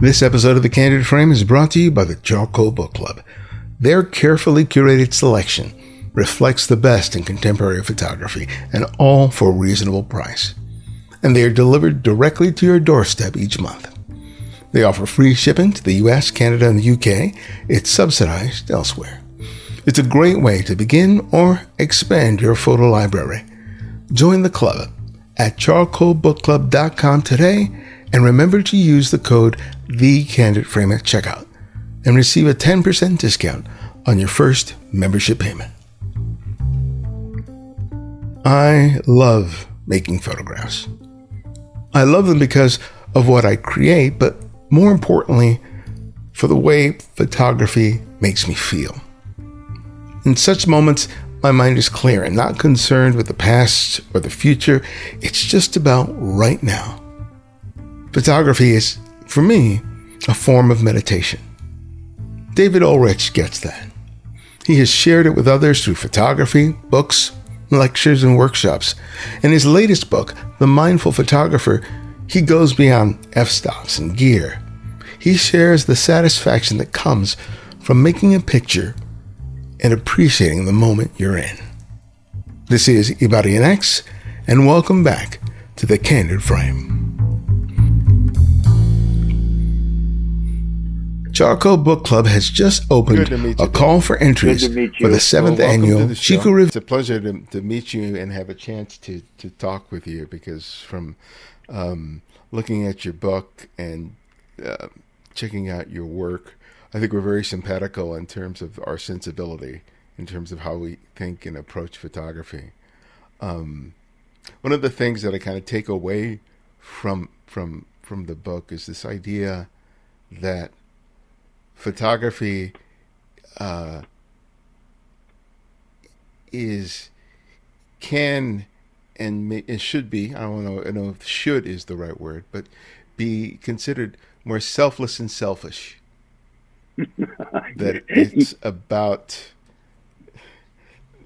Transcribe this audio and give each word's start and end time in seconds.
This 0.00 0.22
episode 0.22 0.56
of 0.56 0.62
The 0.62 0.70
Candid 0.70 1.06
Frame 1.06 1.30
is 1.30 1.44
brought 1.44 1.72
to 1.72 1.78
you 1.78 1.90
by 1.90 2.04
the 2.04 2.16
Charcoal 2.16 2.70
Book 2.70 2.94
Club. 2.94 3.22
Their 3.78 4.02
carefully 4.02 4.64
curated 4.64 5.12
selection 5.12 5.74
reflects 6.14 6.66
the 6.66 6.78
best 6.78 7.14
in 7.14 7.22
contemporary 7.22 7.84
photography 7.84 8.48
and 8.72 8.86
all 8.98 9.30
for 9.30 9.50
a 9.50 9.54
reasonable 9.54 10.02
price. 10.02 10.54
And 11.22 11.36
they 11.36 11.42
are 11.42 11.50
delivered 11.50 12.02
directly 12.02 12.50
to 12.50 12.64
your 12.64 12.80
doorstep 12.80 13.36
each 13.36 13.60
month. 13.60 13.94
They 14.72 14.84
offer 14.84 15.04
free 15.04 15.34
shipping 15.34 15.70
to 15.74 15.84
the 15.84 15.96
US, 16.06 16.30
Canada, 16.30 16.66
and 16.66 16.80
the 16.80 16.92
UK. 16.92 17.38
It's 17.68 17.90
subsidized 17.90 18.70
elsewhere. 18.70 19.20
It's 19.84 19.98
a 19.98 20.02
great 20.02 20.40
way 20.40 20.62
to 20.62 20.74
begin 20.74 21.28
or 21.30 21.60
expand 21.78 22.40
your 22.40 22.54
photo 22.54 22.88
library. 22.88 23.44
Join 24.14 24.40
the 24.44 24.48
club 24.48 24.92
at 25.36 25.58
charcoalbookclub.com 25.58 27.20
today 27.20 27.68
and 28.12 28.24
remember 28.24 28.62
to 28.62 28.76
use 28.76 29.10
the 29.10 29.18
code 29.18 29.56
TheCandidFrame 29.88 30.94
at 30.94 31.04
checkout 31.04 31.46
and 32.04 32.16
receive 32.16 32.46
a 32.46 32.54
10% 32.54 33.18
discount 33.18 33.66
on 34.06 34.18
your 34.18 34.28
first 34.28 34.74
membership 34.92 35.38
payment. 35.38 35.72
I 38.44 39.00
love 39.06 39.66
making 39.86 40.20
photographs. 40.20 40.88
I 41.92 42.04
love 42.04 42.26
them 42.26 42.38
because 42.38 42.78
of 43.14 43.28
what 43.28 43.44
I 43.44 43.56
create, 43.56 44.18
but 44.18 44.36
more 44.70 44.92
importantly, 44.92 45.60
for 46.32 46.46
the 46.46 46.56
way 46.56 46.92
photography 47.14 48.00
makes 48.20 48.48
me 48.48 48.54
feel. 48.54 48.94
In 50.24 50.36
such 50.36 50.66
moments, 50.66 51.08
my 51.42 51.50
mind 51.50 51.78
is 51.78 51.88
clear 51.88 52.22
and 52.22 52.36
not 52.36 52.58
concerned 52.58 53.14
with 53.14 53.26
the 53.26 53.34
past 53.34 54.00
or 54.14 54.20
the 54.20 54.30
future. 54.30 54.82
It's 55.20 55.42
just 55.42 55.76
about 55.76 56.08
right 56.12 56.62
now. 56.62 57.00
Photography 58.12 58.72
is, 58.72 58.98
for 59.26 59.40
me, 59.40 59.80
a 60.26 60.34
form 60.34 60.72
of 60.72 60.82
meditation. 60.82 61.40
David 62.54 62.82
Ulrich 62.82 63.32
gets 63.32 63.60
that. 63.60 63.86
He 64.66 64.78
has 64.80 64.90
shared 64.90 65.26
it 65.26 65.36
with 65.36 65.46
others 65.46 65.84
through 65.84 65.94
photography, 65.94 66.72
books, 66.90 67.30
lectures, 67.70 68.24
and 68.24 68.36
workshops. 68.36 68.96
In 69.44 69.52
his 69.52 69.64
latest 69.64 70.10
book, 70.10 70.34
The 70.58 70.66
Mindful 70.66 71.12
Photographer, 71.12 71.82
he 72.26 72.40
goes 72.40 72.72
beyond 72.72 73.18
f-stops 73.34 73.98
and 73.98 74.16
gear. 74.16 74.60
He 75.20 75.36
shares 75.36 75.84
the 75.84 75.96
satisfaction 75.96 76.78
that 76.78 76.92
comes 76.92 77.36
from 77.78 78.02
making 78.02 78.34
a 78.34 78.40
picture 78.40 78.96
and 79.78 79.92
appreciating 79.92 80.64
the 80.64 80.72
moment 80.72 81.12
you're 81.16 81.38
in. 81.38 81.58
This 82.66 82.88
is 82.88 83.12
Ibarionex, 83.12 84.02
and 84.48 84.66
welcome 84.66 85.04
back 85.04 85.40
to 85.76 85.86
the 85.86 85.98
Candid 85.98 86.42
Frame. 86.42 87.09
Charcoal 91.40 91.78
Book 91.78 92.04
Club 92.04 92.26
has 92.26 92.50
just 92.50 92.84
opened 92.90 93.32
a 93.58 93.66
call 93.66 94.02
for 94.02 94.18
entries 94.18 94.66
for 94.98 95.08
the 95.08 95.18
seventh 95.18 95.58
well, 95.58 95.70
annual 95.70 96.06
the 96.06 96.14
Chico 96.14 96.50
Review. 96.50 96.66
It's 96.66 96.76
a 96.76 96.82
pleasure 96.82 97.18
to, 97.18 97.40
to 97.46 97.62
meet 97.62 97.94
you 97.94 98.14
and 98.14 98.30
have 98.30 98.50
a 98.50 98.54
chance 98.54 98.98
to, 98.98 99.22
to 99.38 99.48
talk 99.48 99.90
with 99.90 100.06
you 100.06 100.26
because 100.26 100.82
from 100.82 101.16
um, 101.70 102.20
looking 102.52 102.86
at 102.86 103.06
your 103.06 103.14
book 103.14 103.70
and 103.78 104.16
uh, 104.62 104.88
checking 105.32 105.70
out 105.70 105.88
your 105.88 106.04
work, 106.04 106.58
I 106.92 107.00
think 107.00 107.14
we're 107.14 107.22
very 107.22 107.42
simpatico 107.42 108.12
in 108.12 108.26
terms 108.26 108.60
of 108.60 108.78
our 108.84 108.98
sensibility, 108.98 109.80
in 110.18 110.26
terms 110.26 110.52
of 110.52 110.58
how 110.58 110.76
we 110.76 110.98
think 111.16 111.46
and 111.46 111.56
approach 111.56 111.96
photography. 111.96 112.72
Um, 113.40 113.94
one 114.60 114.74
of 114.74 114.82
the 114.82 114.90
things 114.90 115.22
that 115.22 115.34
I 115.34 115.38
kind 115.38 115.56
of 115.56 115.64
take 115.64 115.88
away 115.88 116.40
from 116.78 117.30
from 117.46 117.86
from 118.02 118.26
the 118.26 118.34
book 118.34 118.70
is 118.70 118.84
this 118.84 119.06
idea 119.06 119.70
that 120.30 120.72
photography 121.80 122.72
uh, 123.58 124.02
is 126.52 127.08
can 128.00 128.66
and 129.16 129.48
may, 129.48 129.64
it 129.66 129.80
should 129.80 130.10
be 130.10 130.34
I 130.34 130.40
don't 130.40 130.64
know 130.64 130.82
I 130.84 130.90
know 130.90 131.08
if 131.08 131.24
should 131.24 131.66
is 131.66 131.86
the 131.86 131.96
right 131.96 132.20
word, 132.20 132.44
but 132.52 132.66
be 133.16 133.58
considered 133.62 134.16
more 134.44 134.60
selfless 134.60 135.18
and 135.18 135.30
selfish. 135.30 135.98
That 137.76 138.04
it's 138.08 138.54
about 138.62 139.52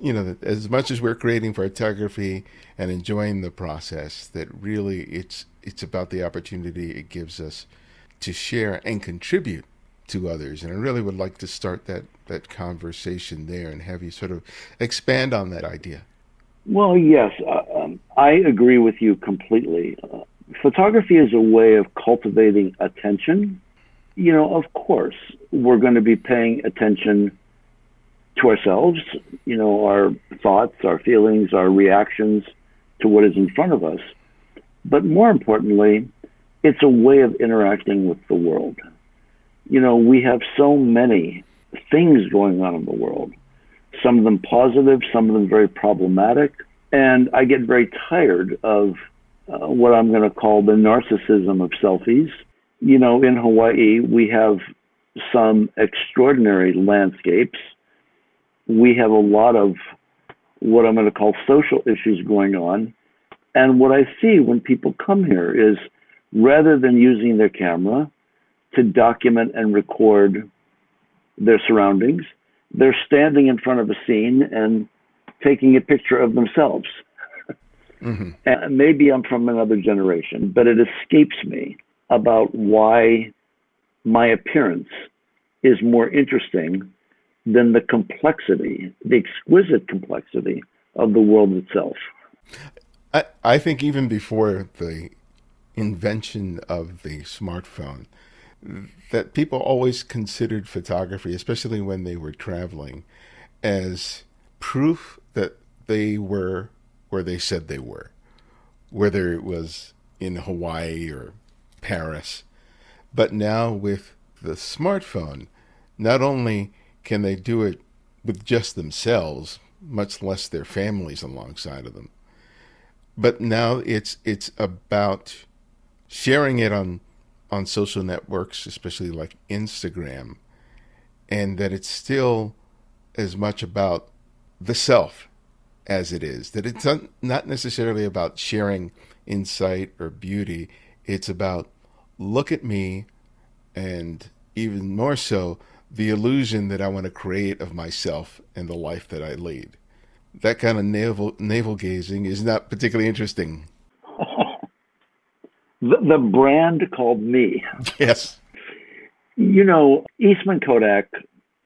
you 0.01 0.13
know 0.13 0.37
as 0.43 0.69
much 0.71 0.91
as 0.91 1.01
we're 1.01 1.15
creating 1.17 1.55
photography 1.55 2.45
and 2.79 2.91
enjoying 2.91 3.41
the 3.41 3.51
process 3.51 4.29
that 4.29 4.49
really 4.63 5.03
it's 5.05 5.47
it's 5.63 5.83
about 5.83 6.11
the 6.11 6.23
opportunity 6.23 6.93
it 6.93 7.09
gives 7.09 7.41
us 7.41 7.67
to 8.21 8.33
share 8.33 8.81
and 8.85 9.03
contribute 9.03 9.65
to 10.07 10.29
others 10.29 10.63
and 10.63 10.73
i 10.73 10.77
really 10.77 11.01
would 11.01 11.17
like 11.17 11.39
to 11.39 11.47
start 11.47 11.87
that 11.87 12.05
that 12.27 12.49
conversation 12.49 13.47
there 13.47 13.71
and 13.71 13.83
have 13.83 14.03
you 14.03 14.11
sort 14.11 14.31
of 14.31 14.43
expand 14.81 15.33
on 15.33 15.51
that 15.51 15.65
idea 15.65 16.03
well 16.67 16.97
yes 16.97 17.33
uh, 17.47 17.63
um, 17.75 17.99
i 18.17 18.31
agree 18.31 18.79
with 18.79 19.01
you 19.01 19.17
completely 19.17 19.97
uh, 20.13 20.21
photography 20.63 21.17
is 21.17 21.33
a 21.33 21.41
way 21.41 21.75
of 21.75 21.87
cultivating 21.95 22.75
attention 22.81 23.61
you 24.17 24.33
know, 24.33 24.55
of 24.55 24.73
course, 24.75 25.17
we're 25.51 25.79
going 25.79 25.95
to 25.95 26.01
be 26.01 26.17
paying 26.17 26.65
attention 26.65 27.37
to 28.37 28.51
ourselves, 28.51 29.01
you 29.45 29.57
know, 29.57 29.87
our 29.87 30.13
thoughts, 30.43 30.75
our 30.85 30.99
feelings, 30.99 31.53
our 31.53 31.71
reactions 31.71 32.45
to 33.01 33.09
what 33.09 33.25
is 33.25 33.37
in 33.37 33.51
front 33.51 33.73
of 33.73 33.85
us. 33.85 34.01
But 34.85 35.05
more 35.05 35.31
importantly, 35.31 36.09
it's 36.63 36.83
a 36.83 36.89
way 36.89 37.21
of 37.21 37.35
interacting 37.37 38.09
with 38.09 38.19
the 38.29 38.35
world. 38.35 38.77
You 39.69 39.81
know, 39.81 39.97
we 39.97 40.23
have 40.23 40.41
so 40.57 40.77
many 40.77 41.45
things 41.91 42.29
going 42.31 42.63
on 42.63 42.75
in 42.75 42.85
the 42.85 42.93
world, 42.93 43.33
some 44.03 44.19
of 44.19 44.25
them 44.25 44.39
positive, 44.39 45.01
some 45.13 45.29
of 45.29 45.35
them 45.35 45.49
very 45.49 45.69
problematic. 45.69 46.55
And 46.93 47.29
I 47.33 47.45
get 47.45 47.63
very 47.63 47.91
tired 48.09 48.59
of 48.63 48.95
uh, 49.49 49.67
what 49.67 49.95
I'm 49.95 50.11
going 50.11 50.23
to 50.23 50.31
call 50.31 50.63
the 50.63 50.73
narcissism 50.73 51.63
of 51.63 51.71
selfies 51.83 52.31
you 52.85 52.99
know, 52.99 53.23
in 53.23 53.37
Hawaii, 53.37 54.01
we 54.01 54.29
have 54.29 54.59
some 55.33 55.71
extraordinary 55.79 56.75
landscapes. 56.75 57.59
We 58.67 58.95
have 58.97 59.11
a 59.11 59.15
lot 59.15 59.57
of 59.57 59.77
what 60.59 60.85
I'm 60.85 60.95
going 60.95 61.07
to 61.07 61.13
call 61.13 61.35
social 61.47 61.83
issues 61.87 62.23
going 62.27 62.55
on. 62.55 62.93
And 63.55 63.81
what 63.81 63.93
I 63.93 64.03
see 64.21 64.39
when 64.39 64.61
people 64.61 64.95
come 65.05 65.25
here 65.25 65.73
is 65.73 65.79
rather 66.35 66.79
than 66.79 66.99
using 66.99 67.39
their 67.39 67.49
camera 67.49 68.11
to 68.77 68.83
document 68.83 69.53
and 69.55 69.75
record 69.75 70.51
their 71.39 71.61
surroundings, 71.67 72.23
they're 72.73 72.97
standing 73.07 73.49
in 73.49 73.59
front 73.59 73.81
of 73.81 73.91
a 73.91 73.95
scene 74.07 74.43
and 74.43 74.89
taking 75.43 75.77
a 75.77 75.81
picture 75.81 76.19
of 76.19 76.35
themselves. 76.35 76.87
Mm-hmm. 78.03 78.33
And 78.45 78.77
maybe 78.77 79.11
I'm 79.11 79.23
from 79.23 79.49
another 79.49 79.77
generation, 79.77 80.53
but 80.55 80.67
it 80.67 80.77
escapes 80.79 81.37
me 81.47 81.79
about 82.11 82.55
why 82.55 83.33
my 84.05 84.27
appearance 84.27 84.89
is 85.63 85.79
more 85.83 86.11
interesting 86.11 86.93
than 87.47 87.73
the 87.73 87.81
complexity, 87.81 88.95
the 89.05 89.17
exquisite 89.17 89.89
complexity 89.89 90.63
of 90.97 91.15
the 91.15 91.21
world 91.21 91.55
itself. 91.55 91.97
I, 93.13 93.25
I 93.43 93.59
think 93.59 93.83
even 93.83 94.09
before 94.09 94.69
the 94.77 95.09
invention 95.75 96.61
of 96.69 97.03
the 97.03 97.23
smartphone, 97.23 98.07
that 99.11 99.35
people 99.35 99.59
always 99.59 100.03
considered 100.03 100.69
photography, 100.69 101.35
especially 101.35 101.81
when 101.81 102.05
they 102.05 102.17
were 102.17 102.33
traveling, 102.33 103.05
as 103.63 104.25
proof 104.61 105.19
that 105.35 105.57
they 105.87 106.19
were 106.19 106.71
where 107.11 107.23
they 107.23 107.39
said 107.39 107.69
they 107.69 107.79
were, 107.79 108.11
whether 108.91 109.33
it 109.33 109.45
was 109.45 109.93
in 110.19 110.37
Hawaii 110.37 111.11
or 111.11 111.33
Paris. 111.81 112.45
But 113.15 113.33
now 113.33 113.73
with 113.73 114.15
the 114.43 114.53
smartphone, 114.53 115.47
not 115.97 116.23
only 116.23 116.73
can 117.05 117.23
they 117.23 117.37
do 117.37 117.63
it 117.63 117.81
with 118.25 118.45
just 118.45 118.75
themselves, 118.75 119.59
much 119.81 120.23
less 120.23 120.49
their 120.49 120.65
families 120.65 121.23
alongside 121.23 121.87
of 121.87 121.95
them, 121.95 122.09
but 123.17 123.41
now 123.41 123.77
it's 123.79 124.17
it's 124.25 124.51
about 124.59 125.45
sharing 126.09 126.59
it 126.59 126.73
on 126.73 127.01
on 127.55 127.67
social 127.67 128.03
networks, 128.03 128.67
especially 128.67 129.11
like 129.11 129.37
Instagram, 129.49 130.37
and 131.29 131.57
that 131.59 131.73
it's 131.73 131.89
still 131.89 132.55
as 133.15 133.37
much 133.37 133.63
about 133.63 134.09
the 134.61 134.75
self 134.75 135.29
as 135.87 136.13
it 136.13 136.23
is. 136.23 136.51
That 136.51 136.67
it's 136.67 136.87
not 137.23 137.47
necessarily 137.47 138.05
about 138.05 138.39
sharing 138.39 138.91
insight 139.27 139.93
or 139.99 140.11
beauty. 140.11 140.69
It's 141.07 141.29
about 141.29 141.69
look 142.19 142.53
at 142.53 142.65
me 142.65 143.07
and 143.75 144.29
even 144.55 144.95
more 144.95 145.17
so 145.17 145.59
the 145.91 146.11
illusion 146.11 146.69
that 146.69 146.81
I 146.81 146.89
want 146.89 147.05
to 147.05 147.11
create 147.11 147.61
of 147.61 147.75
myself 147.75 148.41
and 148.57 148.69
the 148.69 148.75
life 148.75 149.09
that 149.09 149.23
I 149.23 149.35
lead. 149.35 149.77
That 150.35 150.59
kind 150.59 150.79
of 150.79 150.85
navel 150.85 151.37
navel 151.39 151.77
gazing 151.77 152.27
is 152.27 152.43
not 152.43 152.69
particularly 152.69 153.09
interesting. 153.09 153.67
The, 155.85 155.97
the 156.09 156.19
brand 156.19 156.83
called 156.95 157.23
me. 157.23 157.63
Yes. 157.99 158.41
You 159.37 159.65
know, 159.65 160.05
Eastman 160.19 160.61
Kodak, 160.61 161.11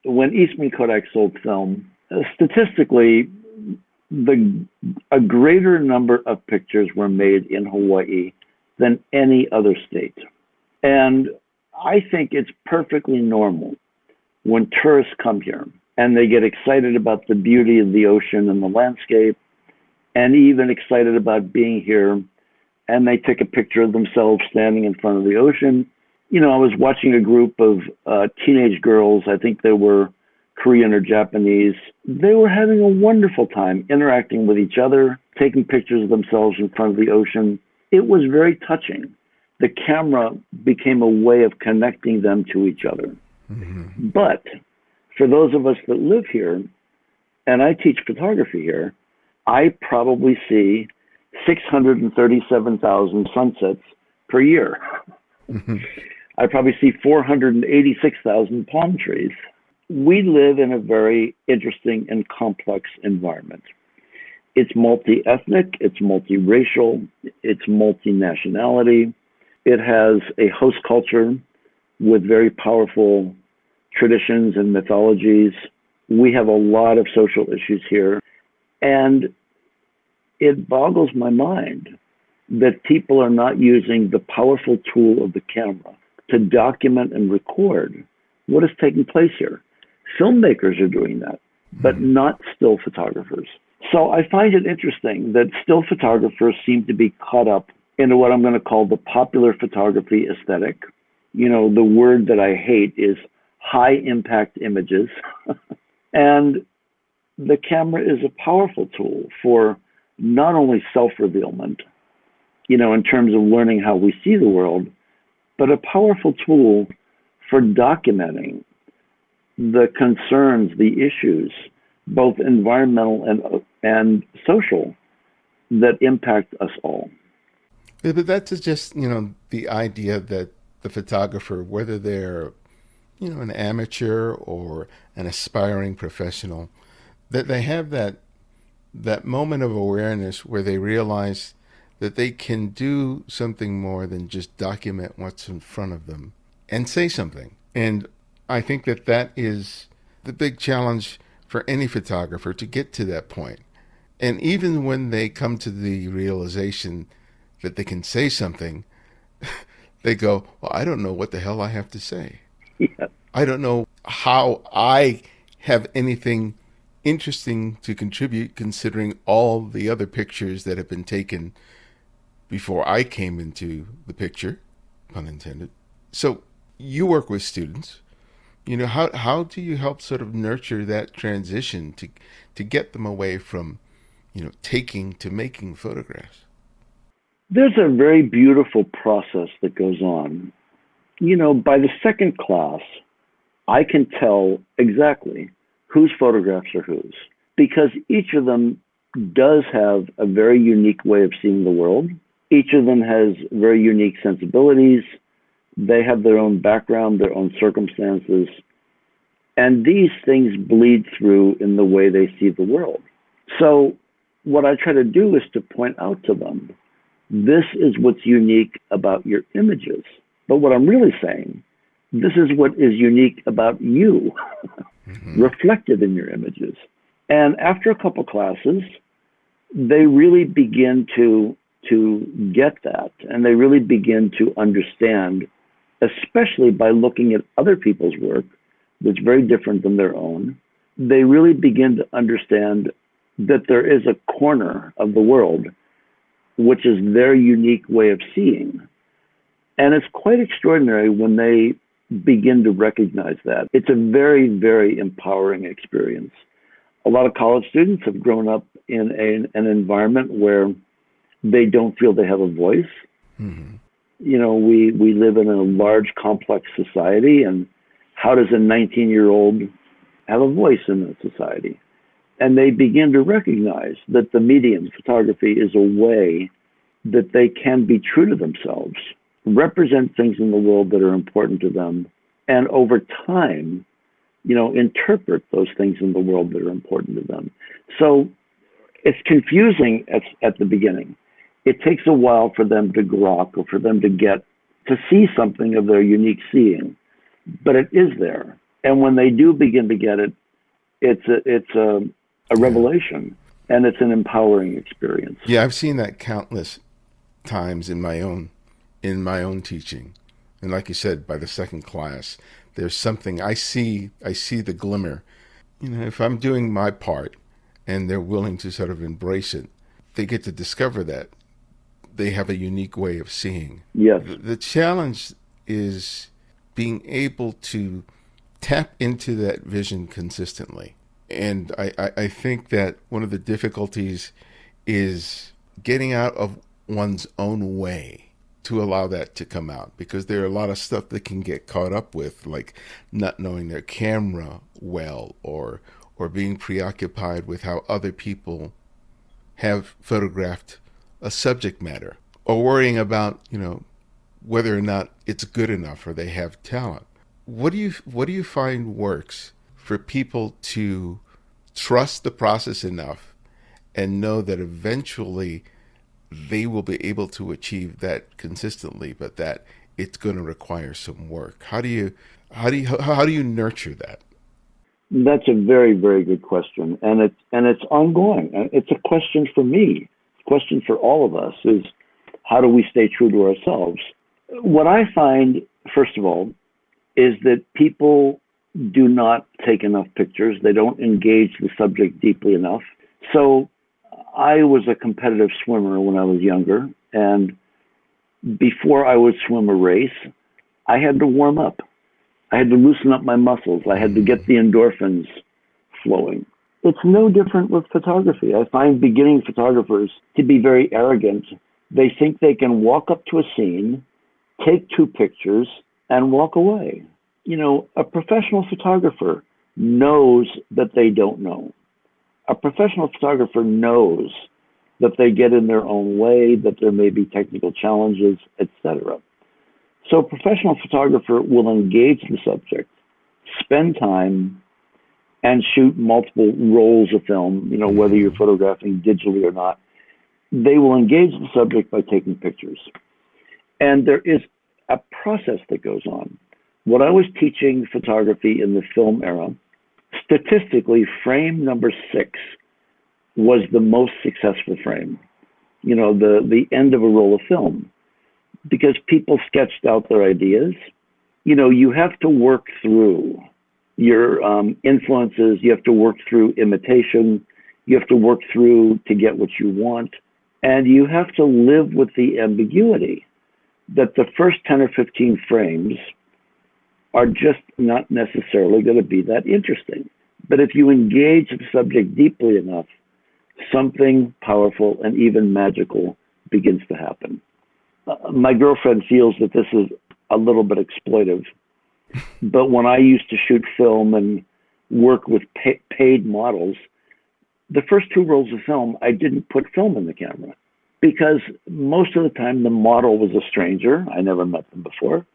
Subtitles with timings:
[0.05, 3.31] when Eastman Kodak sold film, uh, statistically,
[4.11, 4.67] the
[5.13, 8.33] a greater number of pictures were made in Hawaii
[8.79, 10.17] than any other state.
[10.83, 11.29] And
[11.75, 13.75] I think it's perfectly normal
[14.45, 15.67] when tourists come here
[15.99, 19.37] and they get excited about the beauty of the ocean and the landscape
[20.15, 22.23] and even excited about being here
[22.89, 25.89] and they take a picture of themselves standing in front of the ocean.
[26.31, 30.11] You know, I was watching a group of uh, teenage girls, I think they were
[30.57, 31.75] Korean or Japanese.
[32.07, 36.69] They were having a wonderful time interacting with each other, taking pictures of themselves in
[36.71, 37.59] front of the ocean.
[37.91, 39.15] It was very touching.
[39.61, 40.31] The camera
[40.65, 43.15] became a way of connecting them to each other.
[43.51, 44.09] Mm-hmm.
[44.09, 44.43] But
[45.17, 46.63] for those of us that live here,
[47.47, 48.95] and I teach photography here,
[49.47, 50.89] I probably see
[51.47, 53.83] 637,000 sunsets
[54.29, 54.79] per year.
[55.49, 55.77] Mm-hmm.
[56.39, 59.33] I probably see 486,000 palm trees.
[59.89, 63.63] We live in a very interesting and complex environment.
[64.55, 67.07] It's multi ethnic, it's multiracial,
[67.43, 69.15] it's multinationality.
[69.65, 71.35] It has a host culture
[72.01, 73.35] with very powerful
[73.93, 75.53] traditions and mythologies.
[76.09, 78.21] We have a lot of social issues here.
[78.81, 79.35] And
[80.41, 81.89] it boggles my mind
[82.49, 85.97] that people are not using the powerful tool of the camera
[86.31, 88.05] to document and record
[88.47, 89.63] what is taking place here.
[90.19, 91.41] Filmmakers are doing that,
[91.73, 92.15] but mm-hmm.
[92.15, 93.49] not still photographers.
[93.93, 97.69] So I find it interesting that still photographers seem to be caught up
[97.99, 100.83] into what I'm going to call the popular photography aesthetic.
[101.33, 103.17] You know, the word that I hate is
[103.59, 105.09] high impact images.
[106.13, 106.65] and
[107.37, 109.77] the camera is a powerful tool for
[110.19, 111.83] not only self revealment,
[112.69, 114.87] you know, in terms of learning how we see the world,
[115.57, 116.87] but a powerful tool
[117.49, 118.65] for documenting
[119.57, 121.53] the concerns, the issues,
[122.07, 124.95] both environmental and and social,
[125.71, 127.11] that impact us all.
[128.03, 132.53] But that's just you know the idea that the photographer, whether they're
[133.19, 136.71] you know an amateur or an aspiring professional,
[137.31, 138.19] that they have that
[139.05, 141.55] that moment of awareness where they realize
[142.01, 146.33] that they can do something more than just document what's in front of them
[146.69, 147.57] and say something.
[147.75, 148.07] And
[148.49, 149.87] I think that that is
[150.25, 153.61] the big challenge for any photographer to get to that point.
[154.21, 157.07] And even when they come to the realization
[157.63, 158.85] that they can say something,
[160.03, 162.41] they go, Well, I don't know what the hell I have to say.
[162.79, 163.07] Yeah.
[163.35, 165.23] I don't know how I
[165.61, 166.55] have anything
[167.09, 171.53] interesting to contribute considering all the other pictures that have been taken
[172.49, 174.61] before I came into the picture,
[175.13, 175.71] pun intended.
[176.13, 176.43] So
[176.79, 178.01] you work with students.
[178.67, 182.09] You know, how how do you help sort of nurture that transition to
[182.55, 183.79] to get them away from,
[184.35, 186.45] you know, taking to making photographs?
[187.51, 190.53] There's a very beautiful process that goes on.
[191.19, 192.81] You know, by the second class,
[193.67, 195.51] I can tell exactly
[195.89, 197.15] whose photographs are whose
[197.57, 198.81] because each of them
[199.35, 202.09] does have a very unique way of seeing the world.
[202.51, 205.03] Each of them has very unique sensibilities.
[205.77, 208.49] They have their own background, their own circumstances.
[209.57, 213.03] And these things bleed through in the way they see the world.
[213.59, 213.97] So,
[214.45, 216.75] what I try to do is to point out to them
[217.29, 220.05] this is what's unique about your images.
[220.47, 221.63] But what I'm really saying,
[222.13, 224.33] this is what is unique about you.
[225.09, 225.43] mm-hmm.
[225.43, 226.75] reflected in your images.
[227.29, 228.83] And after a couple classes,
[229.75, 231.57] they really begin to
[231.89, 235.47] to get that and they really begin to understand,
[236.03, 238.45] especially by looking at other people's work
[239.01, 240.59] that's very different than their own.
[240.99, 242.91] They really begin to understand
[243.39, 245.67] that there is a corner of the world
[246.59, 248.87] which is their unique way of seeing.
[249.79, 251.75] And it's quite extraordinary when they
[252.25, 253.69] begin to recognize that.
[253.73, 256.33] It's a very, very empowering experience.
[257.05, 260.73] A lot of college students have grown up in a, an environment where
[261.45, 262.91] they don't feel they have a voice.
[263.41, 263.77] Mm-hmm.
[264.21, 267.69] You know, we, we live in a large, complex society, and
[268.15, 269.63] how does a 19 year old
[270.27, 271.79] have a voice in that society?
[272.41, 276.51] And they begin to recognize that the medium, photography, is a way
[277.05, 278.97] that they can be true to themselves
[279.57, 282.07] represent things in the world that are important to them,
[282.47, 283.85] and over time,
[284.45, 287.51] you know, interpret those things in the world that are important to them.
[287.99, 288.29] So
[289.05, 291.17] it's confusing at, at the beginning.
[291.65, 294.45] It takes a while for them to grok or for them to get
[294.87, 296.97] to see something of their unique seeing.
[297.65, 298.57] but it is there.
[298.85, 300.33] And when they do begin to get it,
[301.01, 302.01] it's a, it's a,
[302.51, 303.37] a revelation
[303.69, 305.39] and it's an empowering experience.
[305.47, 306.81] Yeah, I've seen that countless
[307.45, 308.51] times in my own
[309.03, 310.15] in my own teaching.
[310.61, 312.37] And like you said, by the second class,
[312.75, 315.23] there's something I see I see the glimmer.
[315.81, 317.37] You know, if I'm doing my part
[317.87, 319.69] and they're willing to sort of embrace it,
[320.15, 321.29] they get to discover that
[322.15, 323.83] they have a unique way of seeing.
[323.95, 324.23] Yes.
[324.25, 325.33] The, challenge
[325.69, 326.31] is
[326.75, 328.03] being able to
[328.61, 330.97] tap into that vision consistently.
[331.31, 334.33] And I, I, I think that one of the difficulties
[334.85, 335.53] is
[335.83, 338.28] getting out of one's own way
[338.69, 341.41] to allow that to come out because there are a lot of stuff that can
[341.41, 342.75] get caught up with like
[343.11, 345.81] not knowing their camera well or
[346.17, 348.75] or being preoccupied with how other people
[349.57, 350.77] have photographed
[351.23, 353.83] a subject matter or worrying about you know
[354.45, 357.07] whether or not it's good enough or they have talent.
[357.47, 361.21] What do you what do you find works for people to
[361.75, 363.33] trust the process enough
[363.95, 365.65] and know that eventually
[366.31, 369.65] they will be able to achieve that consistently but that
[369.97, 371.65] it's going to require some work.
[371.65, 372.13] How do you
[372.53, 374.21] how do you how do you nurture that?
[375.11, 378.51] That's a very very good question and it's and it's ongoing.
[378.73, 380.09] It's a question for me.
[380.47, 381.85] Question for all of us is
[382.45, 384.01] how do we stay true to ourselves?
[384.49, 385.63] What i find
[385.95, 386.53] first of all
[387.17, 388.41] is that people
[388.93, 390.57] do not take enough pictures.
[390.63, 392.83] They don't engage the subject deeply enough.
[393.33, 393.69] So
[394.37, 397.57] I was a competitive swimmer when I was younger, and
[398.59, 400.11] before I would swim a race,
[400.87, 401.81] I had to warm up.
[402.51, 403.83] I had to loosen up my muscles.
[403.91, 405.27] I had to get the endorphins
[406.03, 406.47] flowing.
[406.83, 408.55] It's no different with photography.
[408.55, 411.45] I find beginning photographers to be very arrogant.
[411.91, 414.05] They think they can walk up to a scene,
[414.65, 415.69] take two pictures,
[416.09, 417.03] and walk away.
[417.45, 419.43] You know, a professional photographer
[419.77, 421.73] knows that they don't know
[422.49, 424.33] a professional photographer knows
[425.01, 429.19] that they get in their own way, that there may be technical challenges, etc.
[430.11, 432.91] So a professional photographer will engage the subject,
[433.61, 434.63] spend time,
[435.43, 438.39] and shoot multiple rolls of film, you know, whether you're mm-hmm.
[438.39, 439.79] photographing digitally or not.
[440.51, 442.79] They will engage the subject by taking pictures.
[443.81, 444.41] And there is
[444.89, 446.39] a process that goes on.
[446.85, 449.55] What I was teaching photography in the film era
[450.25, 452.39] statistically, frame number six
[453.37, 455.19] was the most successful frame.
[455.83, 457.91] You know, the, the end of a roll of film,
[458.69, 460.75] because people sketched out their ideas.
[461.45, 463.41] You know, you have to work through
[463.97, 467.45] your um, influences, you have to work through imitation,
[467.87, 470.11] you have to work through to get what you want,
[470.63, 473.25] and you have to live with the ambiguity
[473.97, 475.95] that the first 10 or 15 frames
[477.15, 480.09] are just not necessarily going to be that interesting.
[480.49, 482.87] But if you engage the subject deeply enough,
[483.73, 486.17] something powerful and even magical
[486.51, 487.41] begins to happen.
[488.07, 489.89] Uh, my girlfriend feels that this is
[490.31, 491.45] a little bit exploitive,
[492.43, 494.45] but when I used to shoot film and
[494.91, 496.77] work with pay- paid models,
[497.69, 500.55] the first two rolls of film, I didn't put film in the camera
[501.01, 504.07] because most of the time the model was a stranger.
[504.11, 505.27] I never met them before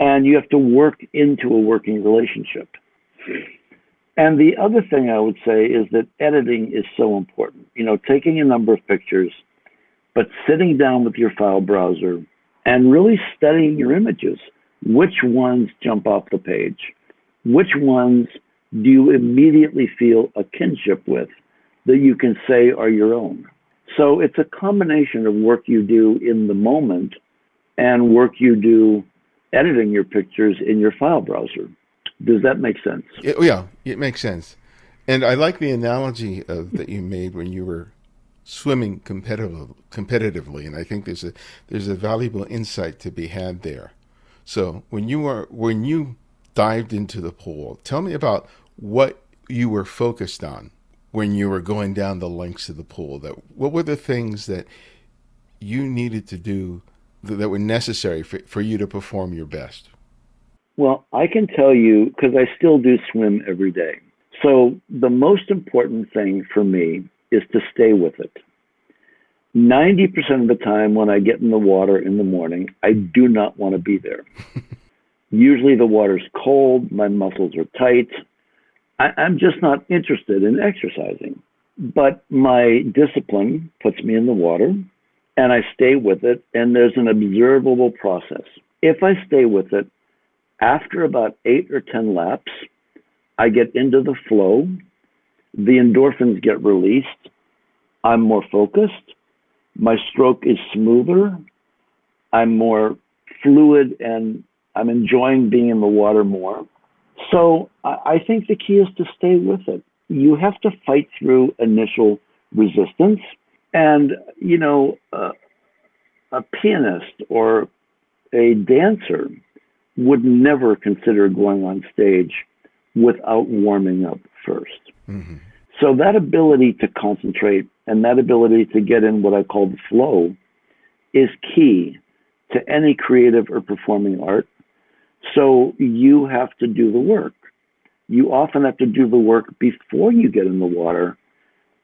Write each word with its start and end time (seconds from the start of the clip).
and 0.00 0.26
you 0.26 0.34
have 0.34 0.48
to 0.48 0.58
work 0.58 1.00
into 1.12 1.48
a 1.48 1.60
working 1.60 2.02
relationship. 2.02 2.68
And 4.16 4.40
the 4.40 4.56
other 4.60 4.82
thing 4.90 5.10
I 5.10 5.20
would 5.20 5.36
say 5.46 5.66
is 5.66 5.86
that 5.92 6.08
editing 6.18 6.72
is 6.74 6.84
so 6.96 7.16
important. 7.16 7.68
You 7.74 7.84
know, 7.84 7.96
taking 7.96 8.40
a 8.40 8.44
number 8.44 8.72
of 8.72 8.84
pictures, 8.88 9.32
but 10.14 10.26
sitting 10.48 10.76
down 10.76 11.04
with 11.04 11.14
your 11.14 11.30
file 11.38 11.60
browser 11.60 12.22
and 12.66 12.90
really 12.90 13.20
studying 13.36 13.78
your 13.78 13.96
images. 13.96 14.38
Which 14.84 15.22
ones 15.22 15.68
jump 15.82 16.06
off 16.06 16.24
the 16.30 16.38
page? 16.38 16.78
Which 17.44 17.74
ones 17.76 18.28
do 18.72 18.88
you 18.88 19.10
immediately 19.10 19.90
feel 19.98 20.30
a 20.36 20.44
kinship 20.44 21.02
with 21.06 21.28
that 21.86 21.98
you 21.98 22.14
can 22.14 22.36
say 22.48 22.70
are 22.70 22.88
your 22.88 23.14
own? 23.14 23.46
So 23.96 24.20
it's 24.20 24.38
a 24.38 24.44
combination 24.44 25.26
of 25.26 25.34
work 25.34 25.62
you 25.66 25.82
do 25.82 26.18
in 26.22 26.48
the 26.48 26.54
moment 26.54 27.14
and 27.76 28.14
work 28.14 28.32
you 28.38 28.56
do 28.56 29.04
editing 29.52 29.90
your 29.90 30.04
pictures 30.04 30.56
in 30.64 30.78
your 30.78 30.92
file 30.92 31.20
browser. 31.20 31.68
Does 32.24 32.42
that 32.42 32.58
make 32.58 32.76
sense? 32.82 33.04
It, 33.22 33.36
oh, 33.38 33.42
yeah, 33.42 33.64
it 33.84 33.98
makes 33.98 34.20
sense. 34.20 34.56
And 35.08 35.24
I 35.24 35.34
like 35.34 35.58
the 35.58 35.70
analogy 35.70 36.44
of, 36.46 36.72
that 36.72 36.88
you 36.88 37.02
made 37.02 37.34
when 37.34 37.52
you 37.52 37.64
were 37.64 37.92
swimming 38.44 39.00
competitive, 39.00 39.74
competitively, 39.90 40.66
and 40.66 40.76
I 40.76 40.84
think 40.84 41.04
there's 41.04 41.24
a 41.24 41.32
there's 41.68 41.88
a 41.88 41.94
valuable 41.94 42.46
insight 42.50 42.98
to 43.00 43.10
be 43.10 43.28
had 43.28 43.62
there. 43.62 43.92
So 44.44 44.82
when 44.90 45.08
you 45.08 45.20
were 45.20 45.46
when 45.50 45.84
you 45.84 46.16
dived 46.54 46.92
into 46.92 47.20
the 47.20 47.32
pool, 47.32 47.78
tell 47.84 48.02
me 48.02 48.12
about 48.12 48.48
what 48.76 49.22
you 49.48 49.68
were 49.68 49.84
focused 49.84 50.44
on 50.44 50.70
when 51.12 51.34
you 51.34 51.48
were 51.48 51.60
going 51.60 51.94
down 51.94 52.18
the 52.18 52.28
lengths 52.28 52.68
of 52.68 52.76
the 52.76 52.84
pool. 52.84 53.18
That 53.18 53.34
what 53.54 53.72
were 53.72 53.82
the 53.82 53.96
things 53.96 54.46
that 54.46 54.66
you 55.60 55.84
needed 55.84 56.26
to 56.28 56.38
do 56.38 56.82
that 57.22 57.48
were 57.48 57.58
necessary 57.58 58.22
for, 58.22 58.38
for 58.40 58.60
you 58.60 58.78
to 58.78 58.86
perform 58.86 59.32
your 59.32 59.46
best? 59.46 59.88
Well, 60.76 61.04
I 61.12 61.26
can 61.26 61.46
tell 61.46 61.74
you 61.74 62.06
because 62.06 62.34
I 62.36 62.48
still 62.56 62.78
do 62.78 62.96
swim 63.12 63.42
every 63.46 63.70
day. 63.70 64.00
So 64.42 64.80
the 64.88 65.10
most 65.10 65.50
important 65.50 66.12
thing 66.12 66.46
for 66.52 66.64
me 66.64 67.08
is 67.30 67.42
to 67.52 67.60
stay 67.72 67.92
with 67.92 68.18
it. 68.18 68.34
90% 69.54 70.42
of 70.42 70.48
the 70.48 70.64
time 70.64 70.94
when 70.94 71.10
I 71.10 71.18
get 71.18 71.40
in 71.40 71.50
the 71.50 71.58
water 71.58 71.98
in 71.98 72.16
the 72.16 72.24
morning, 72.24 72.68
I 72.82 72.92
do 72.92 73.28
not 73.28 73.58
want 73.58 73.74
to 73.74 73.78
be 73.78 73.98
there. 73.98 74.24
Usually 75.30 75.76
the 75.76 75.86
water's 75.86 76.26
cold, 76.34 76.90
my 76.90 77.08
muscles 77.08 77.52
are 77.56 77.64
tight. 77.78 78.08
I, 78.98 79.10
I'm 79.20 79.38
just 79.38 79.60
not 79.60 79.84
interested 79.90 80.42
in 80.42 80.60
exercising. 80.60 81.42
But 81.78 82.24
my 82.30 82.84
discipline 82.94 83.70
puts 83.82 84.02
me 84.02 84.14
in 84.14 84.26
the 84.26 84.32
water 84.32 84.74
and 85.40 85.52
I 85.52 85.60
stay 85.72 85.94
with 85.96 86.22
it, 86.22 86.44
and 86.52 86.76
there's 86.76 86.96
an 86.96 87.08
observable 87.08 87.90
process. 87.92 88.46
If 88.82 89.02
I 89.02 89.12
stay 89.26 89.46
with 89.56 89.72
it, 89.72 89.86
After 90.60 91.04
about 91.04 91.38
eight 91.46 91.70
or 91.70 91.80
10 91.80 92.14
laps, 92.14 92.52
I 93.38 93.48
get 93.48 93.74
into 93.74 94.02
the 94.02 94.14
flow. 94.28 94.68
The 95.54 95.78
endorphins 95.78 96.42
get 96.42 96.62
released. 96.62 97.22
I'm 98.04 98.20
more 98.20 98.44
focused. 98.52 99.14
My 99.74 99.96
stroke 100.10 100.42
is 100.46 100.58
smoother. 100.74 101.38
I'm 102.32 102.56
more 102.58 102.96
fluid 103.42 103.96
and 104.00 104.44
I'm 104.76 104.90
enjoying 104.90 105.48
being 105.48 105.70
in 105.70 105.80
the 105.80 105.86
water 105.86 106.24
more. 106.24 106.66
So 107.30 107.70
I 107.84 108.16
think 108.26 108.46
the 108.46 108.56
key 108.56 108.78
is 108.84 108.88
to 108.98 109.04
stay 109.16 109.36
with 109.36 109.66
it. 109.66 109.82
You 110.08 110.36
have 110.36 110.60
to 110.60 110.70
fight 110.86 111.08
through 111.18 111.54
initial 111.58 112.18
resistance. 112.54 113.20
And, 113.72 114.12
you 114.36 114.58
know, 114.58 114.98
uh, 115.12 115.32
a 116.32 116.42
pianist 116.42 117.14
or 117.28 117.68
a 118.32 118.54
dancer 118.54 119.28
would 119.96 120.24
never 120.24 120.76
consider 120.76 121.28
going 121.28 121.64
on 121.64 121.84
stage 121.92 122.32
without 122.94 123.46
warming 123.48 124.04
up 124.04 124.18
1st 124.46 124.64
mm-hmm. 125.08 125.36
So 125.80 125.96
that 125.96 126.14
ability 126.14 126.74
to 126.74 126.88
concentrate 126.88 127.66
and 127.86 128.04
that 128.04 128.18
ability 128.18 128.66
to 128.66 128.82
get 128.82 129.02
in 129.02 129.22
what 129.22 129.32
I 129.32 129.42
call 129.42 129.66
the 129.66 129.78
flow 129.88 130.36
is 131.14 131.30
key 131.54 131.96
to 132.52 132.58
any 132.68 132.94
creative 132.94 133.46
or 133.48 133.62
performing 133.62 134.20
art. 134.20 134.46
So 135.34 135.72
you 135.78 136.26
have 136.26 136.50
to 136.58 136.66
do 136.66 136.92
the 136.92 136.98
work. 136.98 137.32
You 138.08 138.32
often 138.32 138.64
have 138.64 138.76
to 138.78 138.86
do 138.86 139.08
the 139.08 139.16
work 139.16 139.58
before 139.58 140.12
you 140.12 140.30
get 140.30 140.46
in 140.46 140.58
the 140.58 140.66
water. 140.66 141.16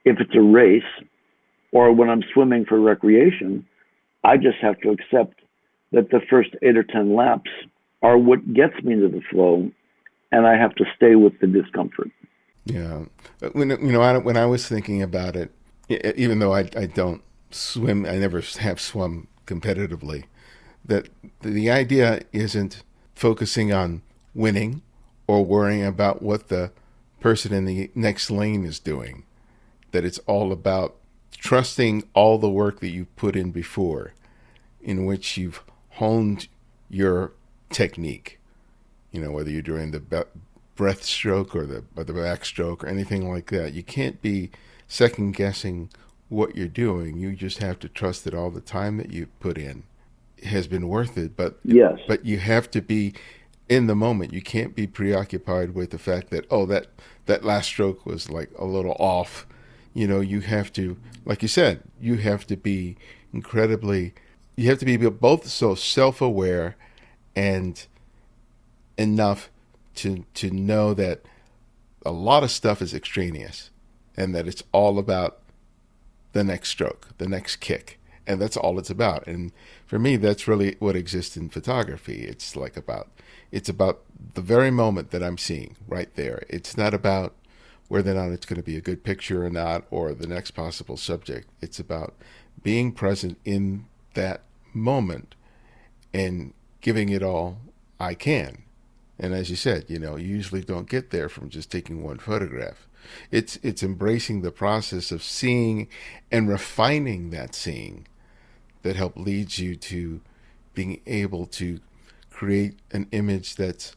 If 0.04 0.20
it's 0.20 0.34
a 0.34 0.42
race 0.42 0.82
or 1.76 1.92
when 1.92 2.08
I'm 2.08 2.22
swimming 2.32 2.64
for 2.64 2.80
recreation, 2.80 3.66
I 4.24 4.38
just 4.38 4.56
have 4.62 4.80
to 4.80 4.88
accept 4.88 5.42
that 5.92 6.10
the 6.10 6.22
first 6.30 6.48
eight 6.62 6.74
or 6.74 6.82
10 6.82 7.14
laps 7.14 7.50
are 8.02 8.16
what 8.16 8.54
gets 8.54 8.82
me 8.82 8.94
into 8.94 9.08
the 9.08 9.20
flow, 9.30 9.70
and 10.32 10.46
I 10.46 10.56
have 10.56 10.74
to 10.76 10.86
stay 10.96 11.16
with 11.16 11.38
the 11.38 11.46
discomfort. 11.46 12.10
Yeah. 12.64 13.04
Uh, 13.42 13.50
when, 13.52 13.68
you 13.68 13.92
know, 13.92 14.00
I, 14.00 14.16
when 14.16 14.38
I 14.38 14.46
was 14.46 14.66
thinking 14.66 15.02
about 15.02 15.36
it, 15.36 15.52
even 16.16 16.38
though 16.38 16.54
I, 16.54 16.60
I 16.74 16.86
don't 16.86 17.20
swim, 17.50 18.06
I 18.06 18.16
never 18.16 18.40
have 18.40 18.80
swum 18.80 19.28
competitively, 19.46 20.24
that 20.82 21.10
the 21.42 21.70
idea 21.70 22.22
isn't 22.32 22.84
focusing 23.14 23.70
on 23.74 24.00
winning 24.34 24.80
or 25.26 25.44
worrying 25.44 25.84
about 25.84 26.22
what 26.22 26.48
the 26.48 26.72
person 27.20 27.52
in 27.52 27.66
the 27.66 27.90
next 27.94 28.30
lane 28.30 28.64
is 28.64 28.78
doing. 28.78 29.24
That 29.92 30.06
it's 30.06 30.20
all 30.20 30.52
about 30.52 30.96
trusting 31.36 32.08
all 32.14 32.38
the 32.38 32.50
work 32.50 32.80
that 32.80 32.88
you've 32.88 33.14
put 33.16 33.36
in 33.36 33.50
before, 33.50 34.12
in 34.80 35.04
which 35.04 35.36
you've 35.36 35.62
honed 35.90 36.48
your 36.88 37.32
technique. 37.70 38.40
You 39.10 39.20
know, 39.22 39.30
whether 39.30 39.50
you're 39.50 39.62
doing 39.62 39.92
the 39.92 40.26
breaststroke 40.76 41.54
or 41.54 41.66
the 41.66 41.84
or 41.96 42.04
the 42.04 42.12
backstroke 42.12 42.84
or 42.84 42.88
anything 42.88 43.30
like 43.30 43.50
that, 43.50 43.72
you 43.72 43.82
can't 43.82 44.20
be 44.20 44.50
second 44.88 45.32
guessing 45.32 45.90
what 46.28 46.56
you're 46.56 46.68
doing. 46.68 47.18
You 47.18 47.34
just 47.34 47.58
have 47.58 47.78
to 47.80 47.88
trust 47.88 48.24
that 48.24 48.34
all 48.34 48.50
the 48.50 48.60
time 48.60 48.96
that 48.98 49.10
you 49.10 49.28
put 49.40 49.58
in 49.58 49.84
has 50.44 50.66
been 50.66 50.88
worth 50.88 51.16
it. 51.16 51.36
But 51.36 51.58
yes, 51.64 51.98
but 52.06 52.24
you 52.24 52.38
have 52.38 52.70
to 52.72 52.82
be 52.82 53.14
in 53.68 53.86
the 53.86 53.96
moment. 53.96 54.32
You 54.32 54.42
can't 54.42 54.74
be 54.74 54.86
preoccupied 54.86 55.74
with 55.74 55.90
the 55.90 55.98
fact 55.98 56.30
that 56.30 56.46
oh 56.50 56.66
that 56.66 56.88
that 57.26 57.44
last 57.44 57.66
stroke 57.66 58.06
was 58.06 58.30
like 58.30 58.50
a 58.58 58.64
little 58.64 58.96
off 58.98 59.46
you 59.96 60.06
know, 60.06 60.20
you 60.20 60.40
have 60.40 60.70
to, 60.74 60.98
like 61.24 61.40
you 61.40 61.48
said, 61.48 61.82
you 61.98 62.18
have 62.18 62.46
to 62.48 62.56
be 62.56 62.98
incredibly, 63.32 64.12
you 64.54 64.68
have 64.68 64.78
to 64.80 64.84
be 64.84 64.98
both 64.98 65.48
so 65.48 65.74
self 65.74 66.20
aware 66.20 66.76
and 67.34 67.86
enough 68.98 69.50
to 69.94 70.26
to 70.34 70.50
know 70.50 70.92
that 70.92 71.22
a 72.04 72.10
lot 72.10 72.44
of 72.44 72.50
stuff 72.50 72.82
is 72.82 72.92
extraneous 72.92 73.70
and 74.18 74.34
that 74.34 74.46
it's 74.46 74.62
all 74.70 74.98
about 74.98 75.38
the 76.32 76.44
next 76.44 76.68
stroke, 76.68 77.08
the 77.16 77.26
next 77.26 77.56
kick. 77.56 77.98
And 78.26 78.38
that's 78.38 78.56
all 78.56 78.78
it's 78.78 78.90
about. 78.90 79.26
And 79.26 79.50
for 79.86 79.98
me, 79.98 80.16
that's 80.16 80.46
really 80.46 80.76
what 80.78 80.94
exists 80.94 81.38
in 81.38 81.48
photography. 81.48 82.24
It's 82.24 82.54
like 82.54 82.76
about, 82.76 83.08
it's 83.50 83.70
about 83.70 84.02
the 84.34 84.42
very 84.42 84.70
moment 84.70 85.10
that 85.12 85.22
I'm 85.22 85.38
seeing 85.38 85.76
right 85.88 86.12
there. 86.16 86.44
It's 86.50 86.76
not 86.76 86.92
about 86.92 87.34
whether 87.88 88.12
or 88.12 88.14
not 88.14 88.32
it's 88.32 88.46
going 88.46 88.60
to 88.60 88.66
be 88.66 88.76
a 88.76 88.80
good 88.80 89.04
picture 89.04 89.44
or 89.44 89.50
not, 89.50 89.84
or 89.90 90.12
the 90.12 90.26
next 90.26 90.52
possible 90.52 90.96
subject. 90.96 91.48
It's 91.60 91.78
about 91.78 92.14
being 92.62 92.92
present 92.92 93.38
in 93.44 93.86
that 94.14 94.42
moment 94.72 95.34
and 96.12 96.52
giving 96.80 97.08
it 97.08 97.22
all 97.22 97.58
I 98.00 98.14
can. 98.14 98.62
And 99.18 99.34
as 99.34 99.48
you 99.48 99.56
said, 99.56 99.86
you 99.88 99.98
know, 99.98 100.16
you 100.16 100.26
usually 100.26 100.62
don't 100.62 100.88
get 100.88 101.10
there 101.10 101.28
from 101.28 101.48
just 101.48 101.70
taking 101.70 102.02
one 102.02 102.18
photograph. 102.18 102.86
It's 103.30 103.56
it's 103.62 103.82
embracing 103.82 104.42
the 104.42 104.50
process 104.50 105.12
of 105.12 105.22
seeing 105.22 105.88
and 106.30 106.48
refining 106.48 107.30
that 107.30 107.54
seeing 107.54 108.06
that 108.82 108.96
help 108.96 109.16
leads 109.16 109.58
you 109.58 109.76
to 109.76 110.20
being 110.74 111.00
able 111.06 111.46
to 111.46 111.80
create 112.30 112.78
an 112.92 113.06
image 113.12 113.56
that's 113.56 113.96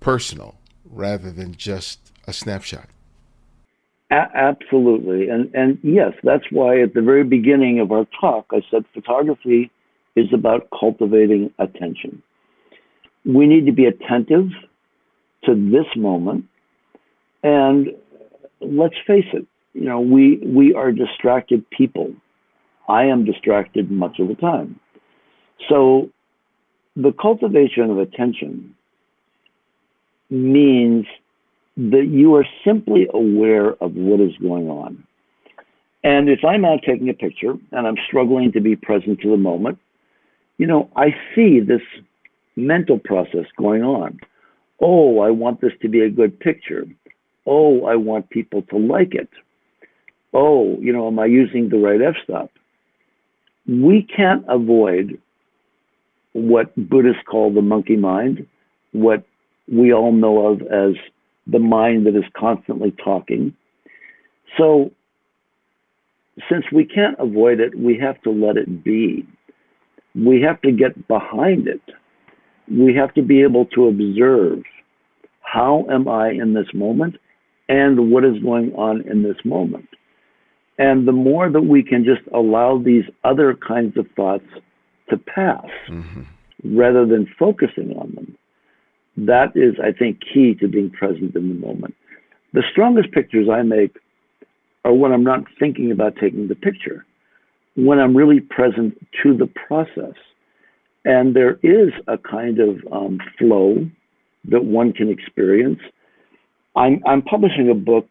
personal 0.00 0.56
rather 0.84 1.32
than 1.32 1.54
just 1.54 2.12
a 2.26 2.32
snapshot. 2.32 2.88
A- 4.10 4.30
absolutely. 4.34 5.28
And, 5.28 5.52
and 5.54 5.78
yes, 5.82 6.12
that's 6.22 6.44
why 6.50 6.80
at 6.80 6.94
the 6.94 7.02
very 7.02 7.24
beginning 7.24 7.80
of 7.80 7.90
our 7.92 8.06
talk, 8.20 8.46
I 8.52 8.62
said 8.70 8.84
photography 8.94 9.70
is 10.14 10.26
about 10.32 10.68
cultivating 10.78 11.52
attention. 11.58 12.22
We 13.24 13.46
need 13.46 13.66
to 13.66 13.72
be 13.72 13.86
attentive 13.86 14.50
to 15.44 15.54
this 15.54 15.86
moment. 15.96 16.44
And 17.42 17.88
let's 18.60 18.94
face 19.06 19.26
it, 19.32 19.46
you 19.74 19.84
know, 19.84 20.00
we, 20.00 20.38
we 20.38 20.74
are 20.74 20.92
distracted 20.92 21.68
people. 21.70 22.14
I 22.88 23.04
am 23.04 23.24
distracted 23.24 23.90
much 23.90 24.18
of 24.20 24.28
the 24.28 24.34
time. 24.34 24.78
So 25.68 26.10
the 26.94 27.12
cultivation 27.12 27.90
of 27.90 27.98
attention 27.98 28.74
means 30.30 31.06
that 31.76 32.08
you 32.10 32.34
are 32.34 32.46
simply 32.64 33.06
aware 33.12 33.72
of 33.82 33.94
what 33.94 34.20
is 34.20 34.36
going 34.40 34.68
on. 34.68 35.04
And 36.02 36.28
if 36.28 36.44
I'm 36.44 36.64
out 36.64 36.80
taking 36.86 37.08
a 37.10 37.14
picture 37.14 37.54
and 37.72 37.86
I'm 37.86 37.96
struggling 38.06 38.52
to 38.52 38.60
be 38.60 38.76
present 38.76 39.20
to 39.20 39.30
the 39.30 39.36
moment, 39.36 39.78
you 40.56 40.66
know, 40.66 40.88
I 40.96 41.14
see 41.34 41.60
this 41.60 41.82
mental 42.54 42.98
process 42.98 43.44
going 43.58 43.82
on. 43.82 44.20
Oh, 44.80 45.20
I 45.20 45.30
want 45.30 45.60
this 45.60 45.72
to 45.82 45.88
be 45.88 46.00
a 46.00 46.10
good 46.10 46.38
picture. 46.38 46.86
Oh, 47.46 47.84
I 47.84 47.96
want 47.96 48.30
people 48.30 48.62
to 48.62 48.78
like 48.78 49.14
it. 49.14 49.28
Oh, 50.32 50.78
you 50.80 50.92
know, 50.92 51.06
am 51.08 51.18
I 51.18 51.26
using 51.26 51.68
the 51.68 51.78
right 51.78 52.00
f 52.00 52.14
stop? 52.24 52.50
We 53.66 54.02
can't 54.02 54.44
avoid 54.48 55.20
what 56.32 56.74
Buddhists 56.76 57.22
call 57.28 57.52
the 57.52 57.62
monkey 57.62 57.96
mind, 57.96 58.46
what 58.92 59.24
we 59.70 59.92
all 59.92 60.12
know 60.12 60.46
of 60.48 60.62
as 60.62 60.94
the 61.46 61.58
mind 61.58 62.06
that 62.06 62.16
is 62.16 62.24
constantly 62.36 62.92
talking. 63.04 63.54
So, 64.56 64.90
since 66.50 66.64
we 66.72 66.84
can't 66.84 67.16
avoid 67.18 67.60
it, 67.60 67.74
we 67.78 67.98
have 67.98 68.20
to 68.22 68.30
let 68.30 68.56
it 68.56 68.84
be. 68.84 69.26
We 70.14 70.42
have 70.42 70.60
to 70.62 70.72
get 70.72 71.08
behind 71.08 71.66
it. 71.66 71.80
We 72.70 72.94
have 72.94 73.14
to 73.14 73.22
be 73.22 73.42
able 73.42 73.66
to 73.66 73.86
observe 73.86 74.62
how 75.40 75.86
am 75.90 76.08
I 76.08 76.30
in 76.30 76.54
this 76.54 76.66
moment 76.74 77.16
and 77.68 78.10
what 78.10 78.24
is 78.24 78.38
going 78.42 78.74
on 78.74 79.02
in 79.08 79.22
this 79.22 79.36
moment. 79.44 79.88
And 80.78 81.08
the 81.08 81.12
more 81.12 81.48
that 81.50 81.62
we 81.62 81.82
can 81.82 82.04
just 82.04 82.22
allow 82.34 82.78
these 82.78 83.04
other 83.24 83.54
kinds 83.54 83.96
of 83.96 84.06
thoughts 84.14 84.46
to 85.08 85.16
pass 85.16 85.64
mm-hmm. 85.88 86.22
rather 86.76 87.06
than 87.06 87.26
focusing 87.38 87.96
on 87.96 88.12
them, 88.14 88.36
that 89.16 89.52
is, 89.56 89.74
I 89.82 89.92
think, 89.92 90.20
key 90.20 90.54
to 90.60 90.68
being 90.68 90.90
present 90.90 91.34
in 91.34 91.48
the 91.48 91.54
moment. 91.54 91.94
The 92.52 92.62
strongest 92.70 93.12
pictures 93.12 93.48
I 93.50 93.62
make 93.62 93.96
are 94.84 94.92
when 94.92 95.12
I'm 95.12 95.24
not 95.24 95.44
thinking 95.58 95.90
about 95.90 96.16
taking 96.16 96.48
the 96.48 96.54
picture, 96.54 97.04
when 97.74 97.98
I'm 97.98 98.16
really 98.16 98.40
present 98.40 98.94
to 99.22 99.36
the 99.36 99.46
process. 99.46 100.14
And 101.04 101.34
there 101.34 101.58
is 101.62 101.92
a 102.08 102.18
kind 102.18 102.58
of 102.60 102.80
um, 102.92 103.18
flow 103.38 103.88
that 104.48 104.64
one 104.64 104.92
can 104.92 105.10
experience. 105.10 105.80
I'm, 106.74 107.02
I'm 107.06 107.22
publishing 107.22 107.70
a 107.70 107.74
book 107.74 108.08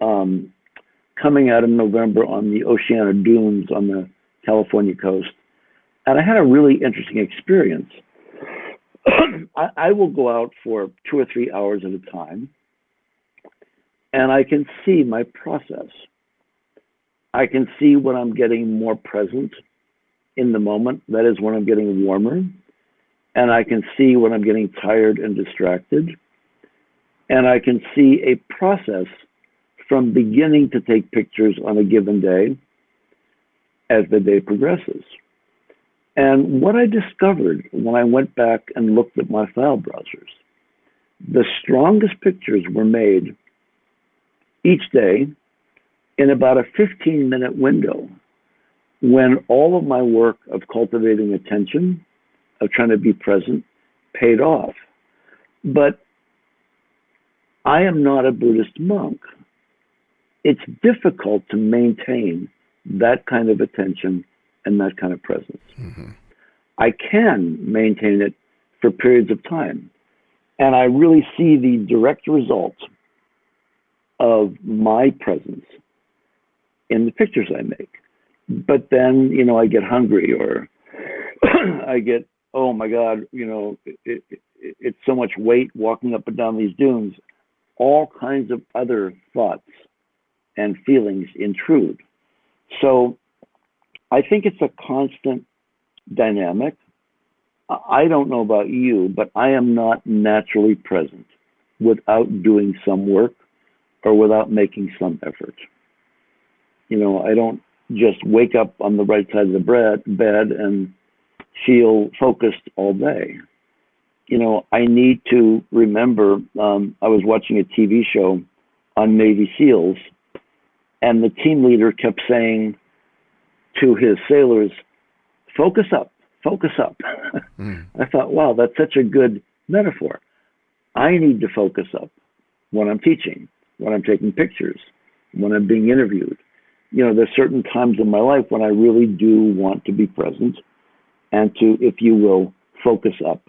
um, 0.00 0.52
coming 1.20 1.50
out 1.50 1.64
in 1.64 1.76
November 1.76 2.24
on 2.24 2.50
the 2.50 2.60
Oceano 2.60 3.24
Dunes 3.24 3.70
on 3.74 3.88
the 3.88 4.08
California 4.44 4.94
coast. 4.94 5.28
And 6.06 6.18
I 6.18 6.22
had 6.22 6.36
a 6.36 6.42
really 6.42 6.74
interesting 6.74 7.18
experience. 7.18 7.90
I, 9.58 9.68
I 9.88 9.92
will 9.92 10.10
go 10.10 10.30
out 10.30 10.52
for 10.64 10.90
two 11.10 11.18
or 11.18 11.26
three 11.32 11.50
hours 11.52 11.82
at 11.84 11.92
a 11.92 12.12
time, 12.12 12.50
and 14.14 14.32
I 14.32 14.44
can 14.44 14.66
see 14.86 15.02
my 15.04 15.24
process. 15.24 15.90
I 17.34 17.46
can 17.46 17.68
see 17.80 17.96
when 17.96 18.16
I'm 18.16 18.34
getting 18.34 18.78
more 18.78 18.96
present 18.96 19.52
in 20.36 20.52
the 20.52 20.60
moment. 20.60 21.02
That 21.08 21.26
is 21.30 21.40
when 21.40 21.54
I'm 21.54 21.66
getting 21.66 22.04
warmer. 22.04 22.42
and 23.34 23.52
I 23.52 23.64
can 23.64 23.82
see 23.96 24.16
when 24.16 24.32
I'm 24.32 24.44
getting 24.44 24.70
tired 24.82 25.18
and 25.18 25.36
distracted. 25.36 26.10
And 27.30 27.46
I 27.48 27.60
can 27.60 27.80
see 27.94 28.22
a 28.26 28.36
process 28.52 29.06
from 29.88 30.12
beginning 30.12 30.70
to 30.72 30.80
take 30.80 31.10
pictures 31.12 31.58
on 31.64 31.78
a 31.78 31.84
given 31.84 32.20
day 32.20 32.58
as 33.90 34.04
the 34.10 34.20
day 34.20 34.40
progresses. 34.40 35.04
And 36.18 36.60
what 36.60 36.74
I 36.74 36.86
discovered 36.86 37.68
when 37.70 37.94
I 37.94 38.02
went 38.02 38.34
back 38.34 38.70
and 38.74 38.96
looked 38.96 39.16
at 39.18 39.30
my 39.30 39.46
file 39.54 39.78
browsers, 39.78 40.26
the 41.20 41.44
strongest 41.62 42.20
pictures 42.20 42.64
were 42.74 42.84
made 42.84 43.36
each 44.64 44.82
day 44.92 45.28
in 46.18 46.30
about 46.30 46.58
a 46.58 46.64
15 46.76 47.30
minute 47.30 47.56
window 47.56 48.10
when 49.00 49.44
all 49.46 49.78
of 49.78 49.84
my 49.84 50.02
work 50.02 50.38
of 50.50 50.62
cultivating 50.72 51.34
attention, 51.34 52.04
of 52.60 52.72
trying 52.72 52.88
to 52.88 52.98
be 52.98 53.12
present, 53.12 53.64
paid 54.12 54.40
off. 54.40 54.74
But 55.62 56.00
I 57.64 57.82
am 57.82 58.02
not 58.02 58.26
a 58.26 58.32
Buddhist 58.32 58.80
monk. 58.80 59.20
It's 60.42 60.60
difficult 60.82 61.44
to 61.50 61.56
maintain 61.56 62.48
that 62.86 63.24
kind 63.26 63.50
of 63.50 63.60
attention 63.60 64.24
and 64.64 64.80
that 64.80 64.96
kind 64.96 65.12
of 65.12 65.22
presence. 65.22 65.62
Mm-hmm. 65.78 66.10
I 66.78 66.92
can 66.92 67.58
maintain 67.60 68.22
it 68.22 68.34
for 68.80 68.90
periods 68.90 69.30
of 69.30 69.42
time. 69.48 69.90
And 70.58 70.74
I 70.74 70.84
really 70.84 71.26
see 71.36 71.56
the 71.56 71.84
direct 71.88 72.26
result 72.26 72.74
of 74.20 74.54
my 74.64 75.10
presence 75.20 75.64
in 76.90 77.06
the 77.06 77.12
pictures 77.12 77.48
I 77.56 77.62
make. 77.62 77.90
But 78.48 78.88
then, 78.90 79.30
you 79.30 79.44
know, 79.44 79.58
I 79.58 79.66
get 79.66 79.82
hungry 79.84 80.32
or 80.32 80.68
I 81.86 82.00
get, 82.00 82.26
oh 82.54 82.72
my 82.72 82.88
God, 82.88 83.26
you 83.30 83.46
know, 83.46 83.76
it, 83.84 84.24
it, 84.30 84.40
it's 84.80 84.98
so 85.06 85.14
much 85.14 85.32
weight 85.36 85.70
walking 85.76 86.14
up 86.14 86.26
and 86.26 86.36
down 86.36 86.56
these 86.56 86.74
dunes. 86.76 87.14
All 87.76 88.10
kinds 88.18 88.50
of 88.50 88.60
other 88.74 89.12
thoughts 89.32 89.68
and 90.56 90.76
feelings 90.84 91.28
intrude. 91.36 91.98
So 92.80 93.16
I 94.10 94.22
think 94.22 94.46
it's 94.46 94.60
a 94.62 94.70
constant 94.86 95.44
dynamic. 96.12 96.76
I 97.68 98.08
don't 98.08 98.30
know 98.30 98.40
about 98.40 98.68
you, 98.68 99.12
but 99.14 99.30
I 99.34 99.50
am 99.50 99.74
not 99.74 100.06
naturally 100.06 100.74
present 100.74 101.26
without 101.80 102.42
doing 102.42 102.74
some 102.84 103.06
work 103.06 103.34
or 104.04 104.14
without 104.14 104.50
making 104.50 104.94
some 104.98 105.18
effort. 105.22 105.54
You 106.88 106.98
know, 106.98 107.22
I 107.22 107.34
don't 107.34 107.60
just 107.92 108.24
wake 108.24 108.54
up 108.54 108.74
on 108.80 108.96
the 108.96 109.04
right 109.04 109.26
side 109.32 109.46
of 109.46 109.52
the 109.52 109.58
bread, 109.58 110.02
bed 110.06 110.50
and 110.50 110.92
feel 111.66 112.10
focused 112.18 112.62
all 112.76 112.94
day. 112.94 113.36
You 114.26 114.38
know, 114.38 114.66
I 114.72 114.86
need 114.86 115.20
to 115.30 115.62
remember 115.70 116.38
um, 116.58 116.96
I 117.02 117.08
was 117.08 117.22
watching 117.24 117.58
a 117.58 117.64
TV 117.64 118.02
show 118.10 118.40
on 118.96 119.16
Navy 119.16 119.50
SEALs, 119.58 119.96
and 121.00 121.22
the 121.22 121.30
team 121.30 121.64
leader 121.64 121.92
kept 121.92 122.20
saying 122.28 122.76
to 123.80 123.94
his 123.94 124.18
sailors, 124.28 124.72
focus 125.56 125.86
up, 125.92 126.12
focus 126.42 126.72
up. 126.78 126.96
Mm. 127.58 127.86
I 128.00 128.06
thought, 128.06 128.32
wow, 128.32 128.54
that's 128.56 128.76
such 128.76 128.96
a 128.96 129.02
good 129.02 129.42
metaphor. 129.68 130.20
I 130.94 131.18
need 131.18 131.40
to 131.40 131.48
focus 131.54 131.86
up 132.00 132.10
when 132.70 132.88
I'm 132.88 132.98
teaching, 132.98 133.48
when 133.78 133.92
I'm 133.92 134.02
taking 134.02 134.32
pictures, 134.32 134.80
when 135.32 135.52
I'm 135.52 135.66
being 135.66 135.88
interviewed. 135.88 136.38
You 136.90 137.04
know, 137.04 137.14
there's 137.14 137.28
certain 137.36 137.62
times 137.62 137.98
in 138.00 138.10
my 138.10 138.20
life 138.20 138.46
when 138.48 138.62
I 138.62 138.68
really 138.68 139.06
do 139.06 139.52
want 139.54 139.84
to 139.84 139.92
be 139.92 140.06
present 140.06 140.56
and 141.32 141.54
to, 141.56 141.76
if 141.80 142.00
you 142.00 142.14
will, 142.14 142.52
focus 142.82 143.14
up. 143.26 143.42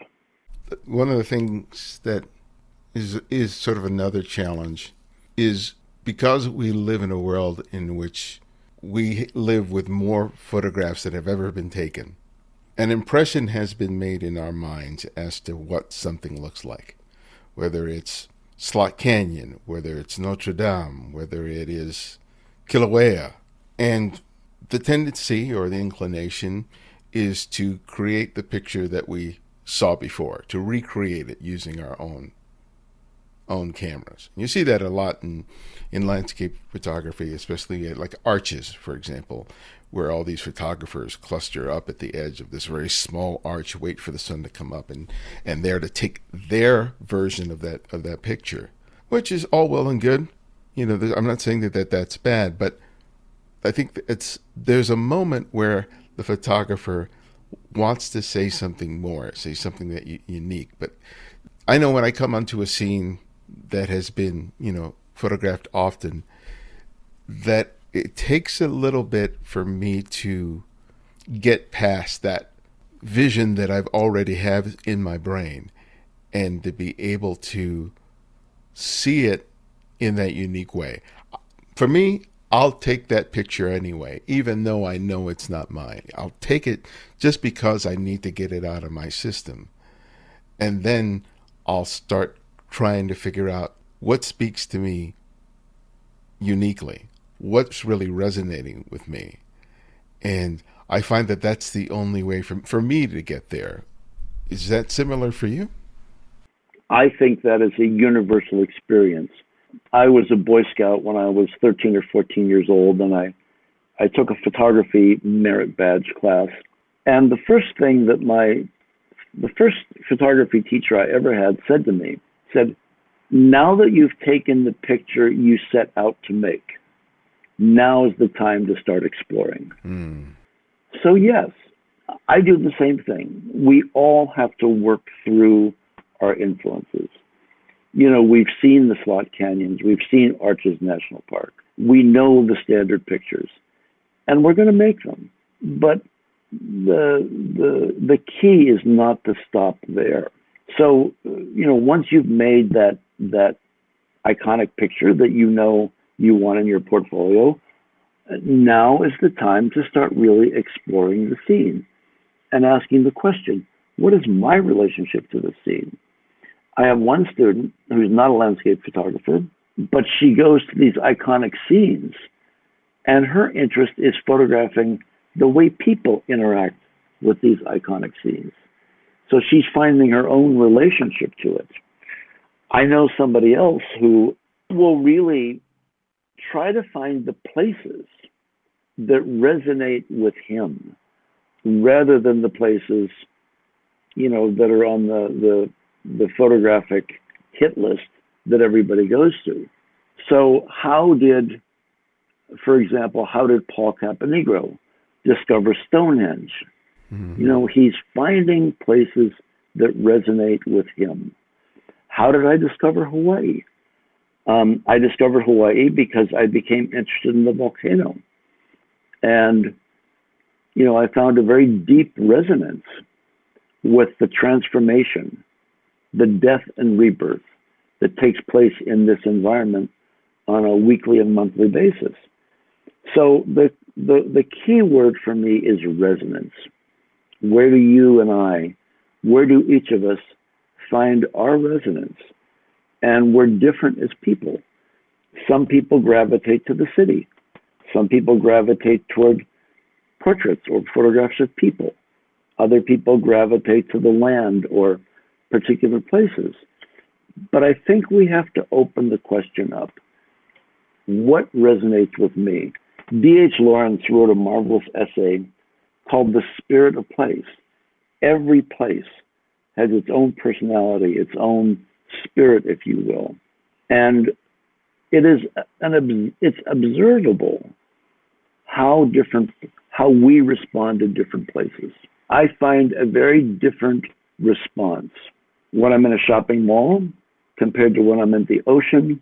One 0.86 1.10
of 1.10 1.18
the 1.18 1.24
things 1.24 2.02
that 2.04 2.26
is 2.94 3.22
is 3.30 3.54
sort 3.54 3.78
of 3.78 3.86
another 3.86 4.22
challenge 4.22 4.94
is 5.38 5.76
because 6.04 6.50
we 6.50 6.72
live 6.72 7.02
in 7.02 7.12
a 7.12 7.20
world 7.20 7.66
in 7.72 7.96
which 7.96 8.42
we 8.82 9.28
live 9.34 9.72
with 9.72 9.90
more 9.90 10.32
photographs 10.36 11.04
that 11.04 11.14
have 11.14 11.28
ever 11.28 11.52
been 11.52 11.70
taken. 11.70 12.16
An 12.78 12.92
impression 12.92 13.50
has 13.50 13.74
been 13.74 14.00
made 14.00 14.24
in 14.24 14.38
our 14.38 14.54
minds 14.54 15.06
as 15.18 15.40
to 15.42 15.56
what 15.56 15.92
something 15.92 16.42
looks 16.42 16.64
like, 16.64 16.98
whether 17.56 17.88
it's 17.88 18.30
Slot 18.56 18.98
Canyon, 18.98 19.60
whether 19.66 19.98
it's 19.98 20.18
Notre 20.18 20.54
Dame, 20.54 21.12
whether 21.12 21.46
it 21.46 21.70
is 21.70 22.20
Kilauea. 22.70 23.34
And 23.78 24.22
the 24.70 24.80
tendency 24.80 25.54
or 25.54 25.70
the 25.70 25.80
inclination 25.80 26.66
is 27.12 27.46
to 27.48 27.80
create 27.86 28.36
the 28.36 28.44
picture 28.44 28.88
that 28.88 29.10
we 29.10 29.40
saw 29.66 29.96
before, 29.96 30.46
to 30.48 30.60
recreate 30.60 31.30
it 31.30 31.42
using 31.42 31.82
our 31.82 32.00
own 32.02 32.32
own 33.50 33.74
cameras. 33.74 34.30
You 34.36 34.48
see 34.48 34.64
that 34.64 34.82
a 34.82 34.90
lot 34.90 35.24
in 35.24 35.46
in 35.92 36.06
landscape 36.06 36.56
photography, 36.70 37.34
especially 37.34 37.92
uh, 37.92 37.96
like 37.96 38.16
arches, 38.24 38.72
for 38.72 38.96
example, 38.96 39.48
where 39.92 40.12
all 40.12 40.24
these 40.24 40.42
photographers 40.42 41.16
cluster 41.16 41.70
up 41.70 41.90
at 41.90 42.00
the 42.00 42.14
edge 42.14 42.40
of 42.40 42.52
this 42.52 42.66
very 42.66 42.90
small 42.90 43.42
arch, 43.44 43.76
wait 43.76 44.00
for 44.00 44.12
the 44.12 44.20
sun 44.20 44.44
to 44.44 44.50
come 44.50 44.72
up, 44.72 44.90
and 44.90 45.12
and 45.44 45.64
there 45.66 45.80
to 45.80 45.90
take 45.90 46.22
their 46.32 46.94
version 47.02 47.52
of 47.52 47.62
that 47.62 47.82
of 47.92 48.04
that 48.04 48.22
picture, 48.22 48.70
which 49.10 49.32
is 49.32 49.46
all 49.46 49.68
well 49.68 49.90
and 49.90 50.02
good. 50.02 50.28
You 50.76 50.86
know, 50.86 51.14
I'm 51.16 51.28
not 51.28 51.42
saying 51.42 51.62
that, 51.62 51.74
that 51.74 51.90
that's 51.90 52.18
bad, 52.18 52.58
but 52.58 52.80
I 53.64 53.72
think 53.72 54.00
it's 54.08 54.40
there's 54.56 54.90
a 54.90 54.96
moment 54.96 55.48
where 55.52 55.88
the 56.16 56.24
photographer 56.24 57.10
wants 57.74 58.10
to 58.12 58.22
say 58.22 58.50
something 58.50 59.02
more, 59.02 59.34
say 59.34 59.54
something 59.54 59.90
that 59.90 60.06
unique. 60.30 60.70
But 60.78 60.96
I 61.68 61.78
know 61.78 61.92
when 61.92 62.06
I 62.06 62.12
come 62.12 62.36
onto 62.36 62.62
a 62.62 62.68
scene 62.68 63.20
that 63.70 63.90
has 63.90 64.10
been, 64.10 64.52
you 64.60 64.72
know, 64.72 64.96
photographed 65.14 65.68
often, 65.74 66.24
that 67.28 67.76
it 67.94 68.16
takes 68.16 68.62
a 68.62 68.68
little 68.68 69.04
bit 69.04 69.38
for 69.44 69.66
me 69.66 70.02
to 70.02 70.64
get 71.40 71.72
past 71.72 72.22
that 72.24 72.52
vision 73.02 73.56
that 73.56 73.70
I've 73.70 73.88
already 73.88 74.36
have 74.36 74.76
in 74.86 75.04
my 75.04 75.18
brain 75.18 75.72
and 76.34 76.64
to 76.64 76.72
be 76.72 77.00
able 77.00 77.36
to 77.36 77.92
see 78.74 79.26
it 79.26 79.48
in 80.00 80.16
that 80.16 80.34
unique 80.34 80.74
way. 80.74 81.02
For 81.76 81.88
me, 81.88 82.24
I'll 82.52 82.72
take 82.72 83.08
that 83.08 83.32
picture 83.32 83.68
anyway, 83.68 84.22
even 84.26 84.64
though 84.64 84.86
I 84.86 84.98
know 84.98 85.30
it's 85.30 85.50
not 85.50 85.70
mine. 85.70 86.08
I'll 86.16 86.34
take 86.42 86.66
it 86.66 86.88
just 87.20 87.42
because 87.42 87.86
I 87.86 87.96
need 87.96 88.24
to 88.24 88.32
get 88.32 88.52
it 88.52 88.66
out 88.66 88.84
of 88.84 88.92
my 88.92 89.10
system. 89.10 89.70
And 90.60 90.84
then 90.84 91.26
I'll 91.68 91.86
start 91.86 92.38
trying 92.70 93.08
to 93.08 93.16
figure 93.16 93.50
out 93.50 93.76
what 94.00 94.24
speaks 94.24 94.66
to 94.68 94.80
me 94.80 95.16
uniquely, 96.40 97.10
what's 97.38 97.84
really 97.84 98.10
resonating 98.10 98.86
with 98.90 99.08
me. 99.08 99.40
And 100.22 100.64
I 100.90 101.02
find 101.02 101.28
that 101.28 101.42
that's 101.42 101.70
the 101.70 101.90
only 101.90 102.24
way 102.24 102.42
for, 102.42 102.62
for 102.66 102.82
me 102.82 103.08
to 103.08 103.22
get 103.22 103.50
there. 103.50 103.84
Is 104.50 104.70
that 104.70 104.92
similar 104.92 105.32
for 105.32 105.48
you? 105.48 105.70
I 106.90 107.10
think 107.10 107.44
that 107.44 107.62
is 107.62 107.72
a 107.80 107.86
universal 107.86 108.64
experience. 108.64 109.32
I 109.94 110.08
was 110.08 110.26
a 110.32 110.36
Boy 110.36 110.64
Scout 110.72 111.04
when 111.04 111.16
I 111.16 111.28
was 111.28 111.50
13 111.62 111.96
or 111.96 112.04
14 112.12 112.48
years 112.48 112.68
old, 112.70 113.00
and 113.00 113.14
I, 113.14 113.34
I 114.00 114.08
took 114.08 114.32
a 114.32 114.36
photography 114.44 115.20
merit 115.24 115.78
badge 115.78 116.12
class. 116.20 116.48
And 117.06 117.32
the 117.32 117.38
first 117.46 117.68
thing 117.78 118.08
that 118.08 118.22
my, 118.22 118.68
the 119.40 119.50
first 119.56 119.78
photography 120.08 120.62
teacher 120.62 120.98
I 121.00 121.08
ever 121.12 121.36
had 121.36 121.60
said 121.68 121.86
to 121.86 121.92
me 121.92 122.20
said, 122.54 122.76
now 123.32 123.76
that 123.76 123.92
you've 123.92 124.18
taken 124.26 124.66
the 124.66 124.72
picture 124.72 125.30
you 125.30 125.60
set 125.72 125.92
out 125.98 126.18
to 126.28 126.34
make, 126.34 126.64
now 127.58 128.06
is 128.06 128.14
the 128.18 128.28
time 128.28 128.66
to 128.68 128.76
start 128.82 129.04
exploring. 129.04 129.72
Mm. 129.86 130.34
So, 131.04 131.16
yes, 131.16 131.50
I 132.28 132.42
do 132.42 132.58
the 132.58 132.72
same 132.80 133.04
thing. 133.04 133.50
We 133.54 133.84
all 133.94 134.32
have 134.36 134.56
to 134.58 134.68
work 134.68 135.02
through 135.24 135.74
our 136.22 136.34
influences. 136.34 137.10
You 137.94 138.10
know, 138.10 138.22
we've 138.22 138.48
seen 138.62 138.90
the 138.90 138.96
slot 139.04 139.28
canyons, 139.36 139.82
we've 139.84 140.06
seen 140.12 140.38
Arches 140.42 140.78
National 140.80 141.24
Park, 141.30 141.54
we 141.78 142.04
know 142.04 142.46
the 142.46 142.56
standard 142.64 143.06
pictures, 143.06 143.50
and 144.28 144.44
we're 144.44 144.54
going 144.54 144.68
to 144.68 144.74
make 144.74 145.02
them. 145.04 145.32
But 145.62 146.02
the 146.52 147.28
the 147.56 147.96
the 148.00 148.18
key 148.18 148.70
is 148.70 148.80
not 148.86 149.24
to 149.26 149.34
stop 149.48 149.78
there. 149.88 150.30
So, 150.78 151.14
you 151.54 151.66
know, 151.66 151.76
once 151.76 152.08
you've 152.12 152.26
made 152.26 152.72
that 152.72 153.00
that 153.20 153.58
iconic 154.26 154.70
picture 154.78 155.14
that 155.14 155.32
you 155.32 155.50
know 155.50 155.92
you 156.18 156.36
want 156.36 156.60
in 156.60 156.66
your 156.66 156.80
portfolio, 156.80 157.60
now 158.44 159.02
is 159.04 159.12
the 159.22 159.30
time 159.30 159.70
to 159.72 159.82
start 159.90 160.12
really 160.16 160.52
exploring 160.54 161.30
the 161.30 161.38
scene 161.48 161.86
and 162.52 162.66
asking 162.66 163.04
the 163.04 163.12
question, 163.12 163.66
what 163.98 164.14
is 164.14 164.22
my 164.28 164.56
relationship 164.56 165.30
to 165.32 165.40
the 165.40 165.54
scene? 165.66 165.98
I 166.78 166.86
have 166.86 167.00
one 167.00 167.28
student 167.34 167.74
who's 167.90 168.10
not 168.10 168.30
a 168.30 168.34
landscape 168.34 168.84
photographer, 168.84 169.40
but 169.78 170.04
she 170.20 170.34
goes 170.34 170.66
to 170.68 170.80
these 170.80 170.94
iconic 170.96 171.54
scenes 171.68 172.14
and 173.06 173.26
her 173.26 173.52
interest 173.52 173.94
is 173.98 174.14
photographing 174.26 175.00
the 175.36 175.48
way 175.48 175.70
people 175.70 176.24
interact 176.28 176.76
with 177.22 177.42
these 177.42 177.58
iconic 177.60 178.12
scenes. 178.24 178.52
So 179.30 179.40
she's 179.50 179.64
finding 179.74 180.12
her 180.12 180.28
own 180.28 180.58
relationship 180.58 181.34
to 181.44 181.56
it. 181.56 181.68
I 182.72 182.84
know 182.84 183.10
somebody 183.18 183.54
else 183.54 183.84
who 184.00 184.36
will 184.70 185.02
really 185.02 185.62
try 186.52 186.72
to 186.72 186.84
find 186.94 187.26
the 187.26 187.36
places 187.54 188.06
that 188.98 189.24
resonate 189.26 190.06
with 190.10 190.34
him 190.48 190.96
rather 191.66 192.20
than 192.20 192.42
the 192.42 192.50
places, 192.50 193.10
you 194.16 194.30
know, 194.30 194.54
that 194.56 194.70
are 194.72 194.86
on 194.86 195.08
the, 195.08 195.28
the, 196.06 196.18
the 196.18 196.28
photographic 196.38 197.22
hit 197.54 197.78
list 197.78 198.02
that 198.46 198.62
everybody 198.62 199.08
goes 199.08 199.34
to. 199.46 199.68
So, 200.30 200.68
how 200.70 201.14
did, 201.14 201.62
for 202.64 202.80
example, 202.80 203.26
how 203.26 203.48
did 203.48 203.68
Paul 203.68 203.94
Caponigro 203.94 204.78
discover 205.26 205.76
Stonehenge? 205.88 206.52
Mm-hmm. 207.14 207.42
You 207.42 207.48
know, 207.48 207.68
he's 207.68 207.94
finding 208.16 208.76
places 208.84 209.32
that 209.76 209.98
resonate 209.98 210.66
with 210.66 210.86
him. 210.96 211.36
How 212.08 212.32
did 212.32 212.46
I 212.46 212.58
discover 212.58 213.06
Hawaii? 213.06 213.64
Um, 214.48 214.84
I 214.88 214.98
discovered 214.98 215.44
Hawaii 215.44 215.90
because 215.90 216.28
I 216.38 216.48
became 216.48 216.86
interested 216.86 217.36
in 217.36 217.46
the 217.46 217.54
volcano. 217.54 218.16
And, 219.22 219.76
you 220.74 220.86
know, 220.86 220.98
I 220.98 221.08
found 221.08 221.38
a 221.38 221.44
very 221.44 221.68
deep 221.68 222.14
resonance 222.18 222.84
with 223.84 224.10
the 224.20 224.28
transformation, 224.28 225.44
the 226.14 226.26
death 226.26 226.64
and 226.78 226.98
rebirth 227.00 227.42
that 228.02 228.18
takes 228.18 228.40
place 228.50 228.74
in 228.86 229.06
this 229.06 229.20
environment 229.26 229.92
on 230.48 230.66
a 230.66 230.76
weekly 230.76 231.20
and 231.20 231.36
monthly 231.36 231.68
basis. 231.68 232.16
So 233.16 233.44
the, 233.46 233.72
the, 233.96 234.24
the 234.34 234.44
key 234.44 234.82
word 234.82 235.16
for 235.24 235.36
me 235.36 235.58
is 235.58 235.80
resonance. 235.86 236.54
Where 237.42 237.70
do 237.70 237.78
you 237.78 238.20
and 238.22 238.32
I, 238.32 238.76
where 239.24 239.46
do 239.46 239.62
each 239.70 239.92
of 239.92 240.04
us 240.04 240.20
find 240.90 241.26
our 241.34 241.58
resonance? 241.58 242.18
And 243.02 243.34
we're 243.34 243.48
different 243.48 244.00
as 244.04 244.10
people. 244.22 244.58
Some 245.48 245.66
people 245.66 246.00
gravitate 246.00 246.66
to 246.66 246.74
the 246.74 246.88
city. 246.98 247.28
Some 247.94 248.10
people 248.10 248.38
gravitate 248.38 249.08
toward 249.10 249.46
portraits 250.22 250.64
or 250.70 250.84
photographs 250.94 251.40
of 251.40 251.56
people. 251.56 251.94
Other 252.58 252.82
people 252.82 253.18
gravitate 253.18 253.90
to 253.92 254.00
the 254.00 254.10
land 254.10 254.68
or 254.70 255.00
particular 255.50 256.02
places. 256.02 256.54
But 257.52 257.64
I 257.64 257.74
think 257.88 258.12
we 258.12 258.28
have 258.28 258.54
to 258.54 258.68
open 258.72 259.10
the 259.10 259.18
question 259.18 259.72
up. 259.72 259.92
What 261.06 261.52
resonates 261.54 262.18
with 262.20 262.36
me? 262.36 262.74
D.H. 263.10 263.54
Lawrence 263.60 264.02
wrote 264.10 264.30
a 264.30 264.36
marvelous 264.36 264.84
essay 264.94 265.46
called 266.10 266.34
The 266.34 266.44
Spirit 266.58 266.98
of 266.98 267.08
Place. 267.10 267.46
Every 268.22 268.62
place 268.62 269.06
has 269.78 269.90
its 269.92 270.08
own 270.14 270.34
personality, 270.34 271.14
its 271.14 271.32
own 271.40 271.86
spirit, 272.24 272.64
if 272.66 272.86
you 272.86 272.98
will. 273.06 273.36
And 273.90 274.30
it 275.12 275.26
is 275.26 275.40
an 275.82 276.34
it's 276.42 276.58
observable 276.68 277.70
how 278.66 279.06
different 279.06 279.52
how 279.90 280.10
we 280.10 280.42
respond 280.42 281.00
to 281.00 281.08
different 281.08 281.52
places. 281.52 281.92
I 282.30 282.44
find 282.60 282.94
a 282.94 283.06
very 283.06 283.42
different 283.42 284.06
response 284.40 285.12
when 285.72 285.92
I'm 285.92 286.06
in 286.06 286.14
a 286.14 286.18
shopping 286.18 286.66
mall 286.66 287.04
compared 287.58 287.96
to 287.96 288.02
when 288.02 288.20
I'm 288.20 288.34
in 288.34 288.46
the 288.46 288.62
ocean. 288.68 289.22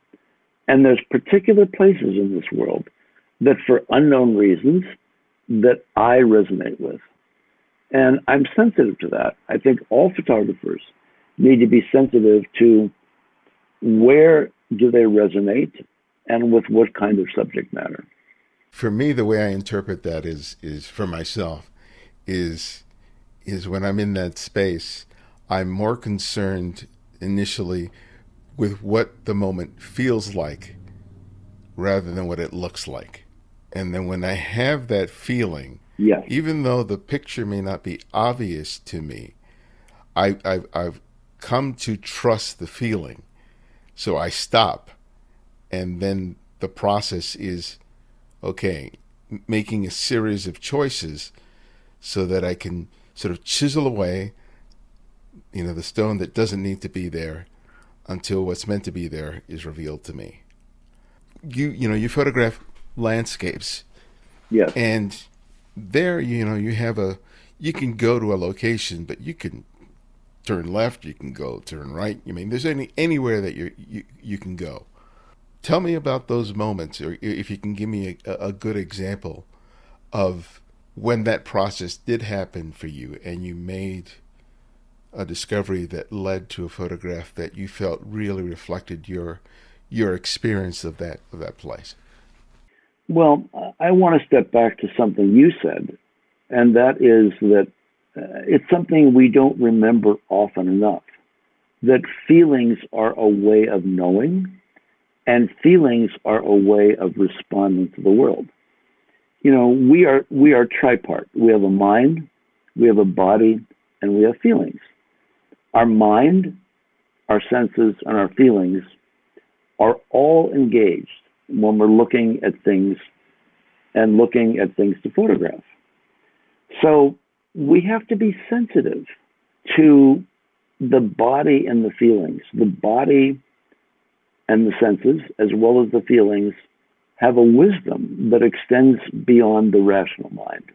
And 0.67 0.83
there's 0.83 0.99
particular 1.09 1.65
places 1.65 2.17
in 2.17 2.35
this 2.35 2.51
world 2.51 2.87
that 3.41 3.55
for 3.65 3.81
unknown 3.89 4.35
reasons 4.35 4.83
that 5.49 5.83
I 5.95 6.17
resonate 6.17 6.79
with. 6.79 6.99
And 7.91 8.19
I'm 8.27 8.45
sensitive 8.55 8.99
to 8.99 9.07
that. 9.09 9.35
I 9.47 9.57
think 9.57 9.79
all 9.89 10.11
photographers 10.15 10.81
need 11.37 11.59
to 11.59 11.67
be 11.67 11.85
sensitive 11.91 12.43
to 12.59 12.91
where 13.81 14.49
do 14.75 14.91
they 14.91 15.03
resonate 15.03 15.85
and 16.27 16.51
with 16.51 16.65
what 16.69 16.93
kind 16.93 17.19
of 17.19 17.27
subject 17.35 17.73
matter. 17.73 18.05
For 18.71 18.91
me, 18.91 19.13
the 19.13 19.25
way 19.25 19.43
I 19.43 19.49
interpret 19.49 20.03
that 20.03 20.25
is 20.25 20.57
is 20.61 20.87
for 20.87 21.07
myself 21.07 21.71
is 22.25 22.83
is 23.45 23.67
when 23.67 23.85
I'm 23.85 23.99
in 23.99 24.13
that 24.13 24.37
space, 24.37 25.05
I'm 25.49 25.69
more 25.69 25.95
concerned 25.95 26.87
initially 27.21 27.89
with 28.57 28.83
what 28.83 29.25
the 29.25 29.33
moment 29.33 29.81
feels 29.81 30.35
like 30.35 30.75
rather 31.77 32.11
than 32.11 32.27
what 32.27 32.39
it 32.39 32.51
looks 32.51 32.87
like. 32.87 33.23
And 33.73 33.93
then 33.93 34.07
when 34.07 34.23
I 34.23 34.33
have 34.33 34.87
that 34.87 35.09
feeling, 35.09 35.79
yes. 35.97 36.23
even 36.27 36.63
though 36.63 36.83
the 36.83 36.97
picture 36.97 37.45
may 37.45 37.61
not 37.61 37.83
be 37.83 38.01
obvious 38.13 38.79
to 38.79 39.01
me, 39.01 39.33
I, 40.15 40.37
I've, 40.43 40.67
I've 40.73 41.01
come 41.39 41.73
to 41.75 41.97
trust 41.97 42.59
the 42.59 42.67
feeling. 42.67 43.23
So 43.95 44.17
I 44.17 44.29
stop. 44.29 44.91
And 45.71 45.99
then 45.99 46.37
the 46.59 46.69
process 46.69 47.35
is 47.35 47.77
okay, 48.43 48.91
making 49.47 49.85
a 49.85 49.91
series 49.91 50.47
of 50.47 50.59
choices 50.59 51.31
so 51.99 52.25
that 52.25 52.43
I 52.43 52.53
can 52.53 52.87
sort 53.15 53.31
of 53.31 53.43
chisel 53.43 53.85
away, 53.87 54.33
you 55.51 55.63
know, 55.63 55.73
the 55.73 55.83
stone 55.83 56.19
that 56.19 56.33
doesn't 56.33 56.61
need 56.61 56.81
to 56.81 56.89
be 56.89 57.09
there 57.09 57.47
until 58.07 58.45
what's 58.45 58.67
meant 58.67 58.85
to 58.85 58.91
be 58.91 59.07
there 59.07 59.41
is 59.47 59.65
revealed 59.65 60.03
to 60.05 60.13
me. 60.13 60.43
You 61.43 61.69
you 61.69 61.87
know 61.87 61.95
you 61.95 62.09
photograph 62.09 62.59
landscapes, 62.97 63.85
yeah, 64.51 64.71
and 64.75 65.23
there 65.77 66.19
you 66.19 66.43
know 66.43 66.55
you 66.55 66.73
have 66.73 66.97
a 66.97 67.19
you 67.59 67.73
can 67.73 67.93
go 67.93 68.19
to 68.19 68.33
a 68.33 68.35
location, 68.35 69.05
but 69.05 69.21
you 69.21 69.33
can 69.33 69.63
turn 70.43 70.71
left, 70.71 71.05
you 71.05 71.13
can 71.13 71.33
go 71.33 71.59
turn 71.59 71.91
right. 71.91 72.21
I 72.27 72.31
mean, 72.31 72.49
there's 72.49 72.65
any 72.65 72.89
anywhere 72.97 73.41
that 73.41 73.55
you 73.55 73.71
you 73.77 74.03
you 74.21 74.37
can 74.37 74.55
go. 74.55 74.85
Tell 75.61 75.79
me 75.79 75.93
about 75.93 76.27
those 76.27 76.53
moments, 76.53 77.01
or 77.01 77.17
if 77.21 77.49
you 77.49 77.57
can 77.57 77.73
give 77.73 77.89
me 77.89 78.17
a, 78.25 78.33
a 78.35 78.53
good 78.53 78.77
example 78.77 79.45
of 80.13 80.61
when 80.95 81.25
that 81.25 81.45
process 81.45 81.97
did 81.97 82.21
happen 82.23 82.71
for 82.71 82.87
you, 82.87 83.19
and 83.23 83.45
you 83.45 83.53
made 83.55 84.11
a 85.13 85.25
discovery 85.25 85.85
that 85.85 86.11
led 86.11 86.49
to 86.49 86.65
a 86.65 86.69
photograph 86.69 87.33
that 87.35 87.57
you 87.57 87.67
felt 87.67 88.01
really 88.03 88.43
reflected 88.43 89.09
your 89.09 89.41
your 89.89 90.13
experience 90.13 90.83
of 90.83 90.97
that 90.97 91.19
of 91.33 91.39
that 91.39 91.57
place? 91.57 91.95
Well, 93.09 93.43
I 93.79 93.91
want 93.91 94.19
to 94.19 94.27
step 94.27 94.51
back 94.51 94.79
to 94.79 94.87
something 94.97 95.31
you 95.31 95.51
said, 95.61 95.97
and 96.49 96.75
that 96.75 96.97
is 97.01 97.31
that 97.41 97.67
uh, 98.17 98.43
it's 98.47 98.69
something 98.69 99.13
we 99.13 99.29
don't 99.29 99.59
remember 99.61 100.15
often 100.29 100.67
enough. 100.67 101.03
That 101.83 102.01
feelings 102.27 102.79
are 102.91 103.17
a 103.17 103.27
way 103.27 103.67
of 103.67 103.85
knowing, 103.85 104.59
and 105.25 105.49
feelings 105.63 106.11
are 106.25 106.39
a 106.39 106.55
way 106.55 106.95
of 106.99 107.13
responding 107.15 107.91
to 107.95 108.01
the 108.01 108.11
world. 108.11 108.47
You 109.41 109.51
know, 109.51 109.67
we 109.67 110.05
are 110.05 110.25
we 110.29 110.53
are 110.53 110.65
tripart. 110.65 111.25
We 111.33 111.51
have 111.51 111.63
a 111.63 111.69
mind, 111.69 112.27
we 112.75 112.87
have 112.87 112.97
a 112.97 113.05
body, 113.05 113.65
and 114.01 114.15
we 114.15 114.23
have 114.23 114.37
feelings 114.41 114.79
our 115.73 115.85
mind, 115.85 116.57
our 117.29 117.41
senses, 117.49 117.95
and 118.05 118.17
our 118.17 118.29
feelings 118.29 118.83
are 119.79 119.97
all 120.09 120.51
engaged 120.53 121.07
when 121.49 121.77
we're 121.77 121.87
looking 121.87 122.39
at 122.43 122.61
things 122.63 122.97
and 123.93 124.17
looking 124.17 124.59
at 124.59 124.75
things 124.75 124.95
to 125.03 125.09
photograph. 125.09 125.63
So 126.81 127.15
we 127.55 127.81
have 127.81 128.07
to 128.07 128.15
be 128.15 128.35
sensitive 128.49 129.05
to 129.75 130.23
the 130.79 130.99
body 130.99 131.65
and 131.67 131.83
the 131.83 131.91
feelings. 131.91 132.41
The 132.53 132.65
body 132.65 133.41
and 134.47 134.67
the 134.67 134.73
senses, 134.79 135.21
as 135.39 135.49
well 135.55 135.83
as 135.83 135.91
the 135.91 136.01
feelings, 136.01 136.53
have 137.15 137.37
a 137.37 137.41
wisdom 137.41 138.29
that 138.31 138.43
extends 138.43 138.99
beyond 139.25 139.73
the 139.73 139.81
rational 139.81 140.29
mind. 140.29 140.65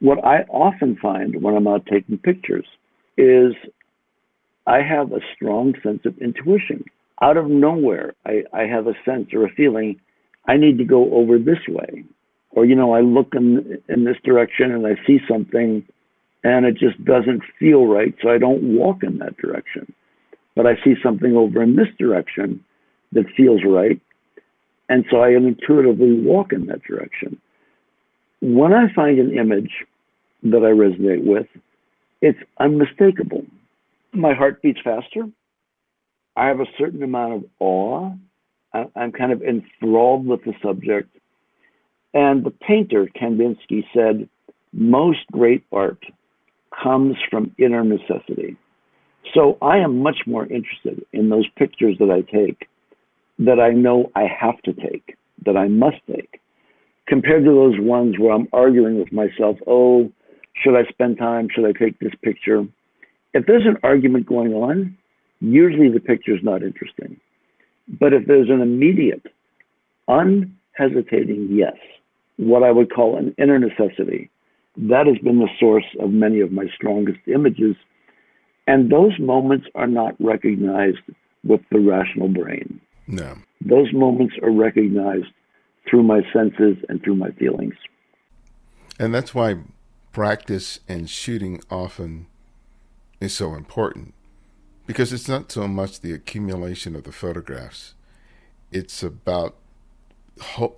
What 0.00 0.24
I 0.24 0.42
often 0.48 0.96
find 0.96 1.42
when 1.42 1.54
I'm 1.54 1.68
out 1.68 1.84
taking 1.86 2.16
pictures 2.16 2.66
is 3.18 3.52
I 4.66 4.80
have 4.80 5.12
a 5.12 5.20
strong 5.34 5.74
sense 5.82 6.00
of 6.06 6.16
intuition. 6.18 6.84
Out 7.20 7.36
of 7.36 7.48
nowhere, 7.48 8.14
I, 8.24 8.44
I 8.54 8.62
have 8.62 8.86
a 8.86 8.94
sense 9.04 9.28
or 9.34 9.44
a 9.44 9.50
feeling 9.50 10.00
I 10.50 10.56
need 10.56 10.78
to 10.78 10.84
go 10.84 11.12
over 11.14 11.38
this 11.38 11.60
way. 11.68 12.04
Or, 12.50 12.64
you 12.64 12.74
know, 12.74 12.92
I 12.92 13.00
look 13.00 13.34
in, 13.34 13.78
in 13.88 14.04
this 14.04 14.16
direction 14.24 14.72
and 14.72 14.86
I 14.86 14.94
see 15.06 15.18
something 15.28 15.84
and 16.42 16.64
it 16.64 16.76
just 16.78 17.02
doesn't 17.04 17.42
feel 17.58 17.86
right, 17.86 18.14
so 18.22 18.30
I 18.30 18.38
don't 18.38 18.74
walk 18.76 19.02
in 19.02 19.18
that 19.18 19.36
direction. 19.36 19.92
But 20.56 20.66
I 20.66 20.74
see 20.82 20.94
something 21.02 21.36
over 21.36 21.62
in 21.62 21.76
this 21.76 21.88
direction 21.98 22.64
that 23.12 23.26
feels 23.36 23.60
right, 23.66 24.00
and 24.88 25.04
so 25.10 25.18
I 25.18 25.28
intuitively 25.30 26.18
walk 26.20 26.52
in 26.52 26.66
that 26.66 26.82
direction. 26.82 27.38
When 28.40 28.72
I 28.72 28.92
find 28.94 29.18
an 29.18 29.36
image 29.38 29.84
that 30.44 30.64
I 30.64 30.72
resonate 30.72 31.24
with, 31.24 31.46
it's 32.22 32.38
unmistakable 32.58 33.44
my 34.12 34.34
heart 34.34 34.62
beats 34.62 34.80
faster. 34.82 35.28
I 36.36 36.46
have 36.46 36.60
a 36.60 36.66
certain 36.78 37.02
amount 37.02 37.32
of 37.34 37.44
awe. 37.58 38.12
I'm 38.72 39.12
kind 39.12 39.32
of 39.32 39.42
enthralled 39.42 40.26
with 40.26 40.44
the 40.44 40.52
subject. 40.62 41.14
And 42.14 42.44
the 42.44 42.50
painter, 42.50 43.08
Kandinsky, 43.20 43.84
said, 43.94 44.28
most 44.72 45.20
great 45.32 45.64
art 45.72 46.04
comes 46.82 47.16
from 47.30 47.54
inner 47.58 47.84
necessity. 47.84 48.56
So 49.34 49.58
I 49.60 49.78
am 49.78 50.02
much 50.02 50.18
more 50.26 50.44
interested 50.44 51.04
in 51.12 51.28
those 51.28 51.48
pictures 51.56 51.96
that 51.98 52.10
I 52.10 52.20
take 52.22 52.68
that 53.40 53.58
I 53.58 53.70
know 53.70 54.10
I 54.14 54.26
have 54.38 54.60
to 54.62 54.72
take, 54.72 55.16
that 55.46 55.56
I 55.56 55.66
must 55.68 55.96
take, 56.06 56.40
compared 57.06 57.44
to 57.44 57.50
those 57.50 57.78
ones 57.78 58.16
where 58.18 58.32
I'm 58.32 58.48
arguing 58.52 58.98
with 58.98 59.12
myself, 59.12 59.56
oh, 59.66 60.12
should 60.62 60.76
I 60.76 60.84
spend 60.90 61.18
time? 61.18 61.48
Should 61.52 61.64
I 61.64 61.72
take 61.72 61.98
this 61.98 62.12
picture? 62.22 62.66
If 63.32 63.46
there's 63.46 63.66
an 63.66 63.78
argument 63.82 64.26
going 64.26 64.52
on, 64.52 64.96
usually 65.40 65.90
the 65.90 66.00
picture 66.00 66.34
is 66.34 66.42
not 66.42 66.62
interesting. 66.62 67.18
But 67.98 68.12
if 68.12 68.26
there's 68.26 68.48
an 68.48 68.60
immediate, 68.60 69.26
unhesitating 70.06 71.48
yes, 71.50 71.76
what 72.36 72.62
I 72.62 72.70
would 72.70 72.92
call 72.92 73.16
an 73.16 73.34
inner 73.36 73.58
necessity, 73.58 74.30
that 74.76 75.06
has 75.06 75.18
been 75.18 75.40
the 75.40 75.48
source 75.58 75.84
of 75.98 76.10
many 76.10 76.40
of 76.40 76.52
my 76.52 76.66
strongest 76.74 77.20
images. 77.26 77.74
And 78.66 78.90
those 78.90 79.18
moments 79.18 79.66
are 79.74 79.88
not 79.88 80.14
recognized 80.20 81.00
with 81.42 81.60
the 81.72 81.80
rational 81.80 82.28
brain. 82.28 82.80
No. 83.06 83.36
Those 83.60 83.92
moments 83.92 84.36
are 84.42 84.52
recognized 84.52 85.26
through 85.88 86.04
my 86.04 86.20
senses 86.32 86.76
and 86.88 87.02
through 87.02 87.16
my 87.16 87.30
feelings. 87.32 87.74
And 88.98 89.12
that's 89.12 89.34
why 89.34 89.56
practice 90.12 90.80
and 90.88 91.10
shooting 91.10 91.60
often 91.70 92.26
is 93.20 93.34
so 93.34 93.54
important 93.54 94.14
because 94.90 95.12
it's 95.12 95.28
not 95.28 95.52
so 95.52 95.68
much 95.68 96.00
the 96.00 96.12
accumulation 96.12 96.96
of 96.96 97.04
the 97.04 97.12
photographs. 97.12 97.94
It's 98.72 99.04
about 99.04 99.54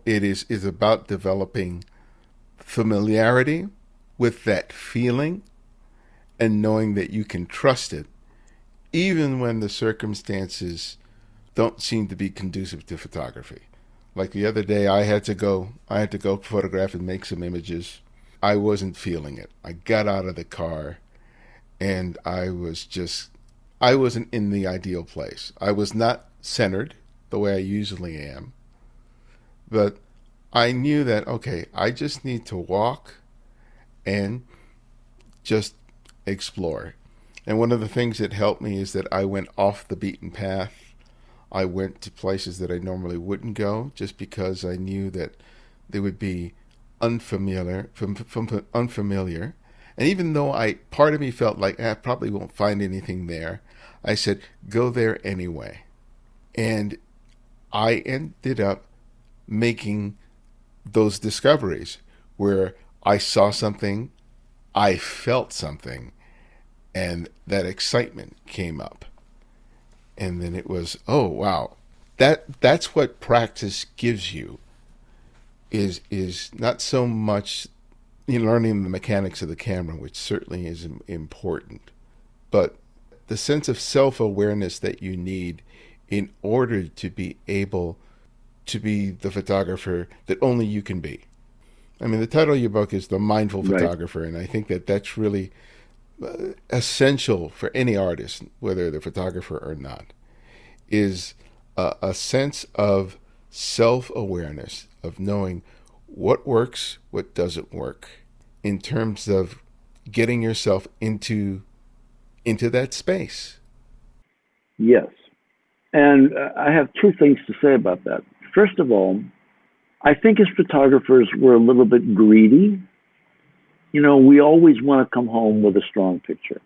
it 0.04 0.22
is 0.22 0.44
is 0.50 0.66
about 0.66 1.08
developing 1.08 1.82
familiarity 2.58 3.68
with 4.18 4.44
that 4.44 4.70
feeling 4.70 5.42
and 6.38 6.60
knowing 6.60 6.92
that 6.92 7.08
you 7.08 7.24
can 7.24 7.46
trust 7.46 7.94
it 7.94 8.04
even 8.92 9.40
when 9.40 9.60
the 9.60 9.70
circumstances 9.70 10.98
don't 11.54 11.80
seem 11.80 12.06
to 12.08 12.14
be 12.14 12.28
conducive 12.28 12.84
to 12.84 12.98
photography. 12.98 13.62
Like 14.14 14.32
the 14.32 14.44
other 14.44 14.62
day 14.62 14.88
i 14.88 15.04
had 15.04 15.24
to 15.24 15.34
go 15.34 15.70
i 15.88 16.00
had 16.00 16.10
to 16.10 16.18
go 16.18 16.36
photograph 16.36 16.92
and 16.92 17.06
make 17.06 17.24
some 17.24 17.42
images. 17.42 18.02
I 18.42 18.56
wasn't 18.56 18.98
feeling 18.98 19.38
it. 19.38 19.50
I 19.64 19.72
got 19.72 20.06
out 20.06 20.26
of 20.26 20.36
the 20.36 20.44
car 20.44 20.98
and 21.80 22.16
I 22.24 22.50
was 22.50 22.84
just, 22.84 23.31
I 23.82 23.96
wasn't 23.96 24.32
in 24.32 24.50
the 24.50 24.64
ideal 24.64 25.02
place. 25.02 25.52
I 25.60 25.72
was 25.72 25.92
not 25.92 26.26
centered 26.40 26.94
the 27.30 27.40
way 27.40 27.54
I 27.54 27.58
usually 27.58 28.16
am. 28.16 28.52
But 29.68 29.96
I 30.52 30.70
knew 30.70 31.02
that, 31.02 31.26
okay, 31.26 31.66
I 31.74 31.90
just 31.90 32.24
need 32.24 32.46
to 32.46 32.56
walk 32.56 33.16
and 34.06 34.46
just 35.42 35.74
explore. 36.26 36.94
And 37.44 37.58
one 37.58 37.72
of 37.72 37.80
the 37.80 37.88
things 37.88 38.18
that 38.18 38.32
helped 38.32 38.62
me 38.62 38.80
is 38.80 38.92
that 38.92 39.08
I 39.10 39.24
went 39.24 39.48
off 39.58 39.88
the 39.88 39.96
beaten 39.96 40.30
path. 40.30 40.94
I 41.50 41.64
went 41.64 42.00
to 42.02 42.10
places 42.12 42.60
that 42.60 42.70
I 42.70 42.78
normally 42.78 43.18
wouldn't 43.18 43.54
go 43.54 43.90
just 43.96 44.16
because 44.16 44.64
I 44.64 44.76
knew 44.76 45.10
that 45.10 45.34
they 45.90 45.98
would 45.98 46.20
be 46.20 46.54
unfamiliar, 47.00 47.90
from, 47.94 48.14
from 48.14 48.64
unfamiliar. 48.72 49.56
And 49.96 50.06
even 50.06 50.34
though 50.34 50.52
I, 50.52 50.74
part 50.90 51.14
of 51.14 51.20
me 51.20 51.32
felt 51.32 51.58
like 51.58 51.80
eh, 51.80 51.90
I 51.90 51.94
probably 51.94 52.30
won't 52.30 52.52
find 52.52 52.80
anything 52.80 53.26
there, 53.26 53.60
I 54.04 54.14
said, 54.14 54.42
go 54.68 54.90
there 54.90 55.24
anyway. 55.24 55.82
And 56.54 56.98
I 57.72 57.96
ended 57.96 58.60
up 58.60 58.84
making 59.46 60.16
those 60.84 61.18
discoveries 61.18 61.98
where 62.36 62.74
I 63.04 63.18
saw 63.18 63.50
something, 63.50 64.10
I 64.74 64.96
felt 64.96 65.52
something, 65.52 66.12
and 66.94 67.28
that 67.46 67.66
excitement 67.66 68.36
came 68.46 68.80
up. 68.80 69.04
And 70.18 70.42
then 70.42 70.54
it 70.54 70.68
was, 70.68 70.98
oh 71.08 71.26
wow, 71.26 71.76
that 72.18 72.60
that's 72.60 72.94
what 72.94 73.20
practice 73.20 73.86
gives 73.96 74.34
you 74.34 74.58
is 75.70 76.00
is 76.10 76.50
not 76.54 76.80
so 76.82 77.06
much 77.06 77.66
in 78.28 78.44
learning 78.44 78.82
the 78.82 78.88
mechanics 78.88 79.42
of 79.42 79.48
the 79.48 79.56
camera, 79.56 79.96
which 79.96 80.16
certainly 80.16 80.66
is 80.66 80.86
important, 81.08 81.90
but 82.50 82.76
the 83.32 83.38
sense 83.38 83.66
of 83.66 83.80
self 83.80 84.20
awareness 84.20 84.78
that 84.78 85.02
you 85.02 85.16
need 85.16 85.62
in 86.10 86.30
order 86.42 86.86
to 86.86 87.08
be 87.08 87.38
able 87.48 87.96
to 88.66 88.78
be 88.78 89.08
the 89.08 89.30
photographer 89.30 90.06
that 90.26 90.36
only 90.42 90.66
you 90.66 90.82
can 90.82 91.00
be. 91.00 91.22
I 91.98 92.08
mean, 92.08 92.20
the 92.20 92.26
title 92.26 92.52
of 92.52 92.60
your 92.60 92.68
book 92.68 92.92
is 92.92 93.08
The 93.08 93.18
Mindful 93.18 93.62
right. 93.62 93.80
Photographer, 93.80 94.22
and 94.22 94.36
I 94.36 94.44
think 94.44 94.68
that 94.68 94.86
that's 94.86 95.16
really 95.16 95.50
uh, 96.22 96.48
essential 96.68 97.48
for 97.48 97.70
any 97.74 97.96
artist, 97.96 98.42
whether 98.60 98.90
they're 98.90 98.98
a 98.98 99.02
photographer 99.02 99.56
or 99.56 99.76
not, 99.76 100.12
is 100.90 101.32
a, 101.78 101.94
a 102.02 102.12
sense 102.12 102.66
of 102.74 103.16
self 103.48 104.10
awareness 104.14 104.88
of 105.02 105.18
knowing 105.18 105.62
what 106.04 106.46
works, 106.46 106.98
what 107.10 107.34
doesn't 107.34 107.72
work 107.72 108.10
in 108.62 108.78
terms 108.78 109.26
of 109.26 109.62
getting 110.10 110.42
yourself 110.42 110.86
into 111.00 111.62
into 112.44 112.70
that 112.70 112.92
space. 112.94 113.58
Yes. 114.78 115.06
And 115.92 116.36
uh, 116.36 116.50
I 116.56 116.72
have 116.72 116.88
two 117.00 117.12
things 117.18 117.38
to 117.46 117.54
say 117.62 117.74
about 117.74 118.04
that. 118.04 118.22
First 118.54 118.78
of 118.78 118.90
all, 118.90 119.22
I 120.02 120.14
think 120.14 120.40
as 120.40 120.46
photographers, 120.56 121.28
we're 121.38 121.54
a 121.54 121.60
little 121.60 121.84
bit 121.84 122.14
greedy. 122.14 122.82
You 123.92 124.00
know, 124.00 124.16
we 124.16 124.40
always 124.40 124.76
want 124.82 125.06
to 125.06 125.14
come 125.14 125.28
home 125.28 125.62
with 125.62 125.76
a 125.76 125.82
strong 125.88 126.20
picture. 126.20 126.60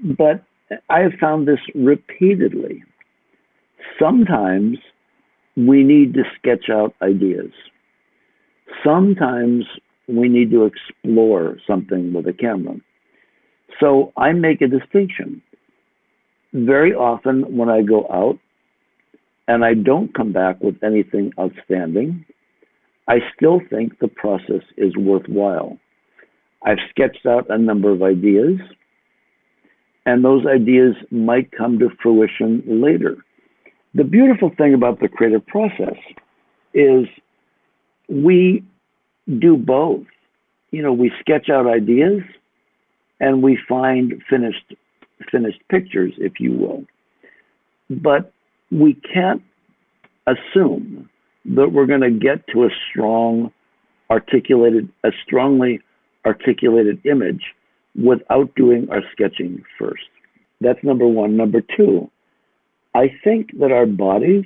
But 0.00 0.44
I 0.90 1.00
have 1.00 1.12
found 1.20 1.48
this 1.48 1.60
repeatedly. 1.74 2.82
Sometimes 3.98 4.78
we 5.56 5.82
need 5.82 6.14
to 6.14 6.24
sketch 6.36 6.68
out 6.70 6.94
ideas. 7.00 7.52
Sometimes 8.84 9.64
we 10.06 10.28
need 10.28 10.50
to 10.50 10.64
explore 10.64 11.56
something 11.66 12.12
with 12.12 12.26
a 12.26 12.32
camera. 12.32 12.76
So 13.80 14.12
I 14.16 14.32
make 14.32 14.60
a 14.60 14.66
distinction. 14.66 15.42
Very 16.52 16.94
often, 16.94 17.56
when 17.56 17.68
I 17.68 17.82
go 17.82 18.06
out 18.10 18.38
and 19.46 19.64
I 19.64 19.74
don't 19.74 20.14
come 20.14 20.32
back 20.32 20.60
with 20.60 20.82
anything 20.82 21.32
outstanding, 21.38 22.24
I 23.06 23.18
still 23.34 23.60
think 23.70 23.98
the 23.98 24.08
process 24.08 24.62
is 24.76 24.96
worthwhile. 24.96 25.78
I've 26.64 26.78
sketched 26.90 27.24
out 27.26 27.46
a 27.48 27.58
number 27.58 27.90
of 27.90 28.02
ideas, 28.02 28.58
and 30.04 30.24
those 30.24 30.44
ideas 30.46 30.94
might 31.10 31.50
come 31.52 31.78
to 31.78 31.88
fruition 32.02 32.62
later. 32.66 33.16
The 33.94 34.04
beautiful 34.04 34.50
thing 34.56 34.74
about 34.74 35.00
the 35.00 35.08
creative 35.08 35.46
process 35.46 35.96
is 36.74 37.06
we 38.08 38.64
do 39.38 39.56
both. 39.56 40.04
You 40.70 40.82
know, 40.82 40.92
we 40.92 41.10
sketch 41.20 41.48
out 41.48 41.66
ideas 41.66 42.22
and 43.20 43.42
we 43.42 43.58
find 43.68 44.22
finished 44.28 44.74
finished 45.30 45.60
pictures, 45.68 46.12
if 46.18 46.38
you 46.38 46.52
will. 46.52 46.84
But 47.90 48.32
we 48.70 48.94
can't 48.94 49.42
assume 50.26 51.08
that 51.44 51.72
we're 51.72 51.86
going 51.86 52.02
to 52.02 52.10
get 52.10 52.46
to 52.48 52.64
a 52.64 52.70
strong 52.90 53.52
articulated 54.10 54.88
a 55.04 55.10
strongly 55.24 55.80
articulated 56.26 57.04
image 57.06 57.54
without 57.96 58.54
doing 58.54 58.88
our 58.90 59.02
sketching 59.12 59.62
first. 59.78 60.04
That's 60.60 60.82
number 60.82 61.06
1. 61.06 61.36
Number 61.36 61.62
2, 61.76 62.10
I 62.94 63.08
think 63.22 63.58
that 63.60 63.72
our 63.72 63.86
bodies 63.86 64.44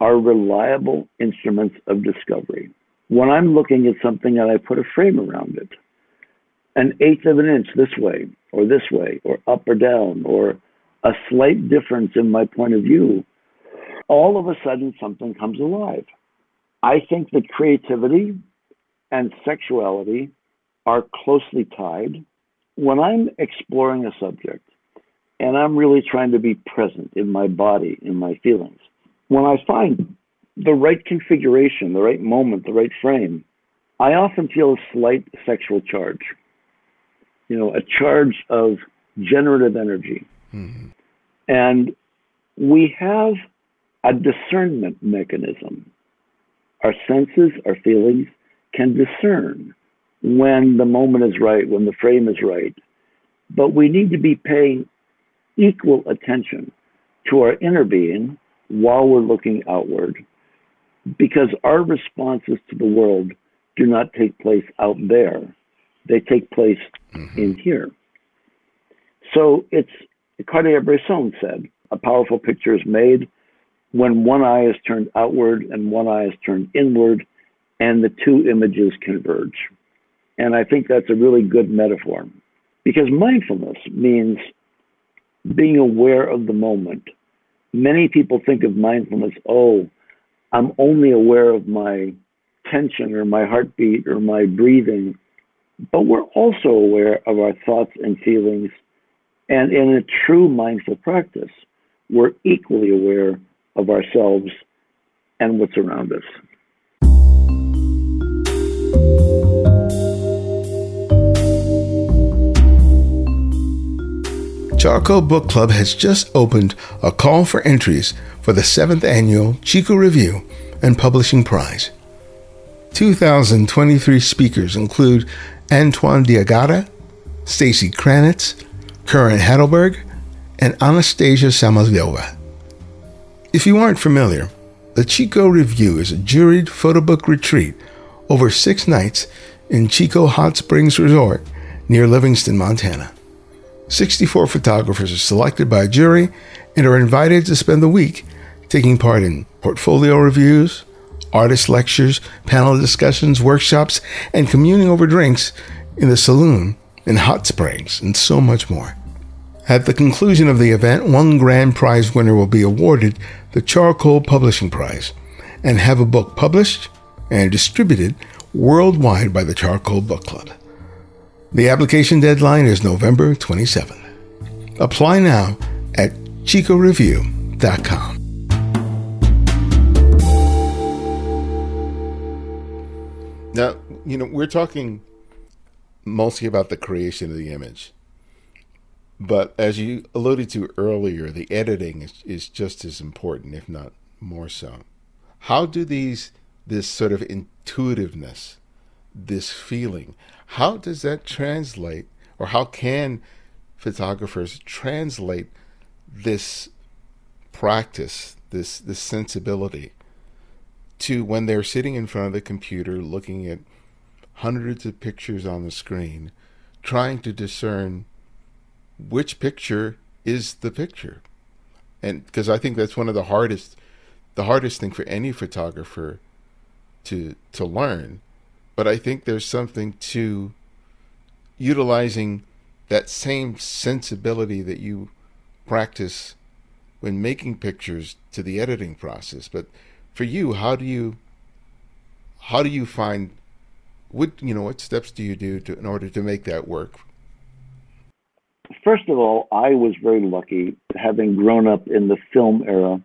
are 0.00 0.16
reliable 0.18 1.08
instruments 1.18 1.76
of 1.86 2.04
discovery. 2.04 2.70
When 3.08 3.30
I'm 3.30 3.54
looking 3.54 3.86
at 3.86 3.94
something 4.02 4.38
and 4.38 4.50
I 4.50 4.58
put 4.58 4.78
a 4.78 4.84
frame 4.94 5.18
around 5.18 5.56
it, 5.56 5.70
an 6.78 6.96
eighth 7.00 7.26
of 7.26 7.40
an 7.40 7.48
inch 7.48 7.66
this 7.74 7.90
way 7.98 8.28
or 8.52 8.64
this 8.64 8.82
way 8.92 9.20
or 9.24 9.38
up 9.52 9.66
or 9.66 9.74
down 9.74 10.22
or 10.24 10.56
a 11.02 11.10
slight 11.28 11.68
difference 11.68 12.12
in 12.14 12.30
my 12.30 12.46
point 12.46 12.72
of 12.72 12.82
view, 12.82 13.24
all 14.06 14.38
of 14.38 14.46
a 14.46 14.54
sudden 14.64 14.94
something 15.00 15.34
comes 15.34 15.58
alive. 15.58 16.04
I 16.84 17.00
think 17.10 17.32
that 17.32 17.48
creativity 17.48 18.38
and 19.10 19.32
sexuality 19.44 20.30
are 20.86 21.04
closely 21.24 21.66
tied. 21.76 22.24
When 22.76 23.00
I'm 23.00 23.30
exploring 23.38 24.06
a 24.06 24.12
subject, 24.20 24.62
and 25.40 25.56
I'm 25.56 25.76
really 25.76 26.02
trying 26.08 26.30
to 26.30 26.38
be 26.38 26.54
present 26.54 27.12
in 27.16 27.28
my 27.30 27.48
body, 27.48 27.98
in 28.02 28.14
my 28.14 28.38
feelings. 28.44 28.78
When 29.26 29.44
I 29.44 29.56
find 29.66 30.16
the 30.56 30.74
right 30.74 31.04
configuration, 31.04 31.92
the 31.92 32.02
right 32.02 32.20
moment, 32.20 32.66
the 32.66 32.72
right 32.72 32.92
frame, 33.02 33.44
I 33.98 34.14
often 34.14 34.48
feel 34.48 34.74
a 34.74 34.92
slight 34.92 35.24
sexual 35.44 35.80
charge. 35.80 36.20
You 37.48 37.58
know, 37.58 37.74
a 37.74 37.80
charge 37.80 38.44
of 38.50 38.78
generative 39.20 39.76
energy. 39.76 40.26
Mm-hmm. 40.54 40.88
And 41.48 41.96
we 42.56 42.94
have 42.98 43.34
a 44.04 44.12
discernment 44.12 44.98
mechanism. 45.02 45.90
Our 46.84 46.94
senses, 47.06 47.52
our 47.66 47.76
feelings 47.76 48.28
can 48.74 48.96
discern 48.96 49.74
when 50.22 50.76
the 50.76 50.84
moment 50.84 51.24
is 51.24 51.40
right, 51.40 51.68
when 51.68 51.86
the 51.86 51.92
frame 52.00 52.28
is 52.28 52.36
right. 52.42 52.74
But 53.50 53.74
we 53.74 53.88
need 53.88 54.10
to 54.10 54.18
be 54.18 54.36
paying 54.36 54.88
equal 55.56 56.02
attention 56.06 56.70
to 57.30 57.42
our 57.42 57.54
inner 57.60 57.84
being 57.84 58.38
while 58.68 59.06
we're 59.06 59.20
looking 59.20 59.62
outward 59.68 60.24
because 61.16 61.48
our 61.64 61.82
responses 61.82 62.58
to 62.70 62.76
the 62.76 62.84
world 62.84 63.32
do 63.76 63.86
not 63.86 64.12
take 64.12 64.38
place 64.38 64.64
out 64.78 64.96
there, 65.08 65.40
they 66.08 66.20
take 66.20 66.50
place 66.50 66.78
mm-hmm. 67.14 67.38
in 67.38 67.58
here. 67.58 67.90
So 69.34 69.64
it's 69.70 69.90
Cartier-Bresson 70.46 71.34
said, 71.40 71.68
a 71.90 71.96
powerful 71.96 72.38
picture 72.38 72.74
is 72.74 72.82
made 72.86 73.28
when 73.92 74.24
one 74.24 74.42
eye 74.42 74.66
is 74.66 74.76
turned 74.86 75.10
outward 75.16 75.62
and 75.62 75.90
one 75.90 76.08
eye 76.08 76.26
is 76.26 76.34
turned 76.44 76.70
inward, 76.74 77.26
and 77.80 78.04
the 78.04 78.12
two 78.24 78.48
images 78.48 78.92
converge. 79.00 79.56
And 80.36 80.54
I 80.54 80.64
think 80.64 80.86
that's 80.88 81.08
a 81.10 81.14
really 81.14 81.42
good 81.42 81.70
metaphor 81.70 82.28
because 82.84 83.10
mindfulness 83.10 83.78
means 83.90 84.38
being 85.54 85.78
aware 85.78 86.24
of 86.24 86.46
the 86.46 86.52
moment. 86.52 87.04
Many 87.72 88.08
people 88.08 88.40
think 88.44 88.64
of 88.64 88.76
mindfulness, 88.76 89.34
oh, 89.48 89.88
I'm 90.52 90.72
only 90.78 91.10
aware 91.10 91.50
of 91.50 91.68
my 91.68 92.12
tension 92.70 93.14
or 93.14 93.24
my 93.24 93.44
heartbeat 93.46 94.06
or 94.06 94.20
my 94.20 94.46
breathing, 94.46 95.18
but 95.92 96.02
we're 96.02 96.22
also 96.22 96.68
aware 96.68 97.20
of 97.26 97.38
our 97.38 97.54
thoughts 97.64 97.92
and 98.02 98.18
feelings. 98.18 98.70
And 99.48 99.72
in 99.72 99.94
a 99.94 100.02
true 100.26 100.48
mindful 100.48 100.96
practice, 100.96 101.50
we're 102.10 102.32
equally 102.44 102.90
aware 102.90 103.40
of 103.76 103.90
ourselves 103.90 104.50
and 105.40 105.58
what's 105.58 105.76
around 105.76 106.12
us. 106.12 106.22
Charcoal 114.78 115.22
Book 115.22 115.48
Club 115.48 115.70
has 115.70 115.92
just 115.94 116.30
opened 116.36 116.76
a 117.02 117.10
call 117.10 117.44
for 117.44 117.62
entries 117.62 118.14
for 118.40 118.52
the 118.52 118.62
seventh 118.62 119.02
annual 119.02 119.54
Chico 119.54 119.94
Review 119.96 120.48
and 120.80 120.96
Publishing 120.96 121.42
Prize. 121.42 121.90
2023 122.92 124.20
speakers 124.20 124.76
include 124.76 125.28
Antoine 125.70 126.22
d'Agata, 126.22 126.88
Stacy 127.44 127.90
Kranitz, 127.90 128.62
Karen 129.06 129.38
Heidelberg, 129.38 129.98
and 130.58 130.76
Anastasia 130.82 131.46
Samoilova. 131.46 132.36
If 133.52 133.66
you 133.66 133.78
aren't 133.78 133.98
familiar, 133.98 134.50
the 134.94 135.04
Chico 135.04 135.46
Review 135.46 135.98
is 135.98 136.12
a 136.12 136.16
juried 136.16 136.68
photo 136.68 137.00
book 137.00 137.28
retreat 137.28 137.74
over 138.28 138.50
six 138.50 138.88
nights 138.88 139.26
in 139.70 139.88
Chico 139.88 140.26
Hot 140.26 140.56
Springs 140.56 140.98
Resort 140.98 141.42
near 141.88 142.06
Livingston, 142.06 142.58
Montana. 142.58 143.12
64 143.88 144.46
photographers 144.46 145.12
are 145.12 145.18
selected 145.18 145.70
by 145.70 145.84
a 145.84 145.88
jury 145.88 146.28
and 146.76 146.86
are 146.86 146.98
invited 146.98 147.46
to 147.46 147.56
spend 147.56 147.82
the 147.82 147.88
week 147.88 148.24
taking 148.68 148.98
part 148.98 149.22
in 149.22 149.46
portfolio 149.62 150.18
reviews, 150.18 150.84
artist 151.32 151.68
lectures, 151.68 152.20
panel 152.46 152.78
discussions, 152.78 153.42
workshops, 153.42 154.00
and 154.32 154.48
communing 154.48 154.88
over 154.88 155.06
drinks 155.06 155.52
in 155.96 156.08
the 156.08 156.16
saloon 156.16 156.76
in 157.06 157.16
Hot 157.16 157.46
Springs, 157.46 158.00
and 158.00 158.16
so 158.16 158.40
much 158.40 158.68
more. 158.68 158.96
At 159.68 159.86
the 159.86 159.94
conclusion 159.94 160.48
of 160.48 160.58
the 160.58 160.70
event, 160.70 161.08
one 161.08 161.36
grand 161.38 161.76
prize 161.76 162.14
winner 162.14 162.34
will 162.34 162.46
be 162.46 162.62
awarded 162.62 163.18
the 163.52 163.60
Charcoal 163.60 164.20
Publishing 164.20 164.70
Prize 164.70 165.12
and 165.62 165.78
have 165.78 166.00
a 166.00 166.06
book 166.06 166.36
published 166.36 166.88
and 167.30 167.50
distributed 167.50 168.14
worldwide 168.54 169.32
by 169.32 169.44
the 169.44 169.54
Charcoal 169.54 170.00
Book 170.00 170.24
Club. 170.24 170.50
The 171.52 171.68
application 171.68 172.20
deadline 172.20 172.66
is 172.66 172.84
November 172.84 173.34
27th. 173.34 174.80
Apply 174.80 175.18
now 175.18 175.58
at 175.94 176.12
chicoreview.com. 176.44 178.17
Now, 183.58 183.74
you 184.06 184.16
know, 184.16 184.24
we're 184.24 184.46
talking 184.46 185.02
mostly 186.04 186.46
about 186.46 186.68
the 186.68 186.76
creation 186.76 187.32
of 187.32 187.36
the 187.36 187.52
image. 187.52 187.92
But 189.18 189.52
as 189.58 189.80
you 189.80 190.04
alluded 190.14 190.48
to 190.50 190.70
earlier, 190.78 191.28
the 191.30 191.50
editing 191.50 192.02
is, 192.02 192.22
is 192.24 192.48
just 192.48 192.84
as 192.84 193.00
important, 193.00 193.56
if 193.56 193.68
not 193.68 193.92
more 194.20 194.48
so. 194.48 194.82
How 195.40 195.66
do 195.66 195.84
these, 195.84 196.30
this 196.68 196.86
sort 196.86 197.10
of 197.10 197.22
intuitiveness, 197.22 198.58
this 199.12 199.50
feeling, 199.50 200.14
how 200.46 200.76
does 200.76 201.02
that 201.02 201.24
translate, 201.24 202.06
or 202.38 202.46
how 202.46 202.64
can 202.64 203.20
photographers 203.76 204.60
translate 204.60 205.48
this 206.06 206.68
practice, 207.50 208.36
this 208.50 208.78
this 208.78 209.00
sensibility, 209.00 209.90
to 211.00 211.24
when 211.24 211.46
they're 211.46 211.62
sitting 211.62 211.94
in 211.94 212.06
front 212.06 212.28
of 212.28 212.32
the 212.32 212.40
computer 212.40 212.96
looking 212.96 213.46
at 213.46 213.60
hundreds 214.34 214.86
of 214.86 215.00
pictures 215.00 215.46
on 215.46 215.64
the 215.64 215.70
screen, 215.70 216.30
trying 216.82 217.18
to 217.20 217.32
discern 217.32 218.04
which 218.98 219.40
picture 219.40 219.96
is 220.24 220.54
the 220.54 220.70
picture, 220.70 221.22
and 222.02 222.26
because 222.26 222.48
I 222.48 222.58
think 222.58 222.76
that's 222.76 222.96
one 222.96 223.08
of 223.08 223.14
the 223.14 223.24
hardest, 223.24 223.76
the 224.34 224.44
hardest 224.44 224.80
thing 224.80 224.90
for 224.90 225.04
any 225.04 225.32
photographer 225.32 226.20
to 227.04 227.34
to 227.52 227.64
learn 227.64 228.20
but 228.78 228.86
I 228.86 228.96
think 228.96 229.24
there's 229.24 229.44
something 229.44 229.94
to 229.94 230.52
utilizing 231.58 232.44
that 232.88 233.10
same 233.10 233.58
sensibility 233.58 234.62
that 234.62 234.78
you 234.78 235.08
practice 235.66 236.36
when 237.00 237.20
making 237.20 237.58
pictures 237.58 238.14
to 238.30 238.40
the 238.40 238.60
editing 238.60 238.94
process. 238.94 239.48
But 239.48 239.66
for 240.14 240.24
you, 240.24 240.54
how 240.54 240.76
do 240.76 240.84
you 240.84 241.16
how 242.40 242.62
do 242.62 242.68
you 242.68 242.86
find 242.86 243.30
what 244.10 244.30
you 244.40 244.54
know 244.54 244.62
what 244.62 244.80
steps 244.80 245.10
do 245.10 245.22
you 245.22 245.36
do 245.36 245.60
to, 245.60 245.78
in 245.78 245.86
order 245.86 246.08
to 246.08 246.22
make 246.22 246.44
that 246.44 246.66
work? 246.66 246.98
First 248.84 249.08
of 249.08 249.18
all, 249.18 249.48
I 249.52 249.70
was 249.70 249.94
very 250.02 250.20
lucky 250.20 250.76
having 250.96 251.36
grown 251.36 251.66
up 251.66 251.86
in 251.88 252.08
the 252.08 252.16
film 252.32 252.64
era. 252.66 253.00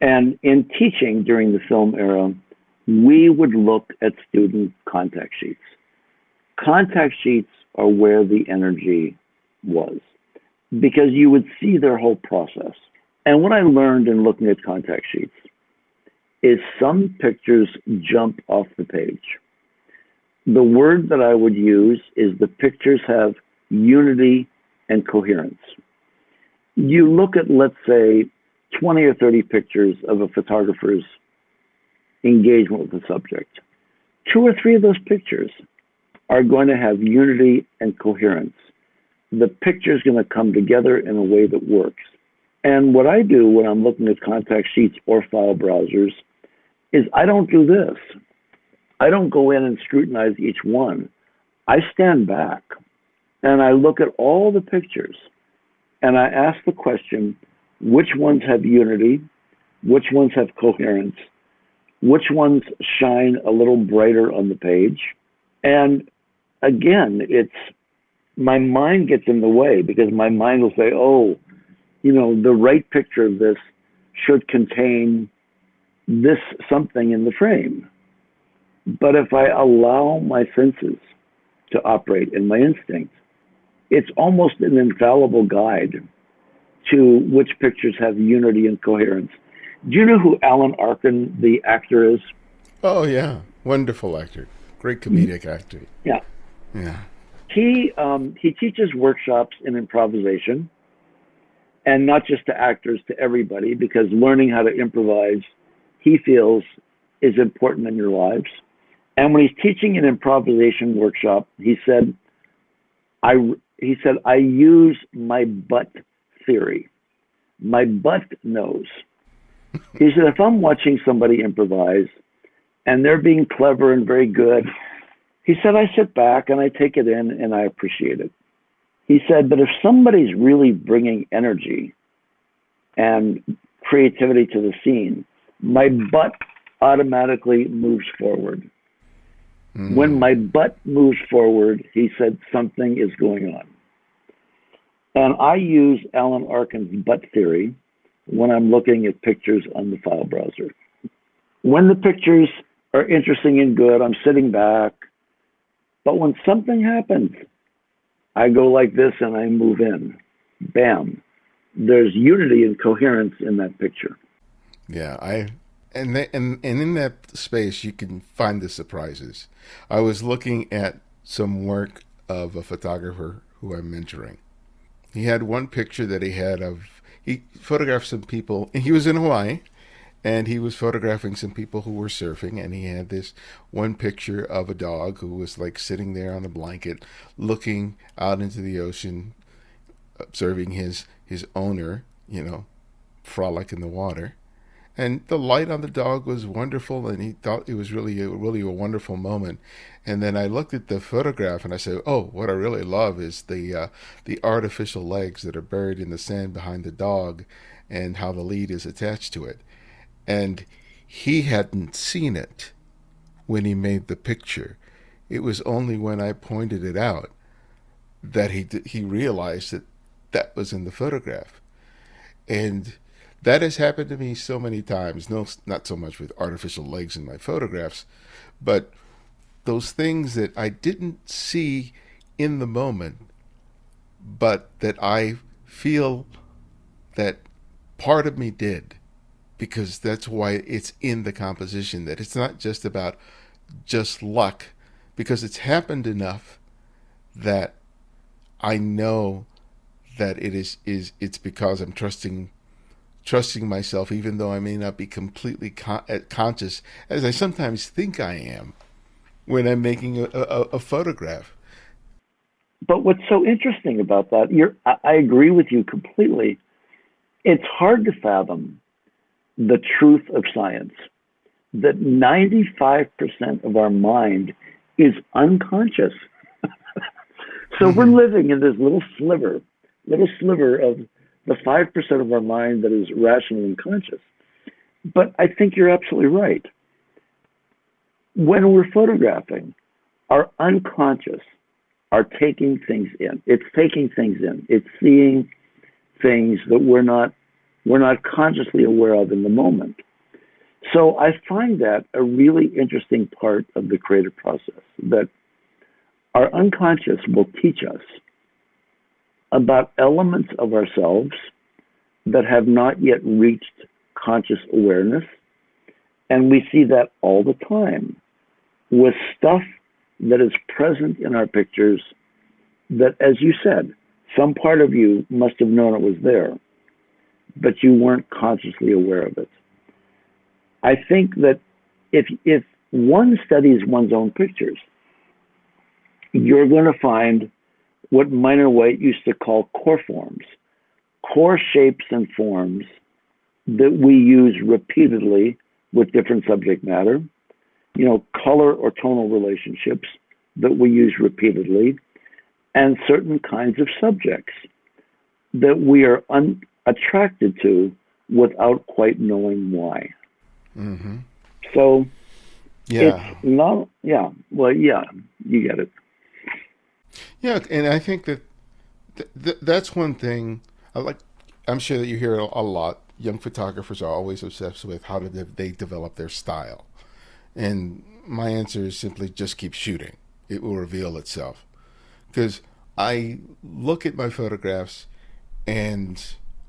And 0.00 0.38
in 0.42 0.68
teaching 0.78 1.24
during 1.24 1.52
the 1.52 1.60
film 1.68 1.94
era, 1.94 2.34
we 2.86 3.30
would 3.30 3.54
look 3.54 3.92
at 4.02 4.12
student 4.28 4.72
contact 4.84 5.34
sheets. 5.40 5.60
Contact 6.62 7.14
sheets 7.22 7.48
are 7.76 7.88
where 7.88 8.24
the 8.24 8.44
energy 8.48 9.16
was 9.64 9.98
because 10.80 11.10
you 11.10 11.30
would 11.30 11.46
see 11.60 11.78
their 11.78 11.96
whole 11.96 12.16
process. 12.16 12.74
And 13.26 13.42
what 13.42 13.52
I 13.52 13.62
learned 13.62 14.08
in 14.08 14.22
looking 14.22 14.48
at 14.48 14.62
contact 14.62 15.06
sheets 15.10 15.32
is 16.44 16.58
some 16.78 17.16
pictures 17.20 17.70
jump 18.00 18.38
off 18.48 18.66
the 18.76 18.84
page. 18.84 19.38
The 20.46 20.62
word 20.62 21.08
that 21.08 21.22
I 21.22 21.34
would 21.34 21.54
use 21.54 22.02
is 22.16 22.38
the 22.38 22.46
pictures 22.46 23.00
have 23.06 23.34
unity 23.70 24.46
and 24.90 25.08
coherence. 25.08 25.58
You 26.76 27.10
look 27.10 27.38
at, 27.38 27.48
let's 27.48 27.80
say, 27.88 28.26
20 28.78 29.02
or 29.04 29.14
30 29.14 29.42
pictures 29.42 29.96
of 30.06 30.20
a 30.20 30.28
photographer's 30.28 31.04
engagement 32.24 32.82
with 32.82 32.90
the 32.90 33.08
subject. 33.08 33.60
Two 34.30 34.46
or 34.46 34.54
three 34.60 34.74
of 34.74 34.82
those 34.82 34.98
pictures 35.06 35.50
are 36.28 36.42
going 36.42 36.68
to 36.68 36.76
have 36.76 37.02
unity 37.02 37.66
and 37.80 37.98
coherence. 37.98 38.52
The 39.32 39.48
picture 39.48 39.96
is 39.96 40.02
going 40.02 40.22
to 40.22 40.24
come 40.28 40.52
together 40.52 40.98
in 40.98 41.16
a 41.16 41.22
way 41.22 41.46
that 41.46 41.66
works. 41.66 42.02
And 42.64 42.92
what 42.92 43.06
I 43.06 43.22
do 43.22 43.46
when 43.46 43.66
I'm 43.66 43.82
looking 43.82 44.08
at 44.08 44.20
contact 44.20 44.68
sheets 44.74 44.96
or 45.06 45.24
file 45.30 45.54
browsers 45.54 46.12
is 46.94 47.04
I 47.12 47.26
don't 47.26 47.50
do 47.50 47.66
this. 47.66 47.98
I 49.00 49.10
don't 49.10 49.28
go 49.28 49.50
in 49.50 49.64
and 49.64 49.78
scrutinize 49.84 50.38
each 50.38 50.58
one. 50.62 51.08
I 51.66 51.78
stand 51.92 52.26
back 52.26 52.62
and 53.42 53.60
I 53.60 53.72
look 53.72 54.00
at 54.00 54.08
all 54.16 54.52
the 54.52 54.60
pictures 54.60 55.16
and 56.00 56.16
I 56.16 56.28
ask 56.28 56.58
the 56.64 56.72
question 56.72 57.36
which 57.80 58.10
ones 58.14 58.42
have 58.46 58.64
unity, 58.64 59.20
which 59.82 60.06
ones 60.12 60.30
have 60.36 60.54
coherence, 60.58 61.16
which 62.00 62.30
ones 62.30 62.62
shine 62.80 63.38
a 63.44 63.50
little 63.50 63.76
brighter 63.76 64.32
on 64.32 64.48
the 64.48 64.54
page. 64.54 65.00
And 65.64 66.08
again, 66.62 67.26
it's 67.28 67.50
my 68.36 68.58
mind 68.58 69.08
gets 69.08 69.24
in 69.26 69.40
the 69.40 69.48
way 69.48 69.82
because 69.82 70.12
my 70.12 70.28
mind 70.28 70.62
will 70.62 70.72
say, 70.76 70.92
oh, 70.94 71.36
you 72.02 72.12
know, 72.12 72.40
the 72.40 72.52
right 72.52 72.88
picture 72.90 73.26
of 73.26 73.40
this 73.40 73.56
should 74.12 74.46
contain 74.46 75.28
this 76.06 76.38
something 76.68 77.12
in 77.12 77.24
the 77.24 77.32
frame. 77.32 77.88
But 78.86 79.14
if 79.14 79.32
I 79.32 79.46
allow 79.46 80.18
my 80.18 80.44
senses 80.54 80.98
to 81.72 81.82
operate 81.84 82.32
in 82.32 82.46
my 82.46 82.58
instincts, 82.58 83.14
it's 83.90 84.10
almost 84.16 84.60
an 84.60 84.76
infallible 84.76 85.44
guide 85.44 86.06
to 86.90 87.18
which 87.30 87.48
pictures 87.60 87.96
have 87.98 88.18
unity 88.18 88.66
and 88.66 88.80
coherence 88.82 89.30
do 89.88 89.98
you 89.98 90.06
know 90.06 90.18
who 90.18 90.38
Alan 90.42 90.74
Arkin, 90.78 91.36
the 91.40 91.62
actor, 91.64 92.08
is? 92.08 92.20
Oh 92.82 93.04
yeah, 93.04 93.40
wonderful 93.64 94.16
actor, 94.18 94.48
great 94.78 95.00
comedic 95.00 95.42
mm-hmm. 95.42 95.48
actor. 95.50 95.80
Yeah, 96.04 96.20
yeah. 96.74 97.02
He 97.50 97.92
um, 97.98 98.34
he 98.40 98.52
teaches 98.52 98.94
workshops 98.94 99.56
in 99.64 99.76
improvisation, 99.76 100.70
and 101.84 102.06
not 102.06 102.26
just 102.26 102.46
to 102.46 102.58
actors, 102.58 103.00
to 103.08 103.18
everybody, 103.18 103.74
because 103.74 104.06
learning 104.10 104.50
how 104.50 104.62
to 104.62 104.70
improvise, 104.70 105.42
he 106.04 106.18
feels, 106.18 106.62
is 107.22 107.34
important 107.38 107.88
in 107.88 107.96
your 107.96 108.10
lives. 108.10 108.50
And 109.16 109.32
when 109.32 109.42
he's 109.42 109.56
teaching 109.62 109.96
an 109.96 110.04
improvisation 110.04 110.96
workshop, 110.96 111.48
he 111.58 111.76
said, 111.86 112.14
I, 113.22 113.36
he 113.78 113.96
said, 114.02 114.16
I 114.26 114.34
use 114.34 114.98
my 115.12 115.46
butt 115.46 115.90
theory. 116.44 116.90
My 117.58 117.86
butt 117.86 118.24
knows. 118.42 118.84
He 119.98 120.10
said, 120.14 120.24
if 120.26 120.38
I'm 120.38 120.60
watching 120.60 121.00
somebody 121.04 121.40
improvise 121.40 122.06
and 122.84 123.04
they're 123.04 123.22
being 123.22 123.46
clever 123.46 123.92
and 123.92 124.06
very 124.06 124.26
good, 124.26 124.66
he 125.44 125.54
said, 125.62 125.74
I 125.74 125.90
sit 125.96 126.14
back 126.14 126.50
and 126.50 126.60
I 126.60 126.68
take 126.68 126.96
it 126.96 127.08
in 127.08 127.30
and 127.30 127.54
I 127.54 127.62
appreciate 127.62 128.20
it. 128.20 128.30
He 129.06 129.20
said, 129.28 129.48
but 129.48 129.60
if 129.60 129.68
somebody's 129.82 130.34
really 130.34 130.72
bringing 130.72 131.26
energy 131.32 131.94
and 132.96 133.42
creativity 133.82 134.46
to 134.46 134.60
the 134.60 134.72
scene, 134.82 135.24
my 135.60 135.88
butt 135.88 136.32
automatically 136.80 137.66
moves 137.68 138.06
forward. 138.18 138.70
Mm. 139.76 139.94
When 139.96 140.18
my 140.18 140.34
butt 140.34 140.76
moves 140.84 141.18
forward, 141.30 141.84
he 141.92 142.10
said, 142.18 142.38
something 142.52 142.98
is 142.98 143.14
going 143.18 143.54
on. 143.54 143.66
And 145.14 145.34
I 145.40 145.54
use 145.56 146.00
Alan 146.12 146.46
Arkin's 146.46 147.04
butt 147.04 147.22
theory 147.32 147.74
when 148.26 148.50
I'm 148.50 148.70
looking 148.70 149.06
at 149.06 149.20
pictures 149.22 149.64
on 149.74 149.90
the 149.90 149.98
file 149.98 150.24
browser. 150.24 150.74
When 151.62 151.88
the 151.88 151.94
pictures 151.94 152.48
are 152.92 153.06
interesting 153.08 153.60
and 153.60 153.76
good, 153.76 154.02
I'm 154.02 154.14
sitting 154.24 154.50
back. 154.50 154.92
But 156.04 156.18
when 156.18 156.34
something 156.44 156.82
happens, 156.82 157.32
I 158.36 158.48
go 158.48 158.66
like 158.68 158.94
this 158.94 159.14
and 159.20 159.36
I 159.36 159.46
move 159.46 159.80
in. 159.80 160.16
Bam. 160.60 161.22
There's 161.76 162.14
unity 162.14 162.64
and 162.64 162.80
coherence 162.80 163.34
in 163.40 163.56
that 163.58 163.78
picture. 163.78 164.16
Yeah, 164.88 165.16
I 165.20 165.48
and 165.94 166.14
they, 166.14 166.28
and 166.32 166.58
and 166.64 166.80
in 166.80 166.94
that 166.94 167.36
space 167.36 167.84
you 167.84 167.92
can 167.92 168.20
find 168.20 168.60
the 168.60 168.68
surprises. 168.68 169.48
I 169.88 170.00
was 170.00 170.22
looking 170.22 170.72
at 170.72 170.98
some 171.22 171.64
work 171.64 172.02
of 172.28 172.56
a 172.56 172.62
photographer 172.62 173.42
who 173.60 173.74
I'm 173.74 173.90
mentoring. 173.90 174.38
He 175.12 175.24
had 175.24 175.44
one 175.44 175.68
picture 175.68 176.06
that 176.06 176.22
he 176.22 176.32
had 176.32 176.60
of 176.60 177.02
he 177.22 177.42
photographed 177.58 178.06
some 178.06 178.22
people. 178.22 178.70
He 178.74 178.92
was 178.92 179.06
in 179.06 179.16
Hawaii, 179.16 179.60
and 180.24 180.48
he 180.48 180.58
was 180.58 180.74
photographing 180.74 181.36
some 181.36 181.52
people 181.52 181.82
who 181.82 181.92
were 181.92 182.08
surfing 182.08 182.62
and 182.62 182.72
he 182.72 182.86
had 182.86 183.10
this 183.10 183.34
one 183.70 183.94
picture 183.94 184.42
of 184.42 184.70
a 184.70 184.74
dog 184.74 185.18
who 185.18 185.28
was 185.28 185.58
like 185.58 185.78
sitting 185.78 186.14
there 186.14 186.34
on 186.34 186.44
a 186.44 186.48
blanket 186.48 187.04
looking 187.36 187.96
out 188.18 188.40
into 188.40 188.60
the 188.60 188.80
ocean 188.80 189.34
observing 190.18 190.70
his 190.70 191.06
his 191.26 191.46
owner 191.54 192.04
you 192.26 192.42
know 192.42 192.64
frolic 193.22 193.72
in 193.72 193.80
the 193.80 193.86
water 193.86 194.34
and 194.96 195.26
the 195.26 195.38
light 195.38 195.70
on 195.70 195.80
the 195.80 195.88
dog 195.88 196.26
was 196.26 196.46
wonderful 196.46 197.08
and 197.08 197.20
he 197.20 197.32
thought 197.32 197.68
it 197.68 197.74
was 197.74 197.92
really 197.92 198.20
a, 198.20 198.28
really 198.28 198.60
a 198.60 198.68
wonderful 198.68 199.16
moment. 199.16 199.58
And 200.06 200.22
then 200.22 200.36
I 200.36 200.46
looked 200.46 200.72
at 200.72 200.88
the 200.88 201.00
photograph 201.00 201.64
and 201.64 201.74
I 201.74 201.78
said 201.78 202.00
oh 202.06 202.24
what 202.24 202.48
I 202.48 202.52
really 202.52 202.84
love 202.84 203.20
is 203.20 203.42
the 203.42 203.74
uh, 203.74 203.88
the 204.24 204.38
artificial 204.44 205.04
legs 205.04 205.42
that 205.42 205.56
are 205.56 205.62
buried 205.62 205.98
in 205.98 206.10
the 206.10 206.18
sand 206.18 206.52
behind 206.52 206.84
the 206.84 206.92
dog 206.92 207.44
and 207.90 208.18
how 208.18 208.32
the 208.32 208.42
lead 208.42 208.70
is 208.70 208.86
attached 208.86 209.32
to 209.34 209.44
it. 209.44 209.60
And 210.26 210.64
he 211.06 211.42
hadn't 211.42 211.94
seen 211.94 212.36
it 212.36 212.72
when 213.46 213.64
he 213.64 213.74
made 213.74 214.08
the 214.08 214.16
picture. 214.16 214.78
It 215.28 215.40
was 215.40 215.60
only 215.62 215.96
when 215.96 216.20
I 216.20 216.32
pointed 216.32 216.84
it 216.84 216.96
out 216.96 217.30
that 218.22 218.50
he 218.50 218.66
he 218.86 219.02
realized 219.02 219.72
that 219.72 219.82
that 220.32 220.56
was 220.56 220.72
in 220.72 220.84
the 220.84 220.90
photograph, 220.90 221.60
and 222.48 222.94
that 223.44 223.62
has 223.62 223.76
happened 223.76 224.08
to 224.08 224.16
me 224.16 224.34
so 224.34 224.58
many 224.58 224.82
times. 224.82 225.30
No, 225.30 225.46
not 225.66 225.86
so 225.86 225.96
much 225.96 226.18
with 226.18 226.32
artificial 226.38 226.84
legs 226.84 227.16
in 227.16 227.24
my 227.24 227.36
photographs, 227.36 228.06
but 228.60 228.90
those 229.64 229.92
things 229.92 230.34
that 230.34 230.56
I 230.56 230.70
didn't 230.70 231.28
see 231.28 231.92
in 232.38 232.58
the 232.58 232.66
moment, 232.66 233.28
but 234.20 234.70
that 234.80 235.02
I 235.02 235.36
feel 235.66 236.26
that 237.16 237.38
part 237.98 238.26
of 238.26 238.38
me 238.38 238.50
did 238.50 238.96
because 239.58 239.98
that's 239.98 240.26
why 240.26 240.52
it's 240.66 240.94
in 241.00 241.22
the 241.22 241.32
composition 241.32 242.04
that 242.06 242.20
it's 242.20 242.34
not 242.34 242.58
just 242.58 242.84
about 242.84 243.16
just 243.86 244.22
luck 244.22 244.66
because 245.16 245.44
it's 245.44 245.58
happened 245.58 246.06
enough 246.06 246.58
that 247.36 247.74
I 248.60 248.78
know 248.78 249.46
that 250.18 250.42
it 250.42 250.54
is 250.54 250.78
is 250.84 251.12
it's 251.20 251.38
because 251.38 251.80
I'm 251.80 251.92
trusting 251.92 252.50
trusting 253.24 253.68
myself 253.68 254.12
even 254.12 254.38
though 254.38 254.52
I 254.52 254.60
may 254.60 254.76
not 254.76 254.96
be 254.96 255.06
completely 255.06 255.70
con- 255.70 256.04
uh, 256.08 256.18
conscious 256.28 256.82
as 257.08 257.24
I 257.24 257.30
sometimes 257.30 257.88
think 257.88 258.20
I 258.20 258.34
am 258.34 258.74
when 259.46 259.66
I'm 259.66 259.82
making 259.82 260.18
a, 260.18 260.24
a, 260.32 260.60
a 260.72 260.78
photograph. 260.78 261.56
But 262.86 263.02
what's 263.02 263.22
so 263.28 263.44
interesting 263.44 264.00
about 264.00 264.30
that, 264.30 264.50
you're, 264.50 264.76
I, 264.84 264.96
I 265.04 265.12
agree 265.14 265.50
with 265.50 265.66
you 265.70 265.84
completely. 265.84 266.58
It's 267.44 267.64
hard 267.64 268.04
to 268.06 268.12
fathom 268.12 268.80
the 269.56 269.78
truth 269.98 270.28
of 270.34 270.44
science 270.52 270.92
that 271.72 272.00
95% 272.00 273.64
of 273.64 273.76
our 273.76 273.90
mind 273.90 274.52
is 274.98 275.14
unconscious. 275.34 276.12
so 276.62 277.86
mm-hmm. 277.86 277.98
we're 277.98 278.06
living 278.06 278.50
in 278.50 278.60
this 278.60 278.74
little 278.78 279.02
sliver, 279.18 279.60
little 280.06 280.28
sliver 280.38 280.78
of 280.78 281.00
the 281.46 281.54
5% 281.54 282.20
of 282.20 282.32
our 282.32 282.40
mind 282.40 282.84
that 282.84 282.92
is 282.92 283.08
rational 283.16 283.64
and 283.64 283.78
conscious. 283.78 284.20
But 285.14 285.34
I 285.38 285.46
think 285.46 285.76
you're 285.76 285.90
absolutely 285.90 286.30
right. 286.30 286.64
When 288.34 288.72
we're 288.72 288.90
photographing, 288.90 289.74
our 290.30 290.50
unconscious 290.58 291.40
are 292.10 292.24
taking 292.24 292.80
things 292.86 293.08
in. 293.20 293.42
It's 293.46 293.64
taking 293.76 294.08
things 294.14 294.38
in. 294.40 294.66
It's 294.68 294.86
seeing 295.00 295.48
things 296.22 296.58
that 296.68 296.78
we're 296.78 297.02
not 297.02 297.32
we're 297.84 297.98
not 297.98 298.22
consciously 298.22 298.84
aware 298.84 299.14
of 299.14 299.30
in 299.30 299.42
the 299.42 299.50
moment. 299.50 299.96
So 300.92 301.18
I 301.18 301.32
find 301.46 301.80
that 301.80 302.04
a 302.14 302.22
really 302.22 302.66
interesting 302.78 303.28
part 303.40 303.66
of 303.74 303.88
the 303.88 303.98
creative 303.98 304.34
process 304.36 304.80
that 305.02 305.28
our 306.34 306.52
unconscious 306.54 307.20
will 307.28 307.46
teach 307.60 307.80
us 307.82 308.00
about 309.54 309.92
elements 309.96 310.50
of 310.58 310.74
ourselves 310.74 311.32
that 312.26 312.44
have 312.44 312.66
not 312.66 313.02
yet 313.02 313.24
reached 313.24 313.64
conscious 314.14 314.58
awareness. 314.72 315.24
And 316.28 316.50
we 316.50 316.68
see 316.70 316.84
that 316.84 317.12
all 317.22 317.42
the 317.42 317.56
time 317.66 318.16
with 318.90 319.14
stuff 319.36 319.62
that 320.20 320.42
is 320.42 320.52
present 320.68 321.18
in 321.18 321.34
our 321.34 321.46
pictures 321.46 322.02
that, 322.90 323.16
as 323.20 323.40
you 323.40 323.54
said, 323.62 323.94
some 324.36 324.52
part 324.52 324.82
of 324.82 324.92
you 324.92 325.24
must 325.30 325.54
have 325.60 325.68
known 325.68 325.94
it 325.94 326.02
was 326.02 326.16
there 326.22 326.58
but 327.56 327.82
you 327.82 327.94
weren't 327.94 328.28
consciously 328.30 328.92
aware 328.92 329.22
of 329.22 329.38
it. 329.38 329.48
I 330.82 330.94
think 331.08 331.36
that 331.36 331.60
if 332.12 332.26
if 332.44 332.64
one 332.90 333.38
studies 333.44 333.80
one's 333.86 334.12
own 334.12 334.30
pictures, 334.30 334.78
you're 336.32 336.68
going 336.68 336.84
to 336.84 336.98
find 337.00 337.50
what 338.10 338.30
Minor 338.30 338.70
White 338.70 339.00
used 339.00 339.24
to 339.24 339.34
call 339.34 339.64
core 339.74 340.00
forms, 340.06 340.44
core 341.22 341.58
shapes 341.58 342.04
and 342.10 342.30
forms 342.32 342.84
that 343.66 343.92
we 343.92 344.14
use 344.14 344.56
repeatedly 344.64 345.56
with 345.92 346.12
different 346.12 346.44
subject 346.46 346.84
matter, 346.84 347.22
you 347.96 348.04
know, 348.04 348.24
color 348.42 348.72
or 348.72 348.90
tonal 348.90 349.28
relationships 349.28 350.08
that 350.56 350.76
we 350.76 350.90
use 350.90 351.14
repeatedly, 351.18 351.98
and 352.74 352.98
certain 353.06 353.38
kinds 353.38 353.78
of 353.80 353.88
subjects 354.00 354.52
that 355.54 355.80
we 355.80 356.04
are 356.04 356.22
un- 356.30 356.60
attracted 356.86 357.58
to 357.62 357.94
without 358.28 358.86
quite 358.86 359.20
knowing 359.20 359.70
why. 359.70 360.10
Mm-hmm. 360.76 361.18
So 361.72 362.06
yeah. 362.86 363.00
it's 363.32 363.44
not, 363.44 363.88
yeah, 364.02 364.30
well, 364.50 364.72
yeah, 364.72 365.04
you 365.44 365.66
get 365.66 365.78
it. 365.78 365.90
Yeah, 367.40 367.60
and 367.70 367.86
I 367.86 367.98
think 367.98 368.24
that 368.26 368.42
th- 369.16 369.28
th- 369.42 369.58
that's 369.62 369.94
one 369.94 370.14
thing 370.14 370.62
I 370.94 371.00
like. 371.00 371.18
I'm 371.66 371.78
sure 371.78 371.98
that 371.98 372.06
you 372.06 372.18
hear 372.18 372.38
a 372.38 372.62
lot. 372.62 373.00
Young 373.18 373.38
photographers 373.38 374.02
are 374.02 374.10
always 374.10 374.42
obsessed 374.42 374.84
with 374.84 375.04
how 375.04 375.18
do 375.18 375.28
they 375.28 375.70
develop 375.70 376.16
their 376.16 376.28
style, 376.28 376.84
and 377.54 378.02
my 378.26 378.48
answer 378.48 378.80
is 378.84 378.98
simply 378.98 379.28
just 379.28 379.56
keep 379.56 379.74
shooting. 379.74 380.16
It 380.48 380.62
will 380.62 380.76
reveal 380.76 381.16
itself. 381.16 381.64
Because 382.28 382.60
I 382.98 383.38
look 383.62 384.04
at 384.04 384.14
my 384.14 384.28
photographs 384.28 385.06
and 385.66 386.22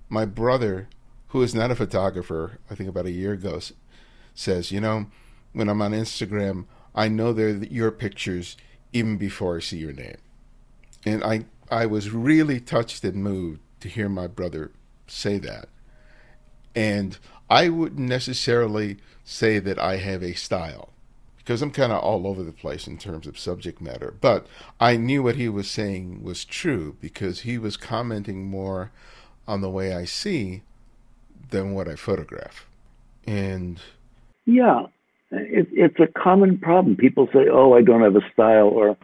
my 0.10 0.26
brother, 0.26 0.88
who 1.30 1.42
is 1.42 1.56
not 1.56 1.72
a 1.72 1.76
photographer, 1.76 2.60
I 2.70 2.76
think 2.76 2.90
about 2.90 3.06
a 3.06 3.12
year 3.12 3.34
ago, 3.34 3.60
says, 4.34 4.72
you 4.72 4.80
know, 4.80 5.08
when 5.54 5.70
I'm 5.70 5.82
on 5.82 5.92
Instagram, 5.92 6.66
I 6.94 7.08
know 7.08 7.34
they're 7.34 7.50
your 7.50 7.92
pictures 7.92 8.58
even 8.94 9.18
before 9.18 9.58
I 9.58 9.60
see 9.60 9.78
your 9.78 9.94
name. 9.94 10.18
And 11.06 11.24
I, 11.24 11.46
I 11.70 11.86
was 11.86 12.10
really 12.10 12.60
touched 12.60 13.04
and 13.04 13.24
moved 13.24 13.60
to 13.82 13.90
hear 13.90 14.10
my 14.10 14.28
brother 14.28 14.72
say 15.08 15.38
that. 15.40 15.70
And 16.76 17.18
I 17.50 17.70
wouldn't 17.70 18.08
necessarily 18.08 18.98
say 19.24 19.60
that 19.60 19.80
I 19.80 19.98
have 19.98 20.24
a 20.24 20.34
style 20.34 20.90
because 21.38 21.62
I'm 21.62 21.72
kind 21.72 21.92
of 21.92 22.04
all 22.04 22.26
over 22.26 22.44
the 22.44 22.52
place 22.52 22.88
in 22.88 22.98
terms 22.98 23.28
of 23.28 23.38
subject 23.38 23.80
matter. 23.80 24.16
But 24.20 24.48
I 24.80 24.98
knew 24.98 25.22
what 25.22 25.36
he 25.36 25.48
was 25.48 25.70
saying 25.70 26.24
was 26.24 26.44
true 26.44 26.98
because 27.00 27.42
he 27.42 27.60
was 27.60 27.78
commenting 27.78 28.46
more 28.48 28.92
on 29.48 29.62
the 29.62 29.70
way 29.70 29.94
I 29.94 30.06
see 30.06 30.64
than 31.52 31.74
what 31.76 31.88
I 31.88 31.96
photograph. 31.96 32.66
And 33.28 33.80
yeah, 34.46 34.88
it, 35.32 35.68
it's 35.72 36.00
a 36.00 36.08
common 36.20 36.58
problem. 36.58 36.96
People 36.96 37.28
say, 37.32 37.48
"Oh, 37.52 37.74
I 37.74 37.84
don't 37.84 38.02
have 38.02 38.16
a 38.16 38.28
style," 38.34 38.68
or 38.68 38.98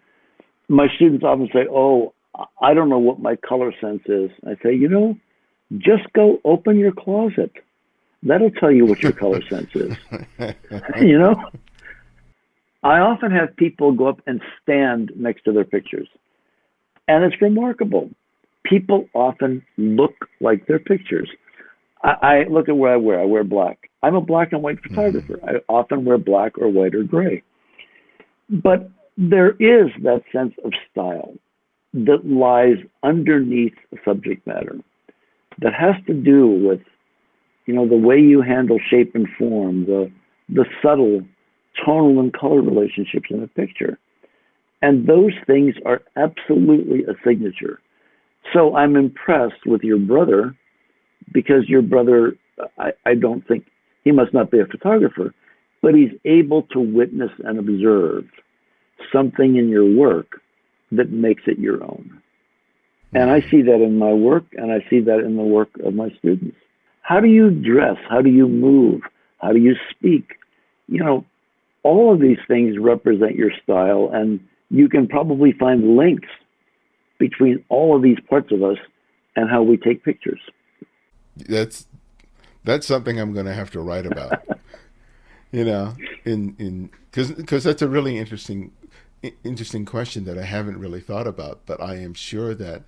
my 0.71 0.87
students 0.95 1.23
often 1.23 1.49
say, 1.53 1.67
"Oh, 1.69 2.13
I 2.61 2.73
don't 2.73 2.89
know 2.89 2.99
what 2.99 3.19
my 3.19 3.35
color 3.35 3.73
sense 3.79 4.03
is." 4.05 4.31
I 4.45 4.55
say, 4.63 4.73
you 4.73 4.87
know, 4.87 5.17
just 5.77 6.11
go 6.13 6.39
open 6.45 6.79
your 6.79 6.93
closet. 6.93 7.51
That'll 8.23 8.51
tell 8.51 8.71
you 8.71 8.85
what 8.85 9.03
your 9.03 9.11
color 9.11 9.41
sense 9.49 9.69
is. 9.75 9.95
you 11.01 11.19
know, 11.19 11.35
I 12.83 12.99
often 12.99 13.31
have 13.31 13.55
people 13.57 13.91
go 13.91 14.07
up 14.07 14.21
and 14.25 14.41
stand 14.61 15.11
next 15.15 15.43
to 15.43 15.51
their 15.51 15.65
pictures, 15.65 16.07
and 17.07 17.23
it's 17.23 17.41
remarkable. 17.41 18.09
People 18.63 19.09
often 19.13 19.65
look 19.77 20.13
like 20.39 20.67
their 20.67 20.79
pictures. 20.79 21.29
I, 22.03 22.09
I 22.21 22.43
look 22.49 22.69
at 22.69 22.77
what 22.77 22.91
I 22.91 22.97
wear. 22.97 23.19
I 23.19 23.25
wear 23.25 23.43
black. 23.43 23.89
I'm 24.03 24.15
a 24.15 24.21
black 24.21 24.53
and 24.53 24.63
white 24.63 24.77
mm-hmm. 24.77 24.95
photographer. 24.95 25.37
Mm-hmm. 25.37 25.49
I 25.49 25.73
often 25.73 26.05
wear 26.05 26.17
black 26.17 26.57
or 26.57 26.69
white 26.69 26.95
or 26.95 27.03
gray. 27.03 27.43
But 28.49 28.89
there 29.17 29.51
is 29.51 29.91
that 30.03 30.23
sense 30.31 30.53
of 30.63 30.71
style 30.91 31.33
that 31.93 32.25
lies 32.25 32.77
underneath 33.03 33.73
subject 34.05 34.45
matter 34.47 34.77
that 35.61 35.73
has 35.73 35.95
to 36.07 36.13
do 36.13 36.47
with 36.47 36.79
you 37.65 37.73
know 37.73 37.87
the 37.87 37.97
way 37.97 38.17
you 38.17 38.41
handle 38.41 38.79
shape 38.89 39.13
and 39.15 39.27
form 39.37 39.85
the 39.85 40.11
the 40.49 40.65
subtle 40.81 41.21
tonal 41.85 42.19
and 42.19 42.33
color 42.33 42.61
relationships 42.61 43.27
in 43.29 43.43
a 43.43 43.47
picture. 43.47 43.97
And 44.81 45.07
those 45.07 45.33
things 45.45 45.75
are 45.85 46.01
absolutely 46.17 47.03
a 47.03 47.13
signature. 47.25 47.79
So 48.53 48.75
i'm 48.75 48.95
impressed 48.95 49.65
with 49.65 49.81
your 49.83 49.99
brother 49.99 50.55
because 51.31 51.69
your 51.69 51.81
brother 51.81 52.35
I, 52.77 52.91
I 53.05 53.15
don't 53.15 53.47
think 53.47 53.65
he 54.03 54.11
must 54.11 54.33
not 54.33 54.51
be 54.51 54.59
a 54.59 54.65
photographer 54.65 55.33
but 55.81 55.95
he's 55.95 56.11
able 56.25 56.63
to 56.73 56.79
witness 56.79 57.31
and 57.43 57.59
observe 57.59 58.25
something 59.11 59.55
in 59.55 59.69
your 59.69 59.85
work 59.85 60.41
that 60.91 61.11
makes 61.11 61.43
it 61.47 61.59
your 61.59 61.83
own. 61.83 62.21
And 63.13 63.29
I 63.29 63.41
see 63.41 63.61
that 63.63 63.81
in 63.81 63.97
my 63.97 64.13
work, 64.13 64.45
and 64.53 64.71
I 64.71 64.85
see 64.89 65.01
that 65.01 65.19
in 65.19 65.35
the 65.35 65.43
work 65.43 65.69
of 65.83 65.93
my 65.93 66.09
students. 66.19 66.55
How 67.01 67.19
do 67.19 67.27
you 67.27 67.49
dress? 67.49 67.97
How 68.09 68.21
do 68.21 68.29
you 68.29 68.47
move? 68.47 69.01
How 69.39 69.51
do 69.51 69.59
you 69.59 69.75
speak? 69.89 70.35
You 70.87 71.03
know, 71.03 71.25
all 71.83 72.13
of 72.13 72.21
these 72.21 72.37
things 72.47 72.77
represent 72.79 73.35
your 73.35 73.51
style, 73.63 74.09
and 74.13 74.39
you 74.69 74.87
can 74.87 75.07
probably 75.07 75.51
find 75.51 75.97
links 75.97 76.29
between 77.19 77.63
all 77.69 77.95
of 77.95 78.01
these 78.01 78.19
parts 78.29 78.51
of 78.51 78.63
us 78.63 78.77
and 79.35 79.49
how 79.49 79.61
we 79.61 79.77
take 79.77 80.03
pictures. 80.03 80.39
That's 81.35 81.87
that's 82.63 82.85
something 82.85 83.19
I'm 83.19 83.33
going 83.33 83.45
to 83.45 83.53
have 83.53 83.71
to 83.71 83.81
write 83.81 84.05
about. 84.05 84.43
you 85.51 85.65
know, 85.65 85.95
in 86.23 86.55
in 86.59 86.89
because 87.09 87.31
because 87.31 87.63
that's 87.63 87.81
a 87.81 87.89
really 87.89 88.17
interesting 88.17 88.71
interesting 89.43 89.85
question 89.85 90.25
that 90.25 90.37
I 90.37 90.43
haven't 90.43 90.79
really 90.79 91.01
thought 91.01 91.27
about, 91.27 91.61
but 91.65 91.81
I 91.81 91.95
am 91.97 92.13
sure 92.13 92.53
that 92.55 92.83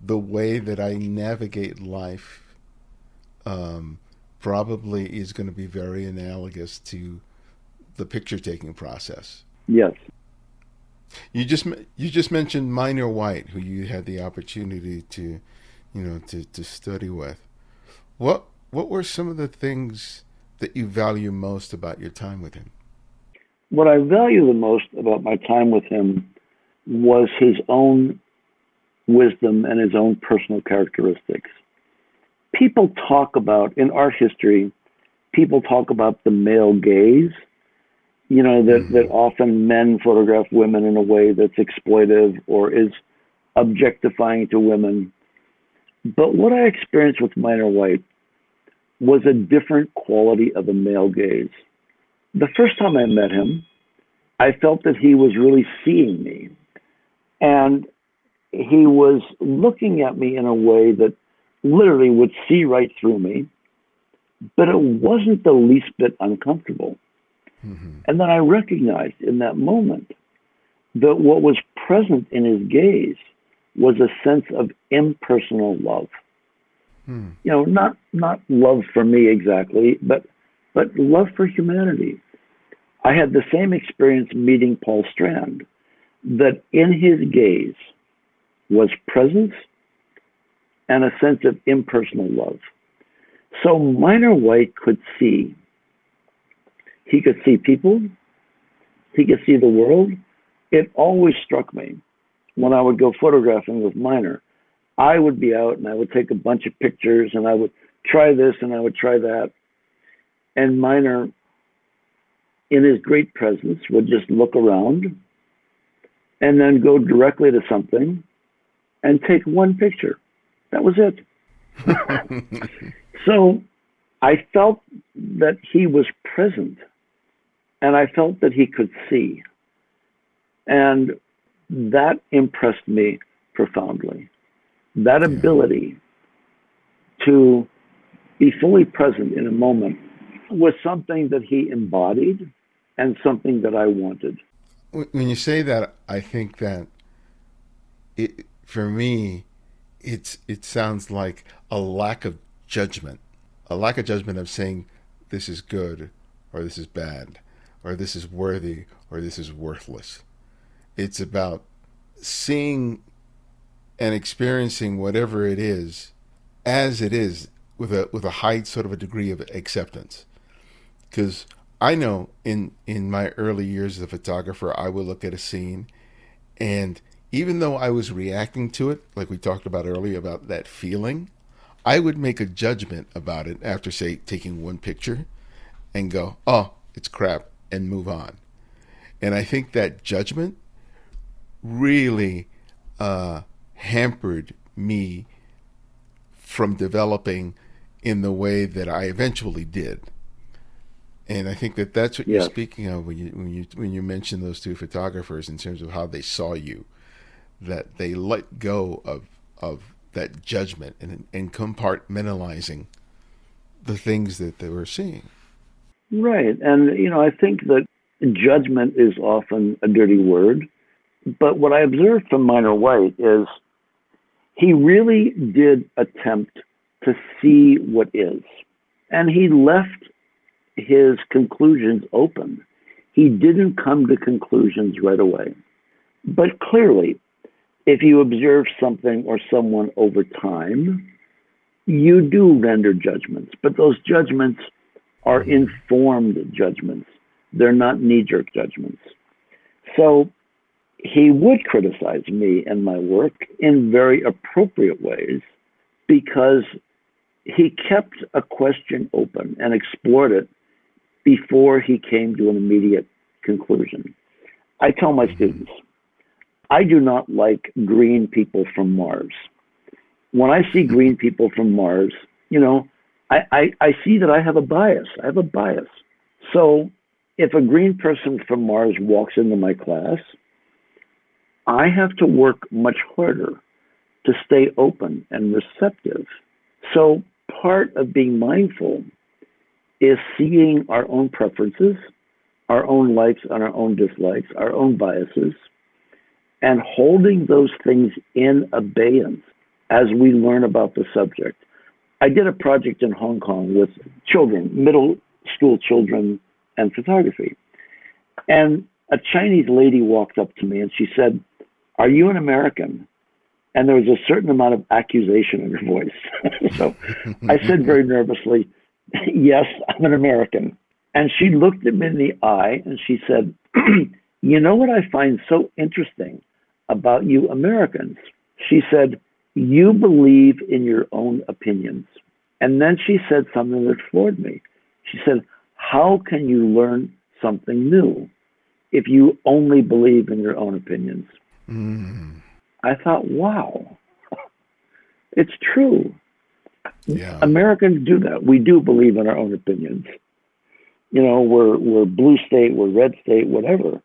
the 0.00 0.18
way 0.18 0.58
that 0.58 0.80
I 0.80 0.94
navigate 0.94 1.80
life 1.80 2.42
um, 3.46 3.98
probably 4.40 5.06
is 5.06 5.32
going 5.32 5.46
to 5.46 5.52
be 5.52 5.66
very 5.66 6.04
analogous 6.04 6.78
to 6.80 7.20
the 7.96 8.06
picture 8.06 8.38
taking 8.38 8.74
process. 8.74 9.44
Yes. 9.68 9.92
You 11.32 11.44
just 11.44 11.66
you 11.96 12.08
just 12.08 12.30
mentioned 12.30 12.72
Minor 12.72 13.08
White, 13.08 13.50
who 13.50 13.58
you 13.58 13.86
had 13.86 14.06
the 14.06 14.20
opportunity 14.20 15.02
to, 15.02 15.40
you 15.92 16.02
know, 16.02 16.18
to, 16.28 16.44
to 16.44 16.64
study 16.64 17.10
with. 17.10 17.40
What 18.16 18.44
what 18.70 18.88
were 18.88 19.02
some 19.02 19.28
of 19.28 19.36
the 19.36 19.48
things 19.48 20.22
that 20.60 20.76
you 20.76 20.86
value 20.86 21.32
most 21.32 21.72
about 21.72 22.00
your 22.00 22.10
time 22.10 22.40
with 22.40 22.54
him? 22.54 22.70
What 23.70 23.88
I 23.88 23.98
value 23.98 24.46
the 24.46 24.52
most 24.52 24.84
about 24.98 25.22
my 25.22 25.36
time 25.36 25.70
with 25.70 25.84
him 25.84 26.28
was 26.86 27.28
his 27.38 27.56
own 27.68 28.20
wisdom 29.06 29.64
and 29.64 29.80
his 29.80 29.94
own 29.94 30.16
personal 30.16 30.60
characteristics. 30.60 31.50
People 32.54 32.90
talk 33.08 33.36
about, 33.36 33.76
in 33.78 33.90
art 33.90 34.14
history, 34.18 34.72
people 35.32 35.62
talk 35.62 35.90
about 35.90 36.22
the 36.24 36.30
male 36.30 36.74
gaze, 36.74 37.30
you 38.28 38.42
know, 38.42 38.64
that, 38.64 38.80
mm-hmm. 38.80 38.94
that 38.94 39.08
often 39.10 39.66
men 39.66 39.98
photograph 40.02 40.46
women 40.50 40.84
in 40.84 40.96
a 40.96 41.02
way 41.02 41.32
that's 41.32 41.54
exploitive 41.54 42.40
or 42.46 42.72
is 42.72 42.90
objectifying 43.56 44.48
to 44.48 44.58
women. 44.58 45.12
But 46.04 46.34
what 46.34 46.52
I 46.52 46.66
experienced 46.66 47.20
with 47.20 47.36
Minor 47.36 47.68
White 47.68 48.02
was 49.00 49.22
a 49.26 49.32
different 49.32 49.92
quality 49.94 50.52
of 50.54 50.68
a 50.68 50.74
male 50.74 51.08
gaze 51.08 51.50
the 52.34 52.48
first 52.56 52.78
time 52.78 52.96
I 52.96 53.06
met 53.06 53.30
him, 53.30 53.64
I 54.38 54.52
felt 54.52 54.84
that 54.84 54.96
he 54.96 55.14
was 55.14 55.36
really 55.36 55.66
seeing 55.84 56.22
me. 56.22 56.50
And 57.40 57.86
he 58.52 58.86
was 58.86 59.22
looking 59.40 60.02
at 60.02 60.18
me 60.18 60.36
in 60.36 60.46
a 60.46 60.54
way 60.54 60.92
that 60.92 61.14
literally 61.62 62.10
would 62.10 62.32
see 62.48 62.64
right 62.64 62.90
through 63.00 63.18
me, 63.18 63.48
but 64.56 64.68
it 64.68 64.78
wasn't 64.78 65.44
the 65.44 65.52
least 65.52 65.86
bit 65.98 66.16
uncomfortable. 66.20 66.96
Mm-hmm. 67.64 67.98
And 68.06 68.20
then 68.20 68.30
I 68.30 68.38
recognized 68.38 69.20
in 69.20 69.38
that 69.38 69.56
moment 69.56 70.12
that 70.94 71.16
what 71.16 71.42
was 71.42 71.58
present 71.86 72.26
in 72.30 72.44
his 72.44 72.66
gaze 72.68 73.16
was 73.76 73.96
a 74.00 74.08
sense 74.26 74.44
of 74.56 74.70
impersonal 74.90 75.76
love. 75.78 76.08
Hmm. 77.06 77.30
You 77.44 77.52
know, 77.52 77.64
not 77.64 77.96
not 78.12 78.40
love 78.48 78.82
for 78.92 79.04
me 79.04 79.28
exactly, 79.28 79.98
but 80.02 80.24
but 80.74 80.94
love 80.96 81.28
for 81.36 81.46
humanity. 81.46 82.20
I 83.04 83.14
had 83.14 83.32
the 83.32 83.42
same 83.52 83.72
experience 83.72 84.30
meeting 84.34 84.76
Paul 84.76 85.04
Strand, 85.12 85.64
that 86.24 86.62
in 86.72 86.92
his 86.92 87.28
gaze 87.32 87.74
was 88.68 88.90
presence 89.08 89.52
and 90.88 91.04
a 91.04 91.10
sense 91.20 91.40
of 91.44 91.56
impersonal 91.66 92.28
love. 92.30 92.58
So 93.62 93.78
Minor 93.78 94.34
White 94.34 94.76
could 94.76 94.98
see. 95.18 95.54
He 97.04 97.20
could 97.22 97.40
see 97.44 97.56
people, 97.56 98.00
he 99.14 99.24
could 99.24 99.40
see 99.44 99.56
the 99.56 99.68
world. 99.68 100.10
It 100.70 100.90
always 100.94 101.34
struck 101.44 101.74
me 101.74 101.96
when 102.54 102.72
I 102.72 102.80
would 102.80 102.98
go 102.98 103.12
photographing 103.20 103.82
with 103.82 103.96
Minor. 103.96 104.42
I 104.98 105.18
would 105.18 105.40
be 105.40 105.54
out 105.54 105.78
and 105.78 105.88
I 105.88 105.94
would 105.94 106.12
take 106.12 106.30
a 106.30 106.34
bunch 106.34 106.66
of 106.66 106.78
pictures 106.78 107.30
and 107.34 107.48
I 107.48 107.54
would 107.54 107.72
try 108.04 108.32
this 108.32 108.54
and 108.60 108.72
I 108.72 108.80
would 108.80 108.94
try 108.94 109.18
that 109.18 109.50
and 110.60 110.78
Minor, 110.78 111.28
in 112.70 112.84
his 112.84 113.00
great 113.00 113.32
presence, 113.32 113.80
would 113.88 114.06
just 114.06 114.30
look 114.30 114.54
around 114.54 115.18
and 116.42 116.60
then 116.60 116.82
go 116.82 116.98
directly 116.98 117.50
to 117.50 117.60
something 117.66 118.22
and 119.02 119.20
take 119.26 119.42
one 119.44 119.74
picture. 119.78 120.18
That 120.70 120.84
was 120.84 120.96
it. 120.98 121.24
so 123.24 123.62
I 124.20 124.46
felt 124.52 124.82
that 125.14 125.56
he 125.72 125.86
was 125.86 126.04
present 126.24 126.76
and 127.80 127.96
I 127.96 128.06
felt 128.06 128.40
that 128.40 128.52
he 128.52 128.66
could 128.66 128.90
see. 129.08 129.42
And 130.66 131.18
that 131.70 132.20
impressed 132.32 132.86
me 132.86 133.18
profoundly. 133.54 134.28
That 134.94 135.22
ability 135.22 135.96
to 137.24 137.66
be 138.38 138.52
fully 138.60 138.84
present 138.84 139.32
in 139.32 139.46
a 139.46 139.52
moment 139.52 139.98
was 140.50 140.74
something 140.82 141.28
that 141.28 141.42
he 141.42 141.68
embodied 141.70 142.50
and 142.98 143.16
something 143.22 143.62
that 143.62 143.74
I 143.74 143.86
wanted. 143.86 144.38
When 144.92 145.28
you 145.28 145.36
say 145.36 145.62
that, 145.62 145.94
I 146.08 146.20
think 146.20 146.58
that 146.58 146.86
it, 148.16 148.46
for 148.64 148.88
me, 148.88 149.44
it's 150.00 150.38
it 150.48 150.64
sounds 150.64 151.10
like 151.10 151.44
a 151.70 151.78
lack 151.78 152.24
of 152.24 152.38
judgment, 152.66 153.20
a 153.68 153.76
lack 153.76 153.98
of 153.98 154.04
judgment 154.04 154.38
of 154.38 154.48
saying 154.48 154.86
this 155.28 155.48
is 155.48 155.60
good 155.60 156.10
or 156.52 156.62
this 156.62 156.78
is 156.78 156.86
bad 156.86 157.38
or 157.84 157.94
this 157.94 158.16
is 158.16 158.30
worthy 158.30 158.84
or 159.10 159.20
this 159.20 159.38
is 159.38 159.52
worthless. 159.52 160.22
It's 160.96 161.20
about 161.20 161.62
seeing 162.20 163.02
and 163.98 164.14
experiencing 164.14 164.98
whatever 164.98 165.46
it 165.46 165.58
is 165.58 166.12
as 166.66 167.00
it 167.00 167.12
is 167.12 167.48
with 167.78 167.92
a 167.92 168.08
with 168.12 168.24
a 168.24 168.30
high 168.30 168.62
sort 168.62 168.86
of 168.86 168.92
a 168.92 168.96
degree 168.96 169.30
of 169.30 169.40
acceptance 169.54 170.26
because 171.10 171.46
I 171.80 171.94
know 171.94 172.30
in 172.44 172.72
in 172.86 173.10
my 173.10 173.28
early 173.30 173.66
years 173.66 173.98
as 173.98 174.04
a 174.04 174.06
photographer, 174.06 174.78
I 174.78 174.88
would 174.88 175.06
look 175.06 175.24
at 175.24 175.34
a 175.34 175.38
scene, 175.38 175.88
and 176.58 177.00
even 177.32 177.60
though 177.60 177.76
I 177.76 177.90
was 177.90 178.12
reacting 178.12 178.70
to 178.72 178.90
it, 178.90 179.02
like 179.14 179.30
we 179.30 179.38
talked 179.38 179.66
about 179.66 179.86
earlier 179.86 180.18
about 180.18 180.48
that 180.48 180.66
feeling, 180.66 181.30
I 181.84 181.98
would 181.98 182.18
make 182.18 182.40
a 182.40 182.46
judgment 182.46 183.08
about 183.14 183.46
it 183.46 183.58
after, 183.62 183.90
say, 183.90 184.16
taking 184.16 184.62
one 184.62 184.78
picture 184.78 185.26
and 185.94 186.10
go, 186.10 186.36
oh, 186.46 186.72
it's 186.94 187.08
crap, 187.08 187.46
and 187.70 187.88
move 187.88 188.08
on. 188.08 188.36
And 189.22 189.34
I 189.34 189.44
think 189.44 189.72
that 189.72 190.02
judgment 190.02 190.56
really 191.62 192.48
uh, 192.98 193.42
hampered 193.74 194.54
me 194.74 195.26
from 196.32 196.74
developing 196.74 197.54
in 198.02 198.22
the 198.22 198.32
way 198.32 198.64
that 198.66 198.88
I 198.88 199.04
eventually 199.04 199.64
did. 199.64 200.00
And 201.30 201.48
I 201.48 201.54
think 201.54 201.76
that 201.76 201.94
that's 201.94 202.18
what 202.18 202.26
you're 202.26 202.40
speaking 202.40 202.88
of 202.88 203.06
when 203.06 203.16
you 203.16 203.26
when 203.28 203.50
you 203.50 203.64
when 203.76 203.92
you 203.92 204.02
mention 204.02 204.40
those 204.40 204.58
two 204.58 204.74
photographers 204.74 205.48
in 205.48 205.58
terms 205.58 205.80
of 205.80 205.92
how 205.92 206.06
they 206.06 206.22
saw 206.22 206.54
you, 206.54 206.86
that 207.60 207.98
they 207.98 208.14
let 208.14 208.58
go 208.58 209.00
of 209.04 209.28
of 209.58 209.94
that 210.12 210.42
judgment 210.42 210.96
and 211.00 211.28
and 211.32 211.52
compartmentalizing 211.52 212.86
the 213.80 213.96
things 213.96 214.38
that 214.38 214.58
they 214.58 214.68
were 214.68 214.84
seeing. 214.84 215.22
Right, 216.10 216.60
and 216.60 216.98
you 216.98 217.08
know 217.08 217.20
I 217.20 217.30
think 217.30 217.64
that 217.68 217.86
judgment 218.32 218.94
is 218.96 219.16
often 219.16 219.78
a 219.84 219.88
dirty 219.88 220.18
word, 220.18 220.66
but 221.38 221.58
what 221.58 221.72
I 221.72 221.82
observed 221.82 222.26
from 222.28 222.42
Minor 222.42 222.74
White 222.74 223.14
is 223.18 223.46
he 224.56 224.72
really 224.72 225.30
did 225.30 225.88
attempt 225.96 226.58
to 227.04 227.14
see 227.40 227.76
what 227.76 228.08
is, 228.12 228.42
and 229.12 229.30
he 229.30 229.48
left 229.48 230.09
his 230.76 231.18
conclusions 231.30 232.04
open. 232.12 232.64
He 233.12 233.28
didn't 233.28 233.76
come 233.82 234.06
to 234.06 234.16
conclusions 234.16 234.96
right 235.02 235.20
away. 235.20 235.54
But 236.24 236.60
clearly, 236.60 237.18
if 237.86 238.02
you 238.02 238.20
observe 238.20 238.66
something 238.78 239.24
or 239.26 239.40
someone 239.50 239.90
over 239.96 240.22
time, 240.24 241.06
you 241.86 242.28
do 242.28 242.58
render 242.58 242.92
judgments, 242.92 243.52
but 243.62 243.76
those 243.76 243.96
judgments 244.06 244.60
are 245.24 245.42
informed 245.42 246.36
judgments. 246.52 247.08
They're 247.52 247.72
not 247.72 248.00
knee 248.00 248.22
jerk 248.22 248.52
judgments. 248.54 249.00
So 249.96 250.30
he 250.98 251.30
would 251.30 251.64
criticize 251.64 252.26
me 252.28 252.64
and 252.66 252.84
my 252.84 252.98
work 252.98 253.32
in 253.58 253.90
very 253.90 254.22
appropriate 254.22 255.02
ways 255.02 255.40
because 256.06 256.64
he 257.44 257.70
kept 257.70 258.14
a 258.34 258.42
question 258.42 259.10
open 259.12 259.56
and 259.58 259.74
explored 259.74 260.32
it 260.32 260.48
before 261.24 261.80
he 261.80 261.98
came 261.98 262.36
to 262.36 262.50
an 262.50 262.56
immediate 262.56 263.06
conclusion. 263.42 264.14
I 264.80 264.90
tell 264.90 265.12
my 265.12 265.26
mm-hmm. 265.26 265.34
students, 265.34 265.72
I 266.70 266.84
do 266.84 267.00
not 267.00 267.28
like 267.28 267.72
green 267.84 268.28
people 268.28 268.64
from 268.74 268.94
Mars. 268.94 269.32
When 270.32 270.50
I 270.50 270.62
see 270.72 270.84
green 270.84 271.16
people 271.16 271.50
from 271.54 271.72
Mars, 271.72 272.14
you 272.48 272.60
know, 272.60 272.86
I, 273.30 273.38
I, 273.50 273.72
I 273.80 273.90
see 274.04 274.18
that 274.18 274.30
I 274.30 274.40
have 274.40 274.56
a 274.56 274.62
bias. 274.62 275.08
I 275.22 275.26
have 275.26 275.36
a 275.36 275.42
bias. 275.42 275.88
So 276.52 276.90
if 277.38 277.54
a 277.54 277.60
green 277.60 277.96
person 277.96 278.40
from 278.46 278.66
Mars 278.66 278.94
walks 279.00 279.34
into 279.36 279.56
my 279.56 279.74
class, 279.74 280.18
I 281.66 281.88
have 281.88 282.16
to 282.16 282.26
work 282.26 282.70
much 282.70 282.96
harder 283.16 283.60
to 284.26 284.32
stay 284.44 284.68
open 284.76 285.26
and 285.30 285.54
receptive. 285.54 286.26
So 286.94 287.22
part 287.62 287.94
of 287.96 288.12
being 288.12 288.38
mindful 288.38 289.04
is 290.00 290.18
seeing 290.36 290.86
our 290.88 291.08
own 291.10 291.28
preferences, 291.28 291.96
our 292.68 292.86
own 292.86 293.14
likes 293.14 293.40
and 293.50 293.62
our 293.62 293.74
own 293.74 293.96
dislikes, 293.96 294.48
our 294.56 294.72
own 294.72 294.96
biases, 294.96 295.54
and 296.62 296.80
holding 296.80 297.46
those 297.46 297.70
things 297.84 298.12
in 298.34 298.68
abeyance 298.72 299.42
as 299.90 300.06
we 300.16 300.30
learn 300.30 300.64
about 300.64 300.94
the 300.94 301.04
subject. 301.12 301.62
I 302.20 302.28
did 302.28 302.46
a 302.46 302.52
project 302.52 303.02
in 303.02 303.12
Hong 303.12 303.40
Kong 303.40 303.74
with 303.74 303.90
children, 304.26 304.70
middle 304.72 305.16
school 305.54 305.78
children, 305.78 306.38
and 306.76 306.92
photography. 306.92 307.56
And 308.48 308.86
a 309.10 309.16
Chinese 309.32 309.66
lady 309.68 310.00
walked 310.00 310.38
up 310.38 310.54
to 310.56 310.66
me 310.66 310.80
and 310.80 310.90
she 310.96 311.06
said, 311.16 311.40
Are 311.98 312.08
you 312.08 312.30
an 312.30 312.36
American? 312.36 313.06
And 313.74 313.88
there 313.88 313.96
was 313.96 314.06
a 314.06 314.20
certain 314.26 314.50
amount 314.50 314.74
of 314.74 314.84
accusation 314.90 315.60
in 315.60 315.72
her 315.72 315.84
voice. 315.84 316.72
so 316.76 316.94
I 317.48 317.58
said 317.66 317.86
very 317.86 318.04
nervously, 318.04 318.68
Yes, 319.34 319.64
I'm 319.88 320.04
an 320.04 320.14
American. 320.14 320.76
And 321.14 321.30
she 321.38 321.50
looked 321.50 321.84
him 321.84 322.02
in 322.02 322.16
the 322.16 322.32
eye 322.46 322.82
and 322.84 322.98
she 323.06 323.18
said, 323.26 323.54
You 324.42 324.60
know 324.60 324.74
what 324.74 324.88
I 324.88 325.08
find 325.10 325.40
so 325.48 325.70
interesting 325.76 326.42
about 326.88 327.24
you 327.24 327.48
Americans? 327.48 328.16
She 328.68 328.80
said, 328.90 329.20
You 329.54 329.92
believe 329.92 330.56
in 330.68 330.84
your 330.84 331.06
own 331.12 331.42
opinions. 331.48 332.06
And 332.60 332.80
then 332.80 332.96
she 333.04 333.18
said 333.28 333.46
something 333.54 333.86
that 333.86 333.96
floored 334.10 334.38
me. 334.38 334.62
She 335.10 335.18
said, 335.24 335.44
How 335.74 336.20
can 336.26 336.48
you 336.48 336.66
learn 336.66 337.12
something 337.42 337.90
new 337.90 338.28
if 338.92 339.06
you 339.06 339.36
only 339.44 339.82
believe 339.82 340.28
in 340.28 340.40
your 340.40 340.56
own 340.56 340.74
opinions? 340.74 341.26
Mm. 341.68 342.40
I 342.82 342.94
thought, 342.94 343.30
wow, 343.30 343.98
it's 345.32 345.52
true. 345.74 346.14
Yeah. 347.06 347.38
Americans 347.42 348.06
do 348.06 348.18
that. 348.20 348.44
We 348.44 348.58
do 348.58 348.80
believe 348.80 349.16
in 349.16 349.26
our 349.26 349.36
own 349.36 349.52
opinions. 349.52 350.06
You 351.10 351.22
know, 351.22 351.40
we're 351.40 351.76
we're 351.76 352.04
blue 352.04 352.36
state, 352.46 352.74
we're 352.74 352.88
red 352.88 353.14
state, 353.22 353.46
whatever. 353.48 354.00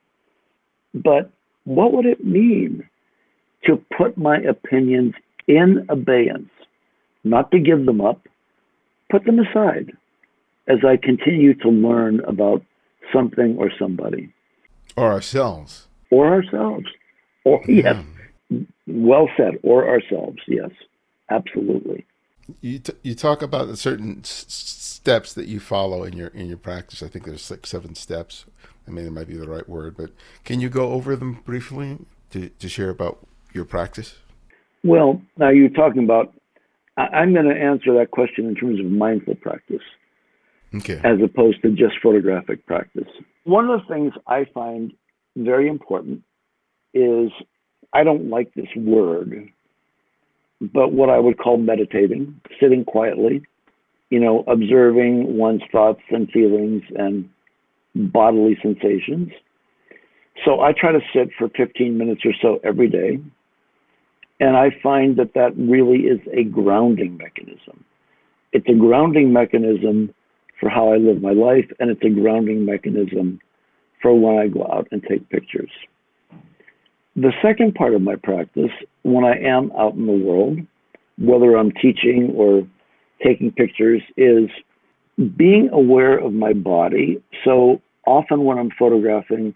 But 0.94 1.30
what 1.66 1.94
would 1.94 2.06
it 2.06 2.26
mean 2.26 2.88
to 3.66 3.84
put 3.98 4.18
my 4.18 4.38
opinions 4.38 5.14
in 5.48 5.86
abeyance, 5.90 6.50
not 7.24 7.52
to 7.52 7.60
give 7.60 7.86
them 7.86 8.02
up, 8.02 8.22
put 9.12 9.26
them 9.26 9.40
aside 9.40 9.92
as 10.68 10.80
I 10.88 10.98
continue 10.98 11.54
to 11.56 11.70
learn 11.70 12.22
about 12.22 12.64
something 13.14 13.56
or 13.58 13.72
somebody. 13.78 14.34
Or 14.98 15.12
ourselves. 15.12 15.88
Or 16.10 16.28
ourselves. 16.28 16.86
Or, 17.44 17.62
yeah. 17.68 17.76
yes, 17.76 18.06
mm. 18.52 18.68
well 18.88 19.30
said, 19.38 19.60
or 19.62 19.88
ourselves, 19.88 20.40
yes, 20.48 20.72
absolutely 21.30 22.06
you 22.62 22.80
t- 22.80 22.94
you 23.04 23.16
talk 23.16 23.42
about 23.42 23.68
the 23.68 23.78
certain 23.78 24.20
s- 24.24 24.46
steps 24.48 25.34
that 25.34 25.48
you 25.48 25.60
follow 25.60 26.04
in 26.04 26.14
your 26.14 26.28
in 26.30 26.48
your 26.48 26.58
practice. 26.58 27.02
I 27.02 27.08
think 27.08 27.26
there's 27.26 27.50
like 27.50 27.66
seven 27.66 27.96
steps. 27.96 28.46
I 28.88 28.92
mean, 28.92 29.06
it 29.06 29.12
might 29.12 29.28
be 29.28 29.38
the 29.38 29.48
right 29.48 29.68
word, 29.68 29.98
but 29.98 30.12
can 30.44 30.60
you 30.60 30.70
go 30.70 30.92
over 30.92 31.16
them 31.16 31.42
briefly 31.46 31.98
to 32.32 32.50
to 32.50 32.70
share 32.70 32.90
about 32.90 33.26
your 33.54 33.66
practice? 33.66 34.16
Well, 34.84 35.22
now 35.38 35.50
you're 35.50 35.70
talking 35.70 36.04
about. 36.04 36.34
I, 36.98 37.24
am 37.24 37.34
going 37.34 37.50
to 37.50 37.56
answer 37.56 37.94
that 38.00 38.12
question 38.12 38.48
in 38.48 38.56
terms 38.56 38.80
of 38.80 38.86
mindful 38.86 39.36
practice, 39.36 39.82
okay, 40.76 41.02
as 41.04 41.20
opposed 41.24 41.62
to 41.64 41.72
just 41.72 41.96
photographic 42.02 42.66
practice. 42.66 43.10
One 43.44 43.70
of 43.70 43.82
the 43.82 43.94
things 43.94 44.14
I 44.28 44.46
find 44.54 44.94
very 45.36 45.68
important 45.68 46.24
is 46.94 47.32
I 47.92 48.04
don't 48.04 48.30
like 48.30 48.54
this 48.54 48.70
word 48.78 49.50
but 50.62 50.92
what 50.92 51.10
I 51.10 51.20
would 51.20 51.38
call 51.38 51.58
meditating, 51.58 52.40
sitting 52.60 52.86
quietly, 52.86 53.44
you 54.10 54.20
know, 54.20 54.44
observing 54.48 55.38
one's 55.38 55.62
thoughts 55.72 56.02
and 56.10 56.30
feelings 56.30 56.84
and 56.96 57.30
bodily 57.96 58.58
sensations. 58.62 59.32
So 60.44 60.62
I 60.62 60.74
try 60.74 60.92
to 60.92 61.00
sit 61.14 61.30
for 61.38 61.50
15 61.50 61.98
minutes 61.98 62.22
or 62.26 62.34
so 62.42 62.60
every 62.64 62.90
day. 62.90 63.20
And 64.40 64.58
I 64.58 64.70
find 64.84 65.18
that 65.18 65.34
that 65.34 65.58
really 65.58 66.04
is 66.04 66.20
a 66.34 66.44
grounding 66.44 67.18
mechanism. 67.18 67.86
It's 68.52 68.68
a 68.68 68.74
grounding 68.74 69.32
mechanism 69.32 70.14
for 70.60 70.70
how 70.70 70.92
I 70.92 70.98
live 70.98 71.22
my 71.22 71.32
life, 71.32 71.70
and 71.80 71.90
it's 71.90 72.04
a 72.04 72.10
grounding 72.10 72.66
mechanism 72.66 73.40
for 74.02 74.14
when 74.14 74.38
I 74.38 74.48
go 74.48 74.64
out 74.72 74.88
and 74.92 75.04
take 75.04 75.30
pictures. 75.30 75.72
The 77.16 77.32
second 77.42 77.76
part 77.76 77.94
of 77.94 78.02
my 78.02 78.16
practice, 78.18 78.72
when 79.04 79.24
I 79.24 79.38
am 79.38 79.72
out 79.78 79.94
in 79.94 80.06
the 80.06 80.12
world, 80.12 80.60
whether 81.18 81.56
I'm 81.56 81.72
teaching 81.72 82.34
or 82.36 82.68
taking 83.24 83.52
pictures, 83.52 84.02
is 84.18 84.50
being 85.38 85.70
aware 85.72 86.18
of 86.18 86.34
my 86.34 86.52
body. 86.52 87.24
So 87.46 87.82
often 88.06 88.44
when 88.44 88.58
I'm 88.58 88.70
photographing, 88.78 89.56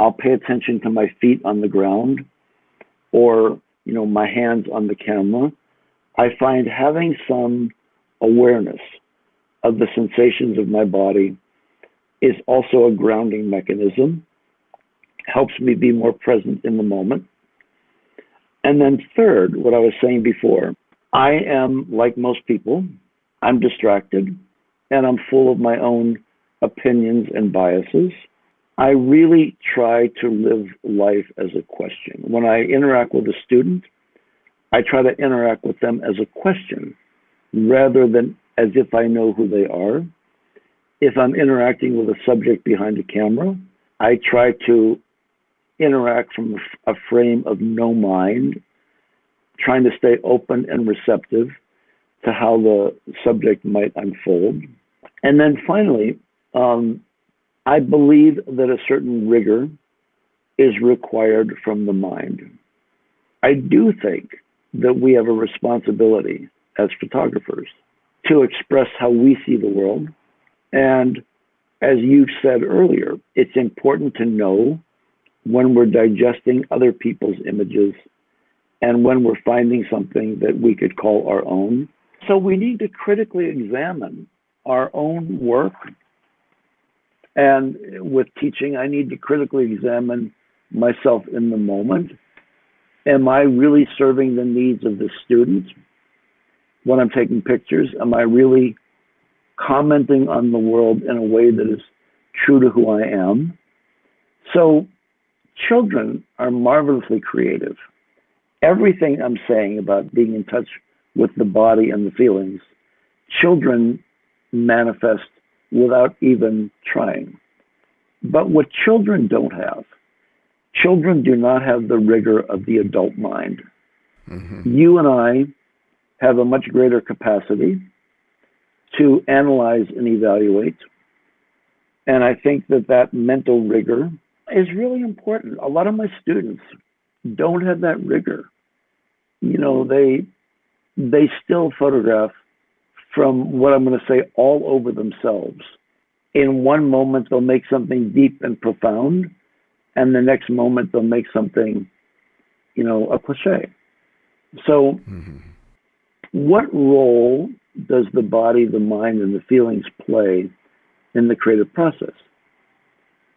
I'll 0.00 0.12
pay 0.12 0.32
attention 0.32 0.80
to 0.80 0.90
my 0.90 1.06
feet 1.20 1.40
on 1.44 1.60
the 1.60 1.68
ground 1.68 2.24
or, 3.12 3.60
you 3.84 3.94
know, 3.94 4.04
my 4.04 4.26
hands 4.26 4.66
on 4.72 4.88
the 4.88 4.96
camera. 4.96 5.52
I 6.18 6.30
find 6.40 6.66
having 6.66 7.16
some 7.28 7.70
awareness 8.20 8.80
of 9.62 9.78
the 9.78 9.86
sensations 9.94 10.58
of 10.58 10.66
my 10.66 10.84
body 10.84 11.36
is 12.20 12.34
also 12.46 12.86
a 12.86 12.90
grounding 12.90 13.48
mechanism 13.48 14.26
helps 15.26 15.54
me 15.60 15.74
be 15.74 15.92
more 15.92 16.12
present 16.12 16.64
in 16.64 16.76
the 16.76 16.82
moment. 16.82 17.24
And 18.64 18.80
then, 18.80 18.98
third, 19.14 19.56
what 19.56 19.74
I 19.74 19.78
was 19.78 19.92
saying 20.02 20.22
before, 20.22 20.74
I 21.12 21.34
am 21.46 21.86
like 21.90 22.16
most 22.16 22.44
people, 22.46 22.84
I'm 23.42 23.60
distracted 23.60 24.36
and 24.90 25.06
I'm 25.06 25.18
full 25.30 25.52
of 25.52 25.58
my 25.58 25.78
own 25.78 26.18
opinions 26.62 27.28
and 27.34 27.52
biases. 27.52 28.12
I 28.78 28.88
really 28.88 29.56
try 29.74 30.08
to 30.20 30.28
live 30.28 30.66
life 30.84 31.26
as 31.38 31.50
a 31.56 31.62
question. 31.62 32.22
When 32.22 32.44
I 32.44 32.60
interact 32.62 33.14
with 33.14 33.24
a 33.24 33.32
student, 33.44 33.84
I 34.72 34.82
try 34.82 35.02
to 35.02 35.10
interact 35.10 35.64
with 35.64 35.78
them 35.80 36.02
as 36.04 36.16
a 36.20 36.26
question 36.40 36.94
rather 37.54 38.06
than 38.06 38.36
as 38.58 38.68
if 38.74 38.92
I 38.94 39.06
know 39.06 39.32
who 39.32 39.48
they 39.48 39.66
are. 39.66 40.04
If 41.00 41.16
I'm 41.16 41.34
interacting 41.34 41.96
with 41.96 42.08
a 42.08 42.18
subject 42.26 42.64
behind 42.64 42.98
a 42.98 43.02
camera, 43.02 43.56
I 44.00 44.18
try 44.30 44.52
to 44.66 44.98
interact 45.78 46.34
from 46.34 46.56
a 46.86 46.94
frame 47.08 47.44
of 47.46 47.60
no 47.60 47.94
mind, 47.94 48.62
trying 49.58 49.84
to 49.84 49.90
stay 49.96 50.16
open 50.24 50.66
and 50.68 50.86
receptive 50.86 51.48
to 52.24 52.32
how 52.32 52.56
the 52.56 52.94
subject 53.24 53.64
might 53.64 53.92
unfold. 53.96 54.62
And 55.22 55.40
then 55.40 55.56
finally, 55.66 56.18
um, 56.54 57.00
I 57.66 57.80
believe 57.80 58.36
that 58.46 58.70
a 58.70 58.78
certain 58.88 59.28
rigor 59.28 59.68
is 60.58 60.74
required 60.82 61.56
from 61.64 61.86
the 61.86 61.92
mind. 61.92 62.58
I 63.42 63.54
do 63.54 63.92
think 64.02 64.30
that 64.74 64.94
we 65.00 65.12
have 65.14 65.28
a 65.28 65.32
responsibility 65.32 66.48
as 66.78 66.88
photographers 67.00 67.68
to 68.26 68.42
express 68.42 68.88
how 68.98 69.10
we 69.10 69.36
see 69.46 69.56
the 69.56 69.68
world. 69.68 70.08
And 70.72 71.22
as 71.82 71.98
you 71.98 72.26
said 72.42 72.62
earlier, 72.62 73.14
it's 73.34 73.56
important 73.56 74.14
to 74.14 74.24
know 74.24 74.80
when 75.46 75.74
we're 75.74 75.86
digesting 75.86 76.64
other 76.70 76.92
people's 76.92 77.36
images 77.48 77.94
and 78.82 79.04
when 79.04 79.22
we're 79.22 79.40
finding 79.44 79.84
something 79.90 80.38
that 80.40 80.60
we 80.60 80.74
could 80.74 80.96
call 80.96 81.28
our 81.28 81.46
own. 81.46 81.88
So 82.28 82.36
we 82.36 82.56
need 82.56 82.80
to 82.80 82.88
critically 82.88 83.46
examine 83.46 84.26
our 84.64 84.90
own 84.92 85.38
work. 85.40 85.74
And 87.36 87.76
with 88.00 88.26
teaching, 88.40 88.76
I 88.76 88.86
need 88.86 89.10
to 89.10 89.16
critically 89.16 89.72
examine 89.72 90.32
myself 90.70 91.22
in 91.32 91.50
the 91.50 91.56
moment. 91.56 92.12
Am 93.06 93.28
I 93.28 93.40
really 93.40 93.86
serving 93.96 94.34
the 94.34 94.44
needs 94.44 94.84
of 94.84 94.98
the 94.98 95.10
student 95.24 95.66
when 96.84 96.98
I'm 96.98 97.10
taking 97.10 97.40
pictures? 97.40 97.88
Am 98.00 98.14
I 98.14 98.22
really 98.22 98.74
commenting 99.56 100.28
on 100.28 100.50
the 100.50 100.58
world 100.58 101.02
in 101.02 101.16
a 101.16 101.22
way 101.22 101.50
that 101.50 101.72
is 101.72 101.80
true 102.44 102.58
to 102.60 102.68
who 102.68 102.90
I 102.90 103.02
am? 103.02 103.56
So 104.52 104.86
children 105.56 106.24
are 106.38 106.50
marvelously 106.50 107.20
creative. 107.20 107.76
Everything 108.62 109.20
I'm 109.22 109.38
saying 109.48 109.78
about 109.78 110.12
being 110.12 110.34
in 110.34 110.44
touch 110.44 110.68
with 111.14 111.30
the 111.36 111.44
body 111.44 111.90
and 111.90 112.06
the 112.06 112.10
feelings, 112.10 112.60
children 113.40 114.02
manifest 114.52 115.28
without 115.72 116.14
even 116.20 116.70
trying. 116.84 117.38
But 118.22 118.50
what 118.50 118.66
children 118.70 119.28
don't 119.28 119.52
have, 119.52 119.84
children 120.74 121.22
do 121.22 121.36
not 121.36 121.62
have 121.62 121.88
the 121.88 121.98
rigor 121.98 122.40
of 122.40 122.66
the 122.66 122.78
adult 122.78 123.16
mind. 123.16 123.62
Mm-hmm. 124.28 124.74
You 124.74 124.98
and 124.98 125.08
I 125.08 125.44
have 126.24 126.38
a 126.38 126.44
much 126.44 126.64
greater 126.70 127.00
capacity 127.00 127.80
to 128.98 129.22
analyze 129.28 129.86
and 129.96 130.08
evaluate. 130.08 130.76
And 132.06 132.24
I 132.24 132.34
think 132.34 132.66
that 132.68 132.88
that 132.88 133.12
mental 133.12 133.62
rigor 133.62 134.10
is 134.54 134.68
really 134.74 135.00
important. 135.00 135.58
A 135.62 135.68
lot 135.68 135.86
of 135.86 135.94
my 135.94 136.06
students 136.20 136.62
don't 137.34 137.66
have 137.66 137.80
that 137.80 138.04
rigor. 138.04 138.48
You 139.40 139.58
know, 139.58 139.84
they 139.84 140.26
they 140.96 141.30
still 141.44 141.72
photograph 141.78 142.30
from 143.14 143.58
what 143.58 143.72
I'm 143.72 143.84
going 143.84 143.98
to 143.98 144.06
say 144.06 144.30
all 144.34 144.62
over 144.66 144.92
themselves. 144.92 145.60
In 146.34 146.64
one 146.64 146.90
moment, 146.90 147.28
they'll 147.30 147.40
make 147.40 147.64
something 147.70 148.12
deep 148.12 148.42
and 148.42 148.60
profound, 148.60 149.30
and 149.94 150.14
the 150.14 150.20
next 150.20 150.50
moment, 150.50 150.92
they'll 150.92 151.02
make 151.02 151.24
something, 151.32 151.88
you 152.74 152.84
know, 152.84 153.08
a 153.08 153.18
cliche. 153.18 153.72
So, 154.66 155.00
mm-hmm. 155.08 155.38
what 156.32 156.72
role 156.74 157.48
does 157.88 158.04
the 158.12 158.22
body, 158.22 158.66
the 158.66 158.80
mind, 158.80 159.20
and 159.20 159.34
the 159.34 159.40
feelings 159.48 159.84
play 160.04 160.50
in 161.14 161.28
the 161.28 161.36
creative 161.36 161.72
process? 161.72 162.12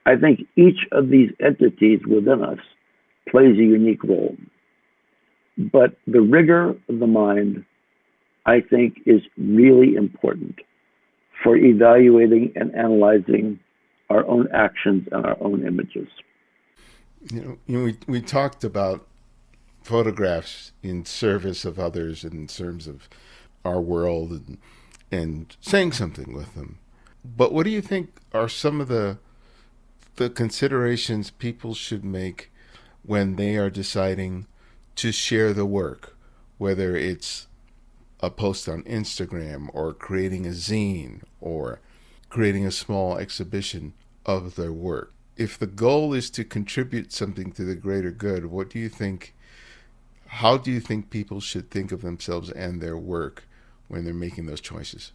I 0.09 0.15
think 0.15 0.47
each 0.55 0.87
of 0.91 1.09
these 1.09 1.29
entities 1.39 1.99
within 2.07 2.43
us 2.43 2.57
plays 3.29 3.59
a 3.59 3.63
unique 3.63 4.03
role. 4.03 4.35
But 5.71 5.97
the 6.07 6.21
rigor 6.21 6.69
of 6.69 6.99
the 6.99 7.05
mind, 7.05 7.63
I 8.43 8.61
think, 8.61 9.01
is 9.05 9.21
really 9.37 9.93
important 9.93 10.55
for 11.43 11.55
evaluating 11.55 12.53
and 12.55 12.73
analyzing 12.73 13.59
our 14.09 14.25
own 14.25 14.47
actions 14.51 15.07
and 15.11 15.27
our 15.27 15.37
own 15.41 15.63
images. 15.63 16.07
You 17.31 17.41
know, 17.41 17.57
you 17.67 17.77
know 17.77 17.83
we, 17.83 17.97
we 18.07 18.21
talked 18.21 18.63
about 18.63 19.05
photographs 19.83 20.71
in 20.81 21.05
service 21.05 21.65
of 21.65 21.77
others 21.77 22.23
in 22.23 22.47
terms 22.47 22.87
of 22.87 23.07
our 23.63 23.79
world 23.79 24.31
and, 24.31 24.57
and 25.11 25.55
saying 25.61 25.91
something 25.91 26.33
with 26.33 26.55
them. 26.55 26.79
But 27.23 27.53
what 27.53 27.65
do 27.65 27.69
you 27.69 27.81
think 27.81 28.09
are 28.33 28.49
some 28.49 28.81
of 28.81 28.87
the 28.87 29.19
the 30.19 30.29
considerations 30.29 31.31
people 31.31 31.73
should 31.73 32.03
make 32.03 32.51
when 33.03 33.37
they 33.37 33.55
are 33.55 33.69
deciding 33.69 34.45
to 34.93 35.13
share 35.13 35.53
the 35.53 35.65
work, 35.65 36.13
whether 36.57 36.93
it's 36.93 37.47
a 38.19 38.29
post 38.29 38.67
on 38.67 38.83
Instagram 38.83 39.69
or 39.71 39.93
creating 39.93 40.45
a 40.45 40.49
zine 40.49 41.21
or 41.39 41.79
creating 42.27 42.65
a 42.65 42.71
small 42.71 43.17
exhibition 43.17 43.93
of 44.25 44.55
their 44.55 44.73
work. 44.73 45.13
If 45.37 45.57
the 45.57 45.67
goal 45.67 46.13
is 46.13 46.29
to 46.31 46.43
contribute 46.43 47.13
something 47.13 47.53
to 47.53 47.63
the 47.63 47.75
greater 47.75 48.11
good, 48.11 48.47
what 48.47 48.69
do 48.69 48.77
you 48.77 48.89
think? 48.89 49.33
How 50.27 50.57
do 50.57 50.69
you 50.69 50.81
think 50.81 51.09
people 51.09 51.39
should 51.39 51.71
think 51.71 51.93
of 51.93 52.01
themselves 52.01 52.51
and 52.51 52.81
their 52.81 52.97
work 52.97 53.45
when 53.87 54.03
they're 54.03 54.13
making 54.13 54.47
those 54.47 54.59
choices? 54.59 55.13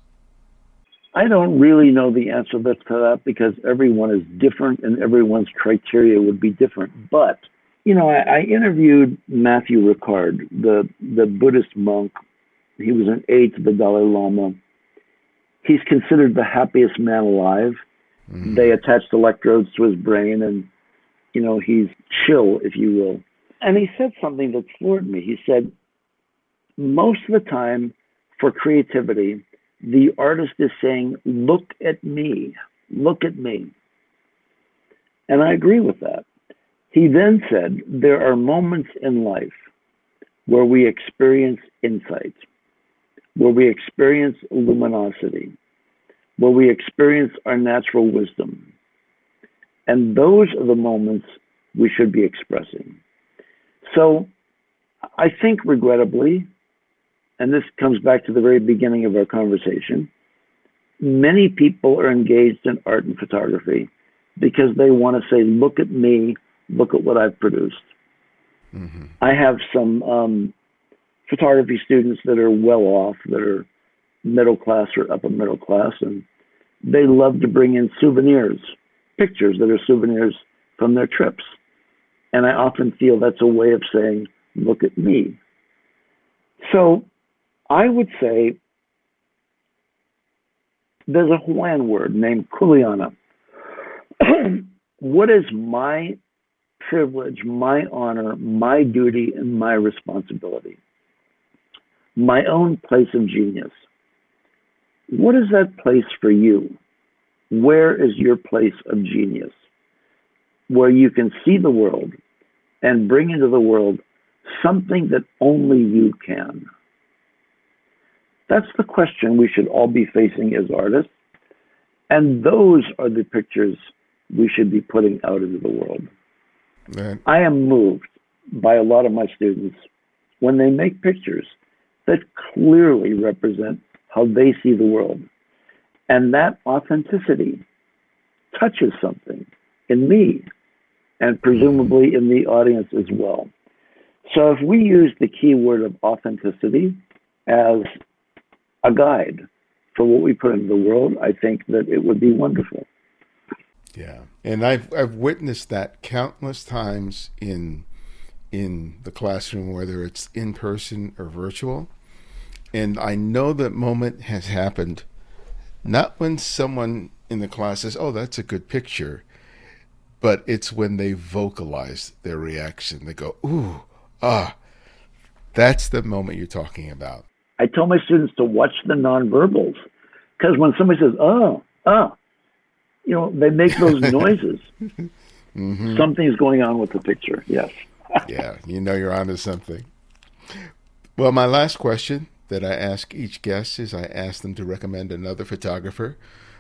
I 1.15 1.29
don't 1.29 1.61
really 1.61 1.91
know 1.91 2.13
the 2.13 2.31
answer 2.31 2.59
to 2.59 2.75
that 2.89 3.21
because 3.25 3.55
everyone 3.69 4.11
is 4.11 4.23
different 4.41 4.81
and 4.81 5.01
everyone's 5.01 5.49
criteria 5.55 6.21
would 6.21 6.41
be 6.41 6.51
different. 6.51 7.11
But 7.11 7.39
you 7.85 7.95
know, 7.95 8.09
I, 8.09 8.39
I 8.39 8.41
interviewed 8.41 9.19
Matthieu 9.29 9.95
Ricard, 9.95 10.49
the 10.51 10.89
the 11.01 11.27
Buddhist 11.27 11.77
monk. 11.77 12.13
He 12.79 12.91
was 12.93 13.07
an 13.07 13.23
aide 13.29 13.55
to 13.57 13.63
the 13.63 13.73
Dalai 13.73 14.05
Lama. 14.05 14.53
He's 15.63 15.81
considered 15.87 16.35
the 16.35 16.45
happiest 16.45 16.99
man 16.99 17.23
alive. 17.23 17.75
Mm. 18.33 18.57
They 18.57 18.73
attached 18.73 19.13
electrodes 19.13 19.69
to 19.77 19.85
his 19.85 19.95
brain, 19.95 20.43
and 20.43 20.67
you 21.35 21.43
know 21.43 21.61
he's 21.61 21.89
chill, 22.27 22.59
if 22.65 22.75
you 22.75 22.95
will. 22.97 23.21
And 23.61 23.77
he 23.77 23.89
said 23.97 24.13
something 24.21 24.53
that 24.53 24.65
floored 24.79 25.09
me. 25.09 25.23
He 25.23 25.37
said, 25.47 25.71
most 26.77 27.21
of 27.29 27.33
the 27.33 27.51
time, 27.51 27.95
for 28.41 28.51
creativity, 28.51 29.45
the 29.85 30.11
artist 30.19 30.55
is 30.59 30.71
saying, 30.83 31.17
Look 31.25 31.75
at 31.85 32.03
me, 32.03 32.55
look 32.91 33.25
at 33.25 33.37
me. 33.39 33.71
And 35.29 35.43
I 35.43 35.53
agree 35.53 35.81
with 35.81 36.01
that. 36.01 36.25
He 36.91 37.07
then 37.09 37.43
said, 37.51 37.81
There 37.87 38.27
are 38.27 38.37
moments 38.37 38.91
in 39.03 39.25
life 39.25 39.53
where 40.47 40.65
we 40.65 40.87
experience 40.87 41.61
insight, 41.83 42.35
where 43.37 43.53
we 43.53 43.69
experience 43.69 44.37
luminosity, 44.51 45.57
where 46.39 46.51
we 46.51 46.71
experience 46.71 47.33
our 47.47 47.57
natural 47.57 48.11
wisdom. 48.11 48.73
And 49.87 50.17
those 50.17 50.49
are 50.59 50.67
the 50.67 50.75
moments 50.75 51.27
we 51.77 51.91
should 51.95 52.13
be 52.13 52.25
expressing. 52.25 52.99
So 53.95 54.27
I 55.19 55.29
think, 55.29 55.61
regrettably, 55.65 56.47
and 57.39 57.53
this 57.53 57.65
comes 57.79 57.99
back 58.01 58.25
to 58.27 58.33
the 58.33 58.41
very 58.41 58.61
beginning 58.61 59.05
of 59.05 59.17
our 59.17 59.25
conversation, 59.25 60.11
many 61.01 61.49
people 61.49 61.99
are 62.01 62.11
engaged 62.11 62.65
in 62.65 62.81
art 62.87 63.05
and 63.05 63.19
photography 63.19 63.89
because 64.39 64.77
they 64.77 64.91
want 64.91 65.17
to 65.17 65.29
say, 65.35 65.43
look 65.45 65.79
at 65.79 65.91
me, 65.91 66.37
look 66.69 66.95
at 66.95 67.05
what 67.05 67.17
I've 67.17 67.39
produced. 67.39 67.77
Mm-hmm. 68.75 69.05
I 69.21 69.35
have 69.35 69.57
some 69.73 70.03
um, 70.03 70.55
photography 71.29 71.81
students 71.85 72.21
that 72.25 72.39
are 72.39 72.51
well 72.51 72.81
off, 72.81 73.17
that 73.27 73.41
are 73.41 73.67
middle 74.25 74.57
class 74.57 74.89
or 74.97 75.13
upper 75.13 75.29
middle 75.29 75.59
class, 75.59 75.93
and 76.01 76.25
they 76.83 77.07
love 77.07 77.41
to 77.41 77.49
bring 77.49 77.75
in 77.75 77.91
souvenirs, 78.01 78.59
pictures 79.19 79.57
that 79.59 79.71
are 79.71 79.81
souvenirs 79.87 80.35
from 80.79 80.95
their 80.95 81.07
trips. 81.07 81.45
And 82.33 82.47
I 82.47 82.51
often 82.51 82.93
feel 82.99 83.19
that's 83.19 83.41
a 83.41 83.47
way 83.47 83.73
of 83.73 83.83
saying, 83.93 84.27
look 84.57 84.83
at 84.83 84.99
me. 84.99 85.39
So 86.73 87.05
I 87.71 87.89
would 87.89 88.09
say 88.21 88.59
there's 91.07 91.31
a 91.31 91.45
Hawaiian 91.45 91.89
word 91.89 92.15
named 92.15 92.49
kuleana. 92.51 93.15
what 95.01 95.31
is 95.31 95.45
my 95.53 96.17
privilege, 96.89 97.41
my 97.45 97.85
honor, 97.93 98.37
my 98.37 98.83
duty, 98.83 99.33
and 99.37 99.59
my 99.59 99.73
responsibility? 99.75 100.79
My 102.17 102.45
own 102.45 102.77
place 102.89 103.09
of 103.15 103.27
genius. 103.27 103.73
What 105.11 105.35
is 105.35 105.45
that 105.51 105.77
place 105.83 106.05
for 106.21 106.31
you? 106.31 106.77
Where 107.51 107.95
is 107.95 108.13
your 108.17 108.37
place 108.37 108.75
of 108.87 109.05
genius? 109.05 109.53
Where 110.69 110.91
you 110.91 111.11
can 111.11 111.31
see 111.45 111.59
the 111.59 111.71
world 111.71 112.13
and 112.83 113.09
bring 113.09 113.31
into 113.31 113.49
the 113.49 113.61
world 113.61 113.99
something 114.63 115.09
that 115.11 115.25
only 115.41 115.79
you 115.79 116.13
can. 116.25 116.67
That's 118.49 118.67
the 118.77 118.85
question 118.85 119.37
we 119.37 119.49
should 119.49 119.69
all 119.69 119.87
be 119.87 120.07
facing 120.07 120.55
as 120.55 120.71
artists. 120.75 121.11
And 122.11 122.45
those 122.45 122.85
are 122.99 123.09
the 123.09 123.25
pictures 123.25 123.77
we 124.37 124.49
should 124.55 124.71
be 124.71 124.81
putting 124.81 125.21
out 125.25 125.43
into 125.43 125.59
the 125.59 125.69
world. 125.69 126.07
Man. 126.95 127.21
I 127.27 127.41
am 127.41 127.69
moved 127.69 128.07
by 128.53 128.75
a 128.75 128.83
lot 128.83 129.07
of 129.07 129.13
my 129.13 129.27
students 129.35 129.77
when 130.41 130.59
they 130.59 130.71
make 130.71 131.03
pictures 131.03 131.47
that 132.07 132.19
clearly 132.53 133.15
represent 133.15 133.81
how 134.09 134.27
they 134.27 134.55
see 134.63 134.75
the 134.75 134.85
world. 134.85 135.21
And 136.09 136.35
that 136.35 136.59
authenticity 136.67 137.65
touches 138.61 138.93
something 139.01 139.47
in 139.89 140.09
me 140.09 140.45
and 141.21 141.41
presumably 141.41 142.15
in 142.15 142.29
the 142.29 142.47
audience 142.47 142.89
as 142.97 143.07
well. 143.11 143.49
So 144.35 144.53
if 144.53 144.59
we 144.63 144.79
use 144.79 145.15
the 145.21 145.29
keyword 145.29 145.83
of 145.83 145.97
authenticity 146.03 146.95
as 147.47 147.79
a 148.85 148.93
guide 148.93 149.49
for 149.97 150.05
what 150.05 150.23
we 150.23 150.35
put 150.35 150.53
into 150.53 150.69
the 150.69 150.77
world, 150.77 151.15
I 151.23 151.33
think 151.33 151.67
that 151.69 151.89
it 151.89 152.05
would 152.05 152.21
be 152.21 152.33
wonderful. 152.33 152.87
Yeah, 153.95 154.23
and 154.43 154.67
I've 154.67 154.93
I've 154.93 155.15
witnessed 155.15 155.69
that 155.71 156.03
countless 156.03 156.65
times 156.65 157.31
in 157.41 157.85
in 158.51 158.99
the 159.05 159.11
classroom, 159.11 159.73
whether 159.73 160.03
it's 160.03 160.29
in 160.35 160.53
person 160.53 161.15
or 161.19 161.27
virtual, 161.27 161.89
and 162.73 162.99
I 162.99 163.15
know 163.15 163.53
that 163.53 163.71
moment 163.71 164.23
has 164.23 164.49
happened, 164.49 165.05
not 165.85 166.15
when 166.19 166.39
someone 166.39 167.11
in 167.31 167.39
the 167.39 167.49
class 167.49 167.81
says, 167.81 167.97
"Oh, 167.99 168.11
that's 168.11 168.39
a 168.39 168.43
good 168.43 168.69
picture," 168.69 169.23
but 170.21 170.43
it's 170.47 170.73
when 170.73 170.97
they 170.97 171.13
vocalize 171.13 172.13
their 172.23 172.39
reaction. 172.39 173.07
They 173.07 173.15
go, 173.15 173.37
"Ooh, 173.45 173.83
ah." 174.21 174.57
That's 175.55 175.89
the 175.89 176.03
moment 176.03 176.37
you're 176.37 176.49
talking 176.49 176.91
about. 176.91 177.27
I 177.59 177.67
tell 177.67 177.87
my 177.87 177.99
students 178.05 178.35
to 178.37 178.45
watch 178.45 178.75
the 178.87 178.95
nonverbals 178.95 179.77
because 180.39 180.59
when 180.59 180.75
somebody 180.77 181.01
says, 181.01 181.15
"Oh, 181.21 181.63
oh," 181.87 182.17
you 183.05 183.15
know, 183.15 183.31
they 183.31 183.51
make 183.51 183.77
those 183.79 184.01
noises. 184.13 184.61
mm-hmm. 184.81 185.97
Something's 185.97 186.37
going 186.37 186.63
on 186.63 186.79
with 186.79 186.91
the 186.91 187.01
picture. 187.01 187.45
Yes. 187.47 187.71
yeah, 188.29 188.59
you 188.67 188.81
know 188.81 188.95
you're 188.95 189.15
onto 189.15 189.37
something. 189.37 189.85
Well, 191.17 191.33
my 191.33 191.47
last 191.47 191.79
question 191.79 192.27
that 192.49 192.65
I 192.65 192.75
ask 192.75 193.15
each 193.15 193.43
guest 193.43 193.79
is 193.79 193.95
I 193.95 194.03
ask 194.05 194.43
them 194.43 194.55
to 194.57 194.65
recommend 194.65 195.13
another 195.13 195.45
photographer 195.45 196.17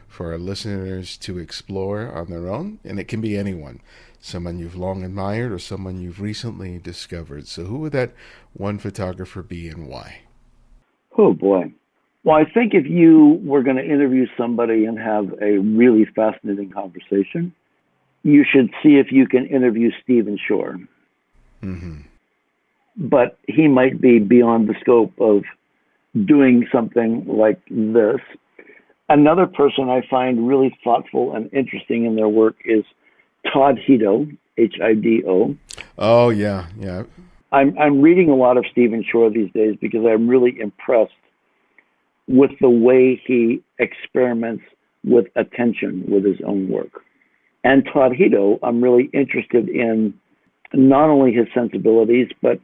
for 0.08 0.32
our 0.32 0.38
listeners 0.38 1.16
to 1.18 1.38
explore 1.38 2.10
on 2.12 2.30
their 2.30 2.48
own, 2.48 2.78
and 2.84 3.00
it 3.00 3.08
can 3.08 3.20
be 3.20 3.36
anyone. 3.36 3.80
Someone 4.20 4.58
you've 4.58 4.76
long 4.76 5.04
admired 5.04 5.52
or 5.52 5.58
someone 5.58 6.00
you've 6.00 6.20
recently 6.20 6.78
discovered. 6.78 7.46
So, 7.48 7.64
who 7.64 7.78
would 7.78 7.92
that 7.92 8.12
one 8.52 8.78
photographer 8.78 9.42
be 9.42 9.68
and 9.68 9.88
why? 9.88 10.20
Oh 11.16 11.32
boy. 11.32 11.72
Well, 12.24 12.36
I 12.36 12.44
think 12.50 12.72
if 12.72 12.86
you 12.86 13.40
were 13.44 13.62
going 13.62 13.76
to 13.76 13.84
interview 13.84 14.26
somebody 14.36 14.86
and 14.86 14.98
have 14.98 15.34
a 15.42 15.58
really 15.58 16.06
fascinating 16.06 16.70
conversation, 16.70 17.54
you 18.22 18.44
should 18.50 18.70
see 18.82 18.96
if 18.96 19.12
you 19.12 19.28
can 19.28 19.46
interview 19.46 19.90
Stephen 20.02 20.38
Shore. 20.48 20.78
Mm-hmm. 21.62 22.00
But 22.96 23.38
he 23.46 23.68
might 23.68 24.00
be 24.00 24.18
beyond 24.18 24.68
the 24.68 24.74
scope 24.80 25.12
of 25.20 25.42
doing 26.24 26.66
something 26.72 27.26
like 27.26 27.60
this. 27.70 28.20
Another 29.08 29.46
person 29.46 29.90
I 29.90 30.02
find 30.08 30.48
really 30.48 30.74
thoughtful 30.82 31.34
and 31.34 31.52
interesting 31.52 32.06
in 32.06 32.16
their 32.16 32.28
work 32.28 32.56
is 32.64 32.84
Todd 33.52 33.78
Hido, 33.86 34.34
H 34.56 34.76
I 34.82 34.94
D 34.94 35.22
O. 35.26 35.56
Oh 35.98 36.30
yeah, 36.30 36.68
yeah. 36.78 37.02
I'm 37.54 37.78
I'm 37.78 38.02
reading 38.02 38.30
a 38.30 38.34
lot 38.34 38.56
of 38.56 38.64
Stephen 38.72 39.04
Shore 39.08 39.30
these 39.30 39.50
days 39.52 39.76
because 39.80 40.00
I'm 40.04 40.26
really 40.28 40.58
impressed 40.60 41.12
with 42.26 42.50
the 42.60 42.68
way 42.68 43.22
he 43.24 43.62
experiments 43.78 44.64
with 45.04 45.26
attention 45.36 46.04
with 46.08 46.24
his 46.24 46.38
own 46.44 46.68
work. 46.68 47.02
And 47.62 47.84
Todd 47.92 48.12
Hido, 48.12 48.58
I'm 48.64 48.82
really 48.82 49.08
interested 49.12 49.68
in 49.68 50.14
not 50.72 51.08
only 51.10 51.32
his 51.32 51.46
sensibilities, 51.54 52.26
but 52.42 52.58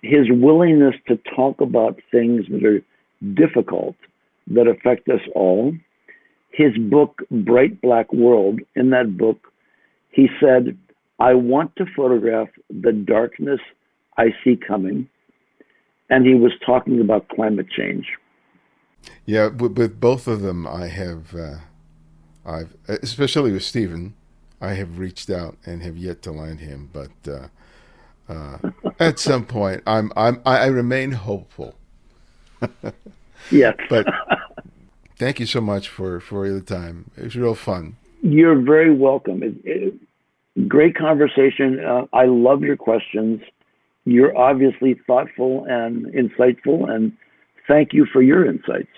his 0.00 0.26
willingness 0.30 0.94
to 1.08 1.18
talk 1.36 1.60
about 1.60 2.00
things 2.10 2.46
that 2.50 2.64
are 2.64 2.80
difficult, 3.34 3.94
that 4.46 4.68
affect 4.68 5.08
us 5.10 5.20
all. 5.34 5.74
His 6.50 6.76
book, 6.78 7.20
Bright 7.30 7.82
Black 7.82 8.10
World, 8.12 8.60
in 8.74 8.90
that 8.90 9.18
book, 9.18 9.52
he 10.10 10.28
said, 10.40 10.78
I 11.18 11.34
want 11.34 11.76
to 11.76 11.84
photograph 11.94 12.48
the 12.70 12.92
darkness 12.92 13.60
I 14.18 14.34
see 14.42 14.56
coming. 14.56 15.08
And 16.10 16.26
he 16.26 16.34
was 16.34 16.52
talking 16.64 17.00
about 17.00 17.28
climate 17.28 17.68
change. 17.70 18.06
Yeah, 19.24 19.48
with, 19.48 19.78
with 19.78 20.00
both 20.00 20.26
of 20.26 20.42
them, 20.42 20.66
I 20.66 20.86
have, 20.88 21.34
uh, 21.34 21.56
I've 22.44 22.74
especially 22.86 23.52
with 23.52 23.64
Stephen, 23.64 24.14
I 24.60 24.74
have 24.74 24.98
reached 24.98 25.30
out 25.30 25.56
and 25.66 25.82
have 25.82 25.96
yet 25.96 26.22
to 26.22 26.32
land 26.32 26.60
him, 26.60 26.90
but 26.92 27.10
uh, 27.28 27.48
uh, 28.28 28.58
at 29.00 29.18
some 29.18 29.44
point, 29.44 29.82
I'm 29.86 30.12
I'm 30.16 30.40
I 30.46 30.66
remain 30.66 31.12
hopeful. 31.12 31.74
yes, 33.50 33.76
but 33.88 34.06
thank 35.16 35.40
you 35.40 35.46
so 35.46 35.60
much 35.60 35.88
for 35.88 36.20
for 36.20 36.48
the 36.48 36.60
time. 36.60 37.10
It 37.16 37.24
was 37.24 37.36
real 37.36 37.54
fun. 37.54 37.96
You're 38.22 38.60
very 38.60 38.94
welcome. 38.94 39.42
It, 39.42 39.54
it, 39.64 39.94
great 40.68 40.94
conversation. 40.96 41.84
Uh, 41.84 42.06
I 42.12 42.26
love 42.26 42.62
your 42.62 42.76
questions. 42.76 43.42
You're 44.04 44.36
obviously 44.36 44.94
thoughtful 45.06 45.64
and 45.68 46.06
insightful, 46.06 46.90
and 46.90 47.12
thank 47.68 47.92
you 47.92 48.06
for 48.12 48.20
your 48.20 48.44
insights. 48.44 48.90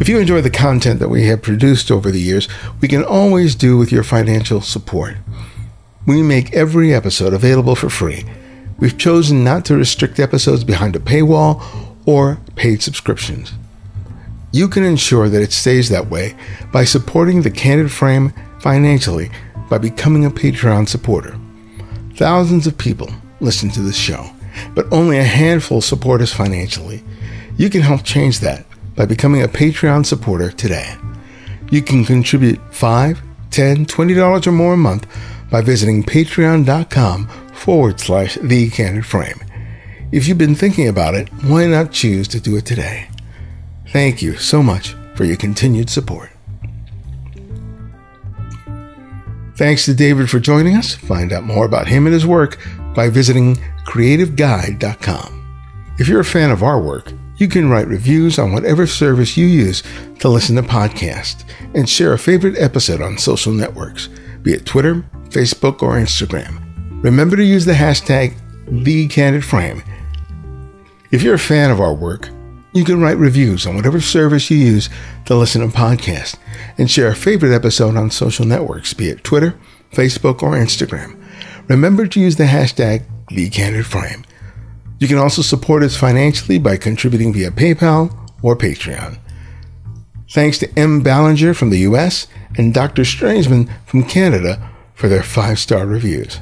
If 0.00 0.08
you 0.08 0.18
enjoy 0.18 0.40
the 0.40 0.50
content 0.50 0.98
that 0.98 1.08
we 1.08 1.26
have 1.26 1.42
produced 1.42 1.92
over 1.92 2.10
the 2.10 2.20
years, 2.20 2.48
we 2.80 2.88
can 2.88 3.04
always 3.04 3.54
do 3.54 3.78
with 3.78 3.92
your 3.92 4.02
financial 4.02 4.60
support. 4.60 5.14
We 6.04 6.22
make 6.22 6.52
every 6.52 6.92
episode 6.92 7.32
available 7.32 7.76
for 7.76 7.88
free. 7.88 8.24
We've 8.80 8.98
chosen 8.98 9.44
not 9.44 9.64
to 9.66 9.76
restrict 9.76 10.18
episodes 10.18 10.64
behind 10.64 10.96
a 10.96 10.98
paywall 10.98 11.62
or 12.04 12.40
paid 12.56 12.82
subscriptions. 12.82 13.52
You 14.52 14.68
can 14.68 14.84
ensure 14.84 15.30
that 15.30 15.42
it 15.42 15.52
stays 15.52 15.88
that 15.88 16.10
way 16.10 16.36
by 16.72 16.84
supporting 16.84 17.40
the 17.40 17.50
Candid 17.50 17.90
Frame 17.90 18.34
financially 18.60 19.30
by 19.70 19.78
becoming 19.78 20.26
a 20.26 20.30
Patreon 20.30 20.86
supporter. 20.86 21.38
Thousands 22.16 22.66
of 22.66 22.76
people 22.76 23.08
listen 23.40 23.70
to 23.70 23.80
this 23.80 23.96
show, 23.96 24.30
but 24.74 24.92
only 24.92 25.18
a 25.18 25.24
handful 25.24 25.80
support 25.80 26.20
us 26.20 26.32
financially. 26.32 27.02
You 27.56 27.70
can 27.70 27.80
help 27.80 28.04
change 28.04 28.40
that 28.40 28.66
by 28.94 29.06
becoming 29.06 29.42
a 29.42 29.48
Patreon 29.48 30.04
supporter 30.04 30.50
today. 30.50 30.96
You 31.70 31.80
can 31.80 32.04
contribute 32.04 32.60
$5, 32.72 33.18
$10, 33.50 33.86
$20 33.86 34.46
or 34.46 34.52
more 34.52 34.74
a 34.74 34.76
month 34.76 35.06
by 35.50 35.62
visiting 35.62 36.02
patreon.com 36.02 37.28
forward 37.54 38.00
slash 38.00 38.34
the 38.42 38.68
candid 38.68 39.06
frame. 39.06 39.40
If 40.12 40.28
you've 40.28 40.36
been 40.36 40.54
thinking 40.54 40.88
about 40.88 41.14
it, 41.14 41.30
why 41.44 41.66
not 41.66 41.90
choose 41.90 42.28
to 42.28 42.40
do 42.40 42.56
it 42.56 42.66
today? 42.66 43.08
Thank 43.92 44.22
you 44.22 44.38
so 44.38 44.62
much 44.62 44.96
for 45.14 45.24
your 45.24 45.36
continued 45.36 45.90
support. 45.90 46.30
Thanks 49.54 49.84
to 49.84 49.92
David 49.92 50.30
for 50.30 50.40
joining 50.40 50.76
us. 50.76 50.94
Find 50.94 51.30
out 51.30 51.44
more 51.44 51.66
about 51.66 51.88
him 51.88 52.06
and 52.06 52.14
his 52.14 52.26
work 52.26 52.58
by 52.94 53.10
visiting 53.10 53.56
creativeguide.com. 53.84 55.94
If 55.98 56.08
you're 56.08 56.20
a 56.20 56.24
fan 56.24 56.50
of 56.50 56.62
our 56.62 56.80
work, 56.80 57.12
you 57.36 57.48
can 57.48 57.68
write 57.68 57.86
reviews 57.86 58.38
on 58.38 58.52
whatever 58.52 58.86
service 58.86 59.36
you 59.36 59.44
use 59.44 59.82
to 60.20 60.30
listen 60.30 60.56
to 60.56 60.62
podcasts 60.62 61.44
and 61.74 61.86
share 61.86 62.14
a 62.14 62.18
favorite 62.18 62.58
episode 62.58 63.02
on 63.02 63.18
social 63.18 63.52
networks, 63.52 64.08
be 64.42 64.54
it 64.54 64.64
Twitter, 64.64 65.04
Facebook, 65.28 65.82
or 65.82 65.96
Instagram. 65.96 66.62
Remember 67.04 67.36
to 67.36 67.44
use 67.44 67.66
the 67.66 67.72
hashtag 67.72 68.38
TheCandidFrame. 68.66 69.86
If 71.10 71.22
you're 71.22 71.34
a 71.34 71.38
fan 71.38 71.70
of 71.70 71.80
our 71.80 71.92
work, 71.92 72.30
you 72.72 72.84
can 72.84 73.00
write 73.00 73.18
reviews 73.18 73.66
on 73.66 73.76
whatever 73.76 74.00
service 74.00 74.50
you 74.50 74.56
use 74.56 74.88
to 75.26 75.34
listen 75.34 75.60
to 75.60 75.76
podcasts 75.76 76.36
and 76.78 76.90
share 76.90 77.08
a 77.08 77.16
favorite 77.16 77.54
episode 77.54 77.96
on 77.96 78.10
social 78.10 78.46
networks, 78.46 78.94
be 78.94 79.08
it 79.08 79.22
Twitter, 79.22 79.54
Facebook, 79.92 80.42
or 80.42 80.52
Instagram. 80.52 81.22
Remember 81.68 82.06
to 82.06 82.20
use 82.20 82.36
the 82.36 82.44
hashtag 82.44 83.04
TheCandidFrame. 83.30 84.24
You 84.98 85.08
can 85.08 85.18
also 85.18 85.42
support 85.42 85.82
us 85.82 85.96
financially 85.96 86.58
by 86.58 86.76
contributing 86.76 87.32
via 87.32 87.50
PayPal 87.50 88.16
or 88.42 88.56
Patreon. 88.56 89.18
Thanks 90.30 90.58
to 90.58 90.78
M. 90.78 91.02
Ballinger 91.02 91.54
from 91.54 91.70
the 91.70 91.80
US 91.80 92.26
and 92.56 92.72
Dr. 92.72 93.02
Strangeman 93.02 93.70
from 93.84 94.04
Canada 94.04 94.70
for 94.94 95.08
their 95.08 95.22
five 95.22 95.58
star 95.58 95.86
reviews. 95.86 96.40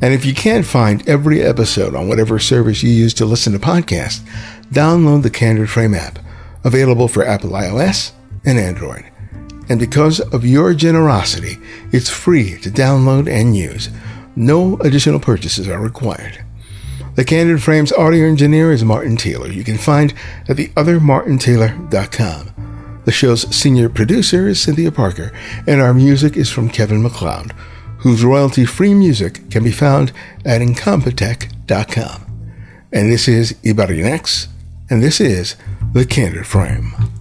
And 0.00 0.12
if 0.12 0.24
you 0.24 0.34
can't 0.34 0.66
find 0.66 1.06
every 1.08 1.42
episode 1.42 1.94
on 1.94 2.08
whatever 2.08 2.38
service 2.38 2.82
you 2.82 2.90
use 2.90 3.14
to 3.14 3.24
listen 3.24 3.52
to 3.52 3.58
podcasts, 3.58 4.20
download 4.74 5.22
the 5.22 5.30
Candid 5.30 5.70
Frame 5.70 5.94
app, 5.94 6.18
available 6.64 7.08
for 7.08 7.24
Apple 7.24 7.50
iOS 7.50 8.12
and 8.44 8.58
Android. 8.58 9.04
And 9.68 9.80
because 9.80 10.20
of 10.20 10.44
your 10.44 10.74
generosity, 10.74 11.56
it's 11.92 12.10
free 12.10 12.58
to 12.58 12.70
download 12.70 13.30
and 13.30 13.56
use. 13.56 13.88
No 14.36 14.76
additional 14.78 15.20
purchases 15.20 15.68
are 15.68 15.80
required. 15.80 16.44
The 17.14 17.24
Candid 17.24 17.62
Frames 17.62 17.92
audio 17.92 18.26
engineer 18.26 18.72
is 18.72 18.84
Martin 18.84 19.16
Taylor. 19.16 19.48
You 19.50 19.62
can 19.62 19.78
find 19.78 20.12
at 20.48 20.56
theothermartintaylor.com. 20.56 22.50
The 23.04 23.12
show's 23.12 23.54
senior 23.54 23.88
producer 23.88 24.48
is 24.48 24.60
Cynthia 24.60 24.90
Parker, 24.90 25.30
and 25.66 25.80
our 25.80 25.94
music 25.94 26.36
is 26.36 26.50
from 26.50 26.68
Kevin 26.68 27.02
MacLeod, 27.02 27.52
whose 27.98 28.24
royalty-free 28.24 28.94
music 28.94 29.48
can 29.50 29.62
be 29.62 29.70
found 29.70 30.12
at 30.44 30.60
incompetech.com. 30.60 32.26
And 32.92 33.12
this 33.12 33.28
is 33.28 33.52
Ibarionex, 33.62 34.48
and 34.90 35.02
this 35.02 35.20
is 35.20 35.56
The 35.92 36.04
Candid 36.04 36.46
Frame. 36.46 37.13